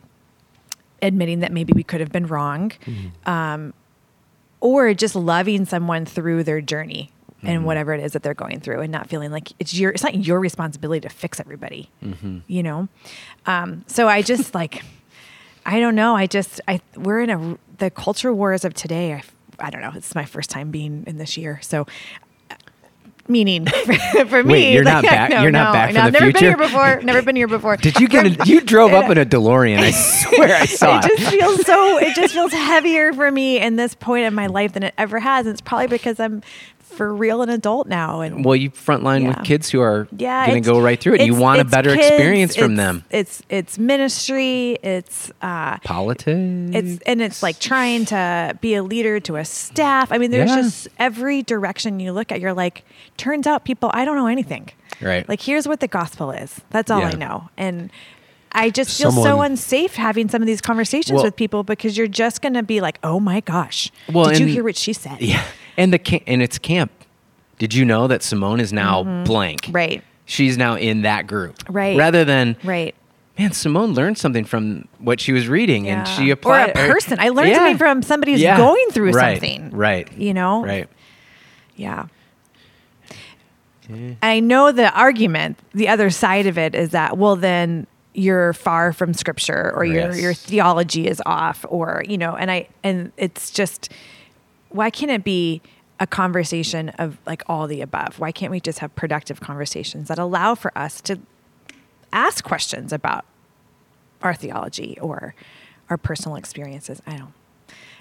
admitting 1.01 1.39
that 1.39 1.51
maybe 1.51 1.73
we 1.73 1.83
could 1.83 1.99
have 1.99 2.11
been 2.11 2.25
wrong 2.27 2.71
um, 3.25 3.73
or 4.59 4.93
just 4.93 5.15
loving 5.15 5.65
someone 5.65 6.05
through 6.05 6.43
their 6.43 6.61
journey 6.61 7.11
and 7.43 7.65
whatever 7.65 7.91
it 7.93 7.99
is 8.03 8.11
that 8.13 8.21
they're 8.21 8.35
going 8.35 8.59
through 8.59 8.81
and 8.81 8.91
not 8.91 9.09
feeling 9.09 9.31
like 9.31 9.51
it's 9.57 9.73
your 9.73 9.89
it's 9.91 10.03
not 10.03 10.13
your 10.15 10.39
responsibility 10.39 11.01
to 11.01 11.09
fix 11.09 11.39
everybody 11.39 11.89
you 12.45 12.61
know? 12.61 12.87
Um, 13.47 13.83
so 13.87 14.07
i 14.07 14.21
just 14.21 14.53
like 14.53 14.83
i 15.65 15.79
don't 15.79 15.95
know. 15.95 16.15
I 16.15 16.27
just 16.27 16.61
i 16.67 16.79
we're 16.95 17.21
in 17.21 17.29
a 17.31 17.57
the 17.79 17.89
culture 17.89 18.31
wars 18.31 18.63
of 18.63 18.75
today 18.75 19.13
i, 19.15 19.23
I 19.61 19.69
don't 19.69 19.81
know 19.81 19.91
it's 19.95 20.15
my 20.15 20.25
first 20.25 20.49
time 20.49 20.71
being 20.71 21.03
in 21.07 21.17
this 21.17 21.37
year 21.37 21.59
so 21.61 21.85
uh, 22.49 22.55
meaning 23.27 23.65
for, 23.85 24.25
for 24.25 24.43
me 24.43 24.51
Wait, 24.53 24.73
you're 24.73 24.83
not 24.83 25.03
back- 25.13 25.29
no, 25.29 25.41
you're 25.41 25.51
not 25.51 25.69
no, 25.69 25.73
back 25.73 25.93
no, 25.93 26.01
I've 26.01 26.13
never 26.13 26.25
future? 26.25 26.39
been 26.39 26.47
here 26.49 26.57
before 26.57 27.01
never 27.01 27.21
been 27.21 27.35
here 27.35 27.47
before 27.47 27.77
Did 27.77 27.99
you 27.99 28.07
get 28.07 28.25
a, 28.25 28.45
you 28.45 28.61
drove 28.61 28.91
up 28.93 29.09
in 29.09 29.17
a 29.17 29.25
DeLorean? 29.25 29.77
I 29.79 29.91
swear 29.91 30.55
I 30.55 30.65
saw 30.65 30.99
it 30.99 31.05
it. 31.05 31.17
just 31.17 31.31
feels 31.31 31.65
so 31.65 31.97
it 31.99 32.15
just 32.15 32.33
feels 32.33 32.51
heavier 32.51 33.13
for 33.13 33.29
me 33.31 33.59
in 33.59 33.75
this 33.75 33.95
point 33.95 34.25
in 34.25 34.33
my 34.33 34.47
life 34.47 34.73
than 34.73 34.83
it 34.83 34.93
ever 34.97 35.19
has 35.19 35.45
and 35.45 35.53
it's 35.53 35.61
probably 35.61 35.87
because 35.87 36.19
i'm 36.19 36.41
for 36.91 37.13
real 37.13 37.41
an 37.41 37.49
adult 37.49 37.87
now 37.87 38.21
and 38.21 38.43
Well, 38.45 38.55
you 38.55 38.69
frontline 38.71 39.21
Yeah. 39.23 39.27
with 39.29 39.43
kids 39.43 39.69
who 39.69 39.81
are 39.81 40.07
yeah 40.17 40.45
going 40.47 40.61
to 40.61 40.69
go 40.69 40.79
right 40.79 40.99
through 40.99 41.15
it. 41.15 41.21
You 41.25 41.35
want 41.35 41.61
a 41.61 41.65
better 41.65 41.95
kids, 41.95 42.07
experience 42.07 42.55
from 42.55 42.73
it's- 42.73 42.77
them. 42.77 43.03
it's 43.09 43.41
it's 43.49 43.77
ministry 43.79 44.77
it's 44.83 45.31
uh 45.41 45.77
Politics. 45.79 46.75
it's 46.75 47.01
and 47.05 47.21
it's 47.21 47.41
like 47.43 47.59
trying 47.59 48.05
to 48.05 48.57
be 48.61 48.75
a 48.75 48.83
leader 48.83 49.19
to 49.21 49.35
a 49.37 49.45
staff 49.45 50.11
i 50.11 50.17
mean 50.17 50.31
there's 50.31 50.49
Yeah. 50.49 50.61
just 50.61 50.87
every 50.99 51.41
direction 51.43 51.99
you 51.99 52.11
look 52.11 52.31
at 52.31 52.39
you're 52.41 52.53
like 52.53 52.83
turns 53.17 53.47
out 53.47 53.63
people 53.65 53.89
i 53.93 54.05
don't 54.05 54.15
know 54.15 54.27
anything 54.27 54.69
Right. 55.01 55.27
like 55.27 55.41
here's 55.41 55.67
what 55.67 55.79
the 55.79 55.87
gospel 55.87 56.31
is 56.31 56.61
that's 56.69 56.91
all 56.91 57.01
i 57.03 57.11
know 57.11 57.49
and 57.57 57.89
I 58.53 58.69
just 58.69 58.97
feel 59.01 59.11
so 59.13 59.39
unsafe 59.41 59.95
having 59.95 60.27
some 60.27 60.41
of 60.41 60.45
these 60.45 60.59
conversations 60.59 61.15
Well- 61.15 61.23
with 61.23 61.37
people 61.37 61.63
because 61.63 61.97
you're 61.97 62.09
just 62.09 62.41
going 62.41 62.55
to 62.55 62.63
be 62.63 62.81
like, 62.81 62.99
"Oh 63.01 63.17
my 63.17 63.39
gosh, 63.39 63.89
Well, 64.11 64.25
did 64.25 64.39
you 64.39 64.45
hear 64.47 64.61
what 64.65 64.75
she 64.75 64.91
said?" 64.91 65.21
yeah, 65.21 65.41
and 65.77 65.93
the 65.93 66.23
and 66.27 66.41
it's 66.41 66.57
camp. 66.57 66.91
Did 67.59 67.73
you 67.73 67.85
know 67.85 68.07
that 68.07 68.23
Simone 68.23 68.59
is 68.59 68.73
now 68.73 69.03
blank? 69.23 69.61
Mm-hmm. 69.63 69.71
Right. 69.75 70.03
She's 70.25 70.57
now 70.57 70.75
in 70.75 71.01
that 71.03 71.27
group. 71.27 71.57
Right. 71.69 71.97
Rather 71.97 72.23
than 72.25 72.55
Right. 72.63 72.95
man, 73.37 73.51
Simone 73.51 73.93
learned 73.93 74.17
something 74.17 74.45
from 74.45 74.87
what 74.99 75.19
she 75.19 75.31
was 75.33 75.47
reading, 75.47 75.87
and 75.87 76.07
she 76.07 76.25
Yeah. 76.25 76.33
applied. 76.33 76.69
or 76.77 76.85
a 76.85 76.87
person. 76.93 77.19
I 77.19 77.29
learned 77.29 77.49
Yeah. 77.49 77.55
something 77.57 77.77
from 77.77 78.01
somebody 78.01 78.31
who's 78.33 78.41
Yeah. 78.41 78.57
going 78.57 78.85
through 78.91 79.11
Right. 79.11 79.39
something. 79.39 79.71
Right. 79.71 80.07
You 80.17 80.33
know. 80.33 80.63
Right. 80.63 80.87
Yeah. 81.75 82.05
I 84.23 84.39
know 84.39 84.71
the 84.71 84.89
argument, 84.97 85.59
the 85.73 85.89
other 85.89 86.09
side 86.09 86.47
of 86.47 86.57
it 86.57 86.75
is 86.75 86.91
that, 86.91 87.17
well, 87.17 87.35
then 87.35 87.87
you're 88.13 88.53
far 88.53 88.93
from 88.93 89.13
scripture 89.13 89.71
or 89.75 89.83
your 89.85 90.13
your 90.15 90.33
theology 90.33 91.07
is 91.07 91.21
off 91.25 91.65
or, 91.67 92.03
you 92.07 92.17
know, 92.17 92.35
and 92.35 92.49
I 92.51 92.67
and 92.83 93.11
it's 93.17 93.51
just 93.51 93.89
why 94.71 94.89
can't 94.89 95.11
it 95.11 95.23
be 95.23 95.61
a 95.99 96.07
conversation 96.07 96.89
of 96.89 97.17
like 97.25 97.43
all 97.47 97.67
the 97.67 97.81
above? 97.81 98.19
Why 98.19 98.31
can't 98.31 98.51
we 98.51 98.59
just 98.59 98.79
have 98.79 98.93
productive 98.95 99.39
conversations 99.39 100.07
that 100.07 100.17
allow 100.19 100.55
for 100.55 100.75
us 100.77 100.99
to 101.01 101.19
ask 102.13 102.43
questions 102.43 102.91
about 102.91 103.25
our 104.21 104.33
theology 104.33 104.97
or 105.01 105.35
our 105.89 105.97
personal 105.97 106.35
experiences? 106.37 107.01
I 107.05 107.17
don't. 107.17 107.33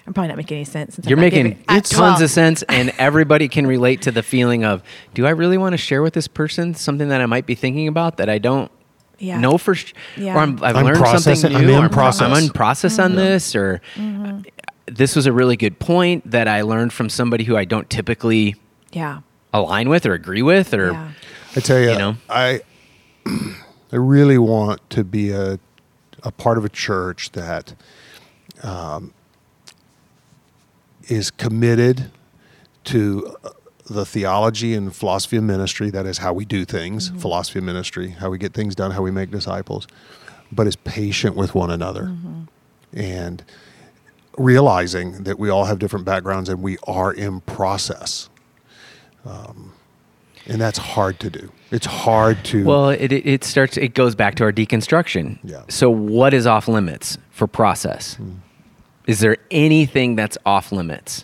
I'm 0.07 0.15
probably 0.15 0.29
not 0.29 0.37
making 0.37 0.57
any 0.57 0.65
sense. 0.65 0.95
Since 0.95 1.07
You're 1.07 1.17
making 1.17 1.43
giving- 1.49 1.63
I- 1.67 1.75
tons 1.81 1.99
well, 1.99 2.21
of 2.23 2.29
sense, 2.31 2.63
and 2.69 2.91
everybody 2.97 3.47
can 3.47 3.67
relate 3.67 4.01
to 4.03 4.11
the 4.11 4.23
feeling 4.23 4.63
of, 4.65 4.81
do 5.13 5.27
I 5.27 5.29
really 5.29 5.59
want 5.59 5.73
to 5.73 5.77
share 5.77 6.01
with 6.01 6.13
this 6.15 6.27
person 6.27 6.73
something 6.73 7.09
that 7.09 7.21
I 7.21 7.27
might 7.27 7.45
be 7.45 7.53
thinking 7.53 7.87
about 7.87 8.17
that 8.17 8.27
I 8.27 8.39
don't 8.39 8.71
Yeah. 9.19 9.39
know 9.39 9.59
for 9.59 9.75
sure, 9.75 9.91
Yeah. 10.17 10.33
or 10.35 10.39
I'm, 10.39 10.53
I've 10.63 10.75
I'm 10.75 10.85
learned 10.85 10.97
something 10.97 11.11
processing- 11.11 11.51
new, 11.51 11.57
I'm 11.59 11.69
in 11.69 11.75
or 11.75 11.83
I'm 11.83 11.89
process. 11.91 12.43
in 12.43 12.49
process 12.49 12.97
on 12.97 13.15
this, 13.15 13.55
or 13.55 13.79
Mm-hmm. 13.95 14.39
This 14.91 15.15
was 15.15 15.25
a 15.25 15.31
really 15.33 15.55
good 15.57 15.79
point 15.79 16.29
that 16.29 16.47
I 16.47 16.61
learned 16.61 16.91
from 16.93 17.09
somebody 17.09 17.43
who 17.45 17.55
I 17.57 17.65
don't 17.65 17.89
typically 17.89 18.55
Yeah. 18.91 19.21
align 19.53 19.89
with 19.89 20.05
or 20.05 20.13
agree 20.13 20.41
with, 20.41 20.73
or 20.73 20.91
Yeah. 20.91 21.11
I 21.55 21.59
tell 21.61 21.79
you, 21.79 21.91
You 21.91 21.97
know? 21.97 22.17
I 22.29 22.61
I 23.25 23.95
really 23.97 24.37
want 24.37 24.87
to 24.91 25.03
be 25.03 25.31
a 25.31 25.59
a 26.23 26.31
part 26.31 26.57
of 26.57 26.63
a 26.65 26.69
church 26.69 27.31
that 27.31 27.73
um, 28.63 29.11
is 31.07 31.31
committed 31.31 32.11
to 32.85 33.35
uh, 33.43 33.49
the 33.89 34.05
theology 34.05 34.73
and 34.75 34.95
philosophy 34.95 35.37
of 35.37 35.43
ministry. 35.43 35.89
That 35.89 36.05
is 36.05 36.19
how 36.19 36.31
we 36.33 36.45
do 36.45 36.63
things. 36.63 37.09
Philosophy 37.17 37.59
of 37.59 37.65
ministry, 37.65 38.09
how 38.11 38.29
we 38.29 38.37
get 38.37 38.53
things 38.53 38.75
done, 38.75 38.91
how 38.91 39.01
we 39.01 39.11
make 39.11 39.31
disciples, 39.31 39.87
but 40.51 40.67
is 40.67 40.75
patient 40.75 41.35
with 41.35 41.55
one 41.55 41.71
another, 41.71 42.11
and 42.93 43.43
realizing 44.37 45.23
that 45.23 45.37
we 45.39 45.49
all 45.49 45.65
have 45.65 45.79
different 45.79 46.05
backgrounds 46.05 46.49
and 46.49 46.61
we 46.61 46.77
are 46.87 47.13
in 47.13 47.41
process. 47.41 48.29
Um, 49.25 49.73
and 50.47 50.59
that's 50.59 50.77
hard 50.77 51.19
to 51.19 51.29
do. 51.29 51.51
It's 51.71 51.85
hard 51.85 52.43
to. 52.45 52.65
Well, 52.65 52.89
it, 52.89 53.11
it 53.11 53.43
starts. 53.43 53.77
It 53.77 53.93
goes 53.93 54.15
back 54.15 54.35
to 54.35 54.43
our 54.43 54.51
deconstruction. 54.51 55.39
Yeah. 55.43 55.63
So, 55.69 55.89
what 55.89 56.33
is 56.33 56.47
off 56.47 56.67
limits 56.67 57.17
for 57.29 57.47
process? 57.47 58.17
Is 59.07 59.19
there 59.19 59.37
anything 59.51 60.15
that's 60.15 60.37
off 60.45 60.71
limits? 60.71 61.23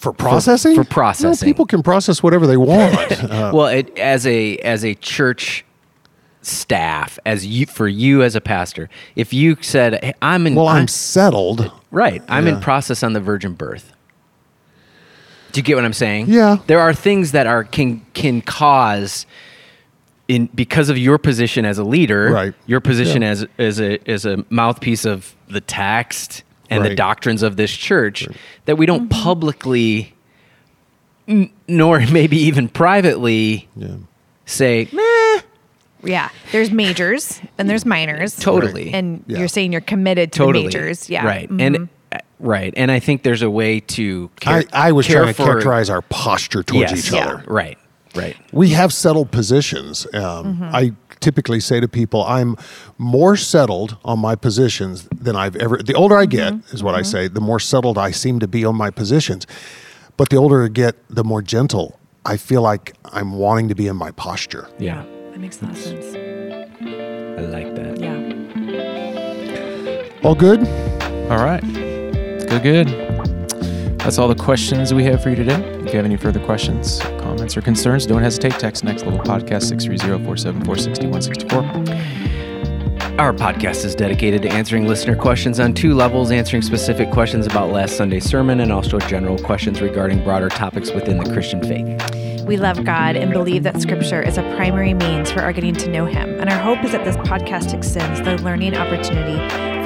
for 0.00 0.14
processing, 0.14 0.74
for 0.74 0.84
processing. 0.84 1.46
No, 1.46 1.50
people 1.50 1.66
can 1.66 1.82
process 1.82 2.22
whatever 2.22 2.46
they 2.46 2.56
want. 2.56 3.10
Uh, 3.30 3.52
well, 3.54 3.66
it, 3.66 3.96
as 3.98 4.26
a 4.26 4.56
as 4.58 4.84
a 4.84 4.94
church 4.94 5.64
staff, 6.42 7.18
as 7.26 7.46
you 7.46 7.66
for 7.66 7.86
you 7.88 8.22
as 8.22 8.34
a 8.34 8.40
pastor, 8.40 8.88
if 9.16 9.32
you 9.32 9.56
said, 9.60 10.02
hey, 10.02 10.14
"I'm 10.22 10.46
in," 10.46 10.54
well, 10.54 10.68
I'm 10.68 10.76
I'm- 10.76 10.88
settled. 10.88 11.70
right, 11.90 12.22
I'm 12.28 12.46
in 12.46 12.60
process 12.60 13.02
on 13.02 13.12
the 13.12 13.20
virgin 13.20 13.52
birth. 13.54 13.92
Do 15.52 15.58
you 15.58 15.64
get 15.64 15.74
what 15.74 15.84
I'm 15.84 15.92
saying? 15.92 16.26
Yeah. 16.28 16.58
There 16.68 16.80
are 16.80 16.94
things 16.94 17.32
that 17.32 17.46
are 17.46 17.64
can 17.64 18.04
can 18.14 18.40
cause. 18.40 19.26
In, 20.28 20.46
because 20.54 20.90
of 20.90 20.96
your 20.96 21.18
position 21.18 21.64
as 21.64 21.76
a 21.78 21.82
leader, 21.82 22.30
Right. 22.30 22.54
your 22.66 22.78
position 22.80 23.22
Yeah. 23.22 23.30
as 23.30 23.46
as 23.58 23.80
a 23.80 23.98
as 24.08 24.24
a 24.24 24.44
mouthpiece 24.48 25.04
of 25.04 25.34
the 25.48 25.60
text 25.60 26.44
and 26.70 26.84
the 26.84 26.94
doctrines 26.94 27.42
of 27.42 27.56
this 27.56 27.72
church, 27.72 28.28
that 28.66 28.76
we 28.76 28.86
don't 28.86 29.08
mm-hmm. 29.10 29.22
publicly, 29.24 30.14
n- 31.26 31.50
nor 31.66 31.98
maybe 32.12 32.36
even 32.36 32.68
privately, 32.68 33.68
Yeah. 33.74 33.88
say, 34.46 34.88
meh, 34.92 35.02
Yeah. 36.04 36.28
There's 36.52 36.70
majors 36.70 37.40
and 37.58 37.68
there's 37.68 37.84
minors. 37.84 38.36
Totally. 38.36 38.92
And 38.92 39.22
Yeah. 39.26 39.38
you're 39.38 39.48
saying 39.48 39.72
you're 39.72 39.80
committed 39.80 40.32
to 40.32 40.38
totally. 40.38 40.68
the 40.68 40.78
majors. 40.78 41.10
Yeah. 41.10 41.24
Right. 41.26 41.48
Mhm. 41.50 41.60
And 41.60 41.88
right. 42.38 42.72
And 42.76 42.90
I 42.90 42.98
think 43.00 43.22
there's 43.22 43.42
a 43.42 43.50
way 43.50 43.80
to 43.80 44.30
care, 44.40 44.64
I, 44.72 44.88
I 44.88 44.92
was 44.92 45.06
care 45.06 45.22
trying 45.22 45.28
to 45.28 45.34
for- 45.34 45.44
characterize 45.44 45.90
our 45.90 46.02
posture 46.02 46.62
towards 46.62 46.90
yes, 46.92 47.06
each 47.06 47.12
Yeah. 47.12 47.24
other. 47.26 47.44
Right. 47.46 47.78
Right. 48.14 48.36
We 48.52 48.70
have 48.70 48.92
settled 48.92 49.30
positions. 49.30 50.06
Um, 50.14 50.20
Mm-hmm. 50.20 50.64
I 50.74 50.92
typically 51.20 51.60
say 51.60 51.80
to 51.80 51.86
people, 51.86 52.24
I'm 52.24 52.56
more 52.98 53.36
settled 53.36 53.98
on 54.04 54.18
my 54.18 54.34
positions 54.34 55.06
than 55.14 55.36
I've 55.36 55.54
ever. 55.56 55.76
The 55.78 55.94
older 55.94 56.16
I 56.16 56.24
get, 56.26 56.54
Mm-hmm. 56.54 56.74
is 56.74 56.82
what 56.82 56.94
I 56.94 57.02
say, 57.02 57.28
the 57.28 57.40
more 57.42 57.60
settled 57.60 57.98
I 57.98 58.10
seem 58.10 58.38
to 58.40 58.48
be 58.48 58.64
on 58.64 58.74
my 58.74 58.90
positions. 58.90 59.46
But 60.16 60.30
the 60.30 60.36
older 60.36 60.64
I 60.64 60.68
get, 60.68 60.96
the 61.08 61.22
more 61.24 61.42
gentle 61.42 61.98
I 62.26 62.36
feel 62.36 62.62
like 62.62 62.94
I'm 63.12 63.32
wanting 63.32 63.68
to 63.68 63.74
be 63.74 63.86
in 63.86 63.96
my 63.96 64.10
posture. 64.10 64.68
Yeah. 64.78 65.04
That 65.40 65.44
makes 65.44 65.62
a 65.62 65.64
lot 65.64 65.72
of 65.72 65.78
sense. 65.78 66.14
I 66.14 67.40
like 67.46 67.74
that. 67.74 67.98
Yeah. 67.98 68.18
All 70.22 70.34
good? 70.34 70.60
All 71.30 71.42
right. 71.42 71.62
Good, 71.62 72.62
good. 72.62 72.88
That's 74.00 74.18
all 74.18 74.28
the 74.28 74.34
questions 74.34 74.92
we 74.92 75.04
have 75.04 75.22
for 75.22 75.30
you 75.30 75.36
today. 75.36 75.62
If 75.78 75.94
you 75.94 75.96
have 75.96 76.04
any 76.04 76.18
further 76.18 76.40
questions, 76.40 77.00
comments, 77.20 77.56
or 77.56 77.62
concerns, 77.62 78.04
don't 78.04 78.20
hesitate. 78.20 78.58
Text 78.58 78.84
Next 78.84 79.06
Level 79.06 79.20
Podcast 79.20 79.62
630 79.62 80.22
474 80.26 80.76
6164. 80.76 82.29
Our 83.20 83.34
podcast 83.34 83.84
is 83.84 83.94
dedicated 83.94 84.40
to 84.42 84.48
answering 84.48 84.88
listener 84.88 85.14
questions 85.14 85.60
on 85.60 85.74
two 85.74 85.92
levels 85.92 86.30
answering 86.30 86.62
specific 86.62 87.10
questions 87.10 87.46
about 87.46 87.68
last 87.68 87.98
Sunday's 87.98 88.24
sermon 88.24 88.60
and 88.60 88.72
also 88.72 88.98
general 88.98 89.36
questions 89.36 89.82
regarding 89.82 90.24
broader 90.24 90.48
topics 90.48 90.90
within 90.92 91.18
the 91.18 91.30
Christian 91.30 91.62
faith. 91.62 92.46
We 92.46 92.56
love 92.56 92.82
God 92.82 93.16
and 93.16 93.30
believe 93.30 93.62
that 93.64 93.78
Scripture 93.78 94.22
is 94.22 94.38
a 94.38 94.42
primary 94.56 94.94
means 94.94 95.30
for 95.30 95.42
our 95.42 95.52
getting 95.52 95.74
to 95.74 95.90
know 95.90 96.06
Him. 96.06 96.40
And 96.40 96.48
our 96.48 96.58
hope 96.58 96.82
is 96.82 96.92
that 96.92 97.04
this 97.04 97.18
podcast 97.18 97.74
extends 97.74 98.22
the 98.22 98.42
learning 98.42 98.74
opportunity 98.74 99.36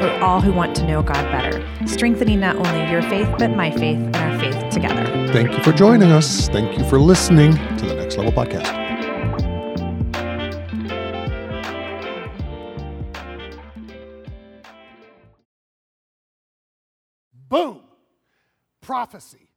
for 0.01 0.13
all 0.25 0.41
who 0.41 0.53
want 0.53 0.77
to 0.77 0.87
know 0.87 1.03
God 1.03 1.25
better, 1.33 1.61
strengthening 1.89 2.39
not 2.39 2.55
only 2.55 2.89
your 2.89 3.03
faith, 3.03 3.29
but 3.37 3.51
my 3.51 3.73
faith 3.73 3.99
and 3.99 4.15
our 4.15 4.39
faith 4.39 4.73
together. 4.73 5.07
Thank 5.33 5.51
you 5.51 5.63
for 5.65 5.73
joining 5.73 6.13
us. 6.13 6.49
Thank 6.51 6.79
you 6.79 6.89
for 6.89 7.01
listening 7.01 7.57
to 7.79 7.85
the 7.85 7.97
Next 7.97 8.17
Level 8.17 8.31
Podcast. 8.31 8.84
Prophecy. 18.95 19.49